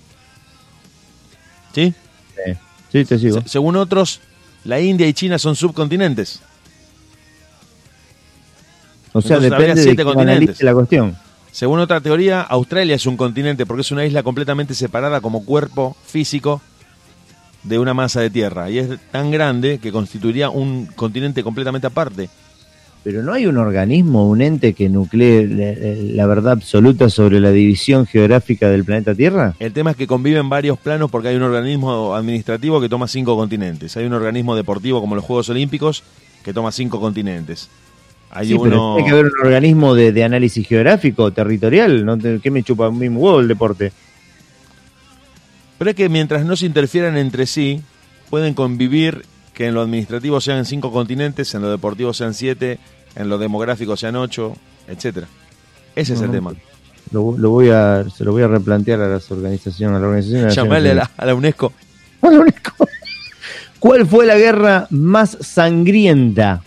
[1.74, 1.94] ¿Sí?
[2.46, 2.54] Sí,
[2.92, 3.42] sí te sigo.
[3.42, 4.20] Se- según otros,
[4.66, 6.42] la India y China son subcontinentes.
[9.14, 10.62] O sea, entonces depende de siete continentes.
[10.62, 11.16] la cuestión.
[11.52, 15.96] Según otra teoría, Australia es un continente porque es una isla completamente separada como cuerpo
[16.06, 16.62] físico
[17.64, 22.30] de una masa de tierra y es tan grande que constituiría un continente completamente aparte.
[23.06, 27.52] Pero no hay un organismo, un ente que nuclee la, la verdad absoluta sobre la
[27.52, 29.54] división geográfica del planeta Tierra.
[29.60, 33.38] El tema es que conviven varios planos porque hay un organismo administrativo que toma cinco
[33.38, 33.96] continentes.
[33.96, 36.02] Hay un organismo deportivo como los Juegos Olímpicos
[36.44, 37.70] que toma cinco continentes.
[38.32, 38.96] Hay Sí, pero uno...
[38.96, 42.04] tiene que haber un organismo de, de análisis geográfico, territorial.
[42.04, 42.18] ¿no?
[42.18, 43.92] ¿Qué me chupa un mismo huevo el deporte?
[45.78, 47.82] Pero es que mientras no se interfieran entre sí,
[48.32, 52.80] pueden convivir que en lo administrativo sean cinco continentes, en lo deportivo sean siete,
[53.16, 54.56] en lo demográfico sean ocho,
[54.88, 55.28] etcétera.
[55.96, 56.54] Ese es el tema.
[57.12, 59.98] Lo, lo voy a, se lo voy a replantear a las organizaciones.
[59.98, 61.72] A la organización Llamarle a la, a la UNESCO.
[62.22, 62.88] A la UNESCO.
[63.80, 66.62] ¿Cuál fue la guerra más sangrienta?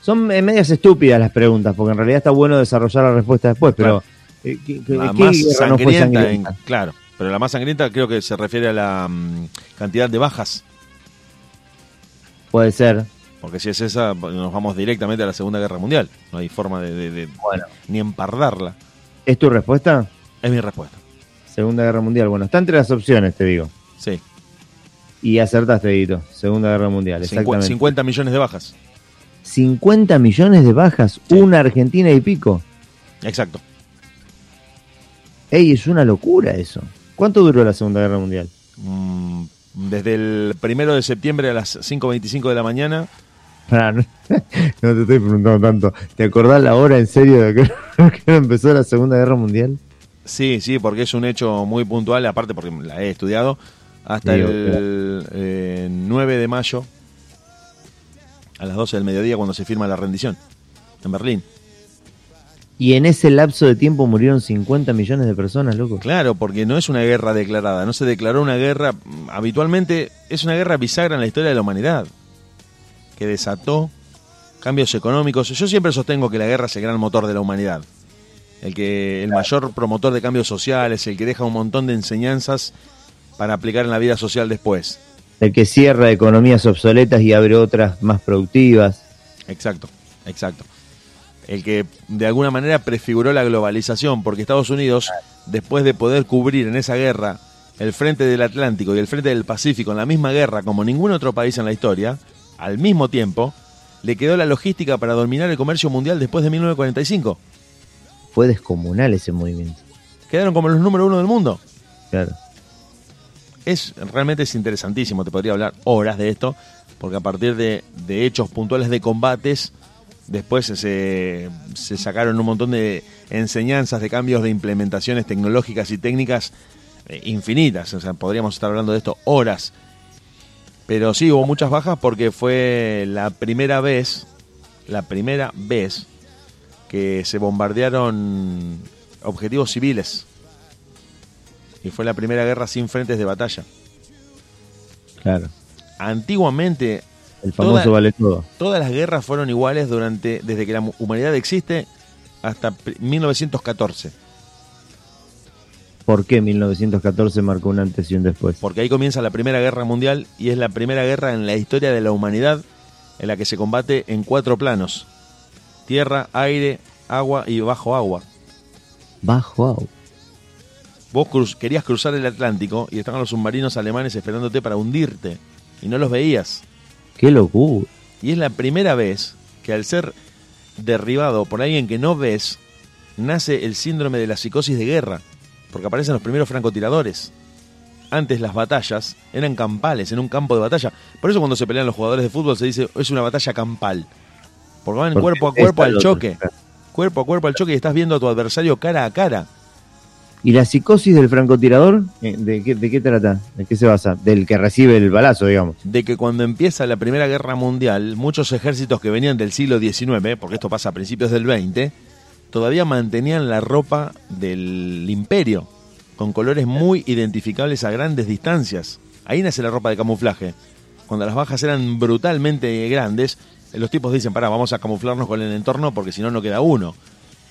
[0.00, 3.74] Son eh, medias estúpidas las preguntas, porque en realidad está bueno desarrollar la respuesta después,
[3.76, 4.02] pero
[4.42, 6.56] eh, ¿qué, qué- La qué más guerra no fue sangrienta, en- sangrienta?
[6.64, 6.94] claro.
[7.16, 9.46] Pero la más sangrienta creo que se refiere a la mm,
[9.78, 10.64] cantidad de bajas.
[12.50, 13.04] Puede ser.
[13.44, 16.08] Porque si es esa, nos vamos directamente a la Segunda Guerra Mundial.
[16.32, 17.64] No hay forma de, de- de- Bueno.
[17.88, 18.74] ni empardarla.
[19.26, 20.06] ¿Es tu respuesta?
[20.42, 20.96] Es mi respuesta.
[21.54, 22.28] Segunda Guerra Mundial.
[22.28, 23.68] Bueno, está entre las opciones, te digo.
[23.98, 24.18] Sí.
[25.22, 26.22] Y acertaste, Edito.
[26.32, 27.66] Segunda Guerra Mundial, exactamente.
[27.66, 28.74] 50 millones de bajas.
[29.42, 31.34] 50 millones de bajas, Sí.
[31.34, 32.62] una Argentina y pico.
[33.22, 33.60] Exacto.
[35.50, 36.80] Ey, es una locura eso.
[37.14, 38.48] ¿Cuánto duró la Segunda Guerra Mundial?
[38.78, 39.44] Mm,
[39.74, 43.06] desde el primero de septiembre a las 5.25 de la mañana.
[43.68, 44.36] Pará, no, no
[44.94, 45.94] te estoy preguntando tanto.
[46.16, 47.72] ¿Te acordás la hora en serio de que,
[48.24, 49.78] que empezó la Segunda Guerra Mundial?
[50.24, 53.58] Sí, sí, porque es un hecho muy puntual, aparte porque la he estudiado,
[54.04, 56.84] hasta el eh, 9 de mayo
[58.58, 60.36] a las 12 del mediodía cuando se firma la rendición
[61.04, 61.42] en Berlín.
[62.76, 65.98] Y en ese lapso de tiempo murieron 50 millones de personas, loco.
[66.00, 68.94] Claro, porque no es una guerra declarada, no se declaró una guerra,
[69.28, 72.06] habitualmente es una guerra bisagra en la historia de la humanidad,
[73.16, 73.90] que desató
[74.60, 75.48] cambios económicos.
[75.50, 77.82] Yo siempre sostengo que la guerra es el gran motor de la humanidad,
[78.62, 82.72] el que el mayor promotor de cambios sociales, el que deja un montón de enseñanzas
[83.36, 85.00] para aplicar en la vida social después.
[85.40, 89.02] El que cierra economías obsoletas y abre otras más productivas.
[89.48, 89.88] Exacto,
[90.26, 90.64] exacto.
[91.46, 95.10] El que de alguna manera prefiguró la globalización, porque Estados Unidos,
[95.46, 97.38] después de poder cubrir en esa guerra
[97.78, 101.10] el frente del Atlántico y el frente del Pacífico en la misma guerra como ningún
[101.10, 102.18] otro país en la historia,
[102.58, 103.52] al mismo tiempo,
[104.02, 107.38] le quedó la logística para dominar el comercio mundial después de 1945.
[108.32, 109.80] Fue descomunal ese movimiento.
[110.30, 111.60] Quedaron como los número uno del mundo.
[112.10, 112.32] Claro.
[113.64, 116.54] Es realmente es interesantísimo, te podría hablar horas de esto,
[116.98, 119.72] porque a partir de, de hechos puntuales de combates,
[120.26, 126.52] después se, se sacaron un montón de enseñanzas, de cambios de implementaciones tecnológicas y técnicas
[127.08, 127.92] eh, infinitas.
[127.94, 129.72] O sea, podríamos estar hablando de esto horas.
[130.86, 134.26] Pero sí, hubo muchas bajas porque fue la primera vez,
[134.86, 136.06] la primera vez
[136.88, 138.78] que se bombardearon
[139.22, 140.26] objetivos civiles.
[141.82, 143.64] Y fue la primera guerra sin frentes de batalla.
[145.22, 145.48] Claro.
[145.98, 147.02] Antiguamente
[147.42, 148.44] El famoso Toda- vale todo.
[148.58, 151.86] todas las guerras fueron iguales durante desde que la humanidad existe
[152.42, 154.12] hasta pr- 1914,
[156.04, 158.56] ¿Por qué 1914 marcó un antes y un después?
[158.60, 161.92] porque ahí comienza la Primera Guerra Mundial y es la primera guerra en la historia
[161.92, 162.62] de la humanidad
[163.18, 165.06] en la que se combate en cuatro planos:
[165.86, 166.78] tierra, aire,
[167.08, 168.22] agua y bajo agua.
[169.22, 169.84] Bajo agua.
[171.12, 175.38] Vos cruz- querías cruzar el Atlántico y estaban los submarinos alemanes esperándote para hundirte
[175.80, 176.62] y no los veías.
[177.16, 177.86] Qué locura.
[178.20, 180.12] Y es la primera vez que al ser
[180.76, 182.58] derribado por alguien que no ves,
[183.16, 185.20] nace el síndrome de la psicosis de guerra.
[185.74, 187.32] Porque aparecen los primeros francotiradores.
[188.10, 190.92] Antes las batallas eran campales, en un campo de batalla.
[191.20, 194.06] Por eso cuando se pelean los jugadores de fútbol se dice es una batalla campal.
[194.84, 196.12] Porque van Porque cuerpo a cuerpo al otro.
[196.14, 196.38] choque.
[196.92, 199.46] Cuerpo a cuerpo al choque y estás viendo a tu adversario cara a cara.
[200.44, 202.04] ¿Y la psicosis del francotirador?
[202.22, 203.40] eh, ¿De qué, ¿De qué trata?
[203.56, 204.14] ¿De qué se basa?
[204.14, 205.74] Del que recibe el balazo, digamos.
[205.82, 210.36] de que cuando empieza la Primera Guerra Mundial, muchos ejércitos que venían del siglo XIX,
[210.38, 211.90] porque esto pasa a principios del XX,
[212.54, 215.66] todavía mantenían la ropa del imperio,
[216.14, 219.00] con colores muy identificables a grandes distancias.
[219.24, 220.54] Ahí nace la ropa de camuflaje.
[221.08, 223.38] Cuando las bajas eran brutalmente grandes,
[223.72, 226.40] eh, los tipos dicen, pará, vamos a camuflarnos con el entorno porque si no, no
[226.42, 226.94] queda uno.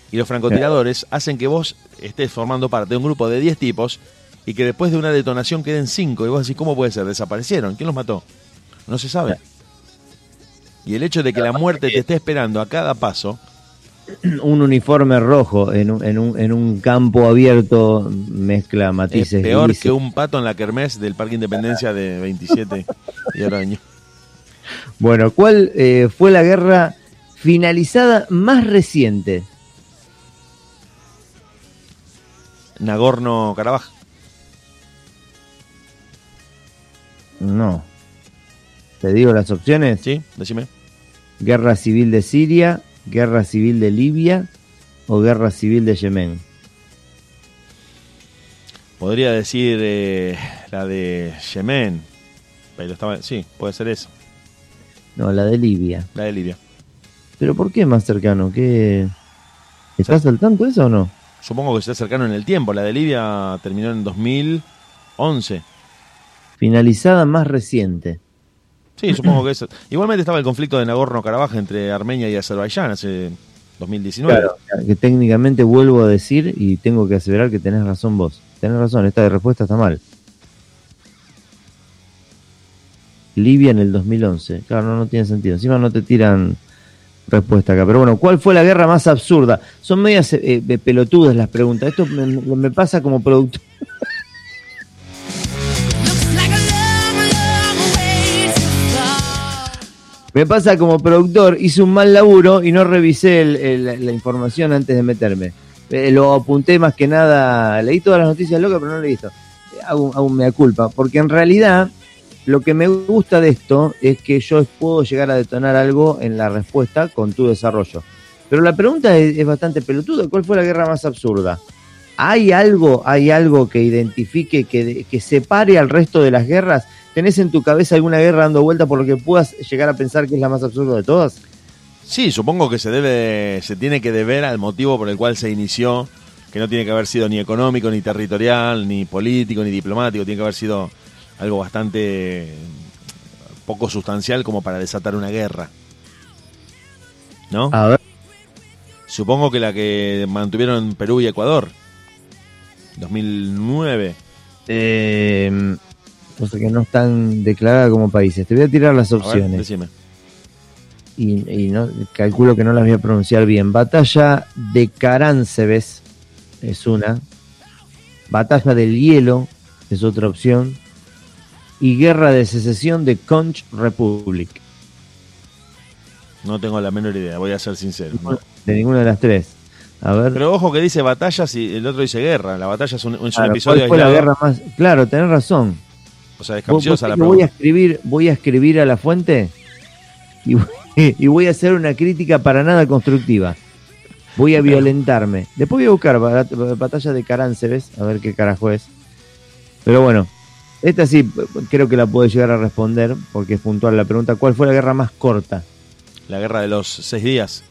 [0.10, 4.00] Y los francotiradores hacen que vos estés formando parte de un grupo de 10 tipos
[4.46, 6.26] y que después de una detonación queden 5.
[6.26, 7.04] Y vos decís, ¿cómo puede ser?
[7.04, 7.76] ¿Desaparecieron?
[7.76, 8.24] ¿Quién los mató?
[8.88, 9.38] No se sabe.
[10.86, 13.38] Y el hecho de que la muerte te esté esperando a cada paso,
[14.42, 19.42] Un uniforme rojo en un, en un, en un campo abierto mezcla es matices.
[19.42, 22.86] peor que un pato en la kermés del Parque Independencia de 27
[23.36, 23.80] y años.
[25.00, 26.96] Bueno, ¿cuál eh, fue la guerra
[27.36, 29.44] finalizada más reciente?
[32.80, 33.84] Nagorno-Karabaj.
[37.40, 37.84] No.
[39.02, 40.02] ¿Te digo las opciones?
[40.02, 40.22] ¿Sí?
[40.38, 40.68] Decime.
[41.40, 44.48] Guerra civil de Siria, guerra civil de Libia
[45.08, 46.40] o guerra civil de Yemen.
[49.00, 50.38] Podría decir eh,
[50.72, 52.02] la de Yemen.
[52.78, 54.10] Pero estaba, sí, puede ser eso.
[55.16, 56.08] No, la de Libia.
[56.16, 56.58] La de Libia.
[57.38, 58.52] ¿Pero por qué más cercano?
[58.52, 59.08] ¿Qué...
[59.98, 61.10] ¿Estás al tanto eso o no?
[61.42, 62.74] Supongo que está cercano en el tiempo.
[62.74, 65.62] La de Libia terminó en 2011.
[66.58, 68.22] Finalizada más reciente.
[69.04, 69.68] Sí, supongo que eso.
[69.90, 73.32] Igualmente estaba el conflicto de Nagorno-Karabaj entre Armenia y Azerbaiyán hace
[73.80, 74.40] 2019.
[74.40, 74.56] Claro,
[74.88, 78.40] que técnicamente vuelvo a decir y tengo que aseverar que tenés razón vos.
[78.62, 80.00] Tenés razón, esta respuesta está mal.
[83.36, 84.62] Libia en el 2011.
[84.68, 85.56] Claro, no, no tiene sentido.
[85.56, 86.56] Encima no te tiran
[87.28, 87.86] respuesta acá.
[87.86, 89.60] Pero bueno, ¿cuál fue la guerra más absurda?
[89.82, 91.90] Son medias eh, eh, pelotudas las preguntas.
[91.90, 93.62] Esto me, me- pasa como productor.
[100.34, 104.96] Me pasa como productor, hice un mal laburo y no revisé el- la información antes
[104.96, 105.54] de meterme.
[105.92, 109.28] Eh, lo apunté más que nada, leí todas las noticias locas, pero no leí esto.
[109.28, 111.90] Eh, Hago, hago mea culpa, porque en realidad
[112.48, 116.36] lo que me gusta de esto es que yo puedo llegar a detonar algo en
[116.38, 118.02] la respuesta con tu desarrollo.
[118.50, 120.28] Pero la pregunta es, bastante pelotuda.
[120.30, 121.60] ¿Cuál fue la guerra más absurda?
[122.18, 126.86] ¿Hay algo, hay algo que identifique, que, que separe al resto de las guerras?
[127.14, 130.28] ¿Tenés en tu cabeza alguna guerra dando vuelta por lo que puedas llegar a pensar
[130.28, 131.38] que es la más absurda de todas?
[132.04, 135.50] Sí, supongo que se debe, se tiene que deber al motivo por el cual se
[135.50, 136.08] inició,
[136.52, 140.38] que no tiene que haber sido ni económico, ni territorial, ni político, ni diplomático, tiene
[140.38, 140.90] que haber sido
[141.40, 142.56] algo bastante
[143.66, 145.70] poco sustancial como para desatar una guerra.
[147.52, 147.70] ¿No?
[147.72, 148.02] A ver.
[149.06, 151.70] Supongo que la que mantuvieron Perú y Ecuador.
[152.98, 154.16] 2009.
[154.68, 155.78] Eh,
[156.40, 158.46] cosa que no están declaradas como países.
[158.48, 159.70] Te voy a tirar las ver, opciones.
[161.18, 163.72] y, y no, calculo que no las voy a pronunciar bien.
[163.72, 166.02] Batalla de Caránsebes
[166.62, 167.20] es una.
[168.30, 169.48] Batalla del Hielo
[169.90, 170.76] es otra opción.
[171.80, 174.50] Y Guerra de Secesión de Conch Republic.
[176.46, 178.16] No tengo la menor idea, voy a ser sincero.
[178.66, 179.48] De ninguna de las tres.
[180.02, 180.34] A ver.
[180.34, 182.58] Pero ojo que dice batallas y el otro dice guerra.
[182.58, 184.62] La batalla es un, es un Claro, episodio ¿cuál fue la guerra más?
[184.76, 185.78] Claro, tenés razón.
[186.44, 187.54] O sea, es capciosa la que voy a pregunta.
[187.56, 189.50] escribir, voy a escribir a la fuente
[190.46, 190.66] y, voy-
[190.96, 193.56] y voy a hacer una crítica para nada constructiva.
[194.36, 195.48] Voy a violentarme.
[195.56, 196.44] Después voy a buscar ba-
[196.76, 198.88] batalla de Caránsebes, a ver qué carajo es.
[199.86, 200.28] Pero bueno,
[200.82, 201.30] esta sí
[201.70, 204.36] creo que la puedo llegar a responder porque es puntual la pregunta.
[204.36, 205.64] ¿Cuál fue la guerra más corta?
[206.28, 207.64] La guerra de los seis días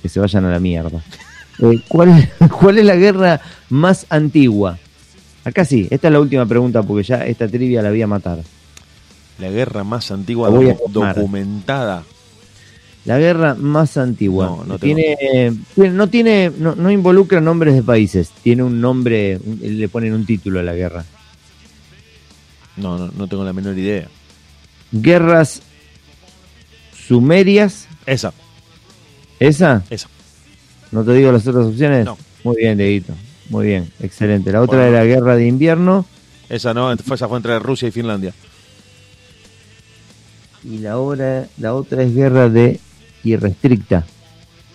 [0.03, 1.01] que se vayan a la mierda.
[1.61, 3.41] Eh, ¿cuál, ¿Cuál es la guerra
[3.71, 4.77] más antigua?
[5.45, 8.41] Acá sí, esta es la última pregunta porque ya esta trivia la voy a matar.
[9.39, 12.03] La guerra más antigua documentada.
[13.05, 14.47] La guerra más antigua.
[14.47, 18.31] No, no tiene, no tiene, no, no involucra nombres de países.
[18.43, 21.05] Tiene un nombre, le ponen un título a la guerra.
[22.77, 24.09] No, no, no tengo la menor idea.
[24.91, 25.61] Guerras
[27.07, 27.89] sumerias.
[28.07, 28.33] Esa,
[29.39, 29.83] ¿Esa?
[29.91, 30.09] esa.
[30.91, 32.05] ¿No te digo las otras opciones?
[32.05, 32.17] No.
[32.43, 33.15] Muy bien, Deguito.
[33.51, 34.51] Muy bien, excelente.
[34.53, 34.97] La otra Bueno.
[34.97, 36.07] era Guerra de Invierno
[36.49, 38.33] Esa no, esa fue entre Rusia y Finlandia.
[40.65, 42.81] y la, hora, la otra es Guerra de
[43.25, 44.05] Irrestricta.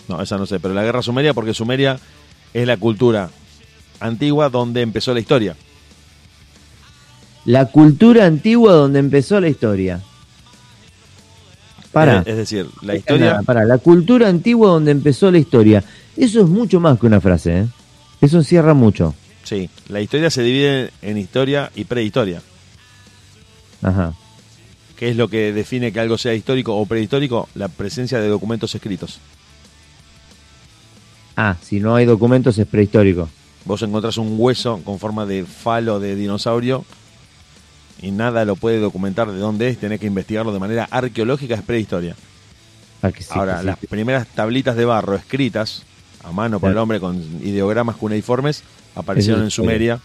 [0.07, 1.99] No, esa no sé, pero la guerra sumeria, porque Sumeria
[2.53, 3.30] es la cultura
[3.99, 5.55] antigua donde empezó la historia.
[7.45, 10.01] La cultura antigua donde empezó la historia.
[11.91, 12.19] Para.
[12.19, 13.41] Es, decir, la historia.
[13.45, 15.84] para, la cultura antigua donde empezó la historia.
[16.17, 17.67] Eso es mucho más que una frase, ¿eh?
[18.21, 19.15] Eso encierra mucho.
[19.43, 22.41] Sí, la historia se divide en historia y prehistoria.
[23.81, 24.13] Ajá.
[24.99, 27.47] ¿Qué es lo que define que algo sea histórico o prehistórico?
[27.55, 29.21] La presencia de documentos escritos.
[31.38, 33.30] Ah, si no hay documentos es prehistórico.
[33.63, 36.84] Vos encontrás un hueso con forma de falo de dinosaurio
[38.01, 41.61] y nada lo puede documentar de dónde es, tenés que investigarlo de manera arqueológica, es
[41.61, 42.17] prehistoria.
[43.01, 45.84] Ah, que sí, Ahora, que sí, las primeras tablitas de barro escritas
[46.26, 48.63] a mano por el hombre con ideogramas cuneiformes
[48.95, 49.49] aparecieron en.
[49.49, 50.01] Sumeria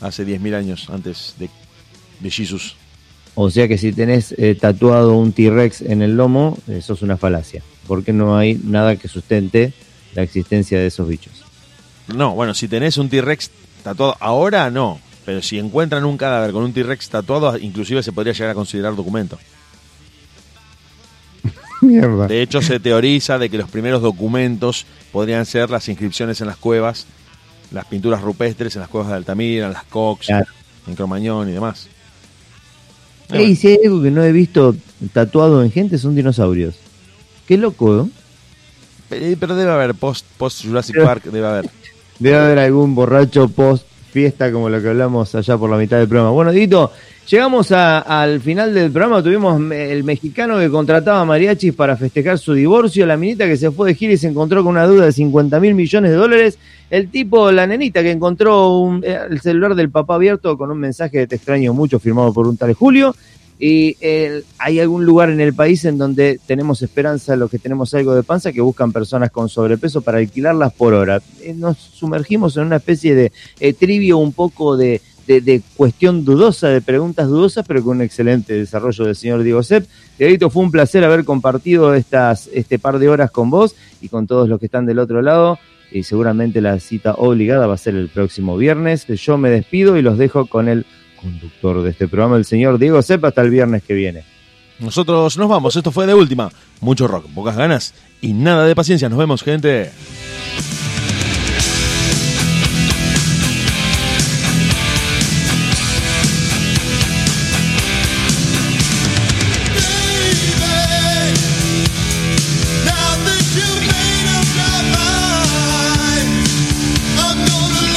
[0.00, 1.48] hace 10.000 años antes de,
[2.18, 2.74] de Jesus.
[3.40, 7.16] O sea que si tenés eh, tatuado un T-Rex en el lomo, eso es una
[7.16, 7.62] falacia.
[7.86, 9.72] Porque no hay nada que sustente
[10.16, 11.44] la existencia de esos bichos.
[12.08, 13.50] No, bueno, si tenés un T-Rex
[13.84, 18.32] tatuado, ahora no, pero si encuentran un cadáver con un T-Rex tatuado, inclusive se podría
[18.32, 19.38] llegar a considerar documento.
[21.80, 22.26] Mierda.
[22.26, 26.56] De hecho, se teoriza de que los primeros documentos podrían ser las inscripciones en las
[26.56, 27.06] cuevas,
[27.70, 30.46] las pinturas rupestres en las cuevas de Altamira, en las Cox, Claro.
[30.88, 31.88] en Cromañón y demás.
[33.30, 34.74] Ey, si hay algo que no he visto
[35.12, 36.74] tatuado en gente son dinosaurios.
[37.46, 38.08] Qué loco, ¿eh?
[39.10, 41.70] Eh, Pero debe haber post, post Jurassic Pero- Park, debe haber.
[42.18, 46.08] Debe haber algún borracho post fiesta como lo que hablamos allá por la mitad del
[46.08, 46.32] programa.
[46.32, 46.90] Bueno, Dito,
[47.28, 49.22] llegamos al final del programa.
[49.22, 53.88] Tuvimos el mexicano que contrataba mariachis para festejar su divorcio, la minita que se fue
[53.88, 56.58] de gira y se encontró con una deuda de 50 mil millones de dólares,
[56.90, 61.18] el tipo, la nenita que encontró eh, el celular del papá abierto con un mensaje
[61.18, 63.14] de te extraño mucho firmado por un tal Julio.
[63.60, 63.96] Y
[64.58, 68.22] hay algún lugar en el país en donde tenemos esperanza, los que tenemos algo de
[68.22, 71.20] panza, que buscan personas con sobrepeso para alquilarlas por hora.
[71.42, 75.00] Eh, nos sumergimos en una especie de eh, trivio un poco de,
[75.40, 79.86] de- cuestión dudosa, de preguntas dudosas, pero con un excelente desarrollo del señor Diego Sepp.
[80.18, 84.26] Dieguito, fue un placer haber compartido estas, este par de horas con vos y con
[84.26, 85.58] todos los que están del otro lado.
[85.90, 89.06] Y seguramente la cita obligada va a ser el próximo viernes.
[89.06, 90.84] Yo me despido y los dejo con el
[91.20, 94.22] conductor de este programa, el señor Diego Sepp, hasta el viernes que viene.
[94.80, 96.50] Nosotros nos vamos, esto fue de última.
[96.80, 99.08] Mucho rock, pocas ganas y nada de paciencia.
[99.08, 99.90] Nos vemos, gente.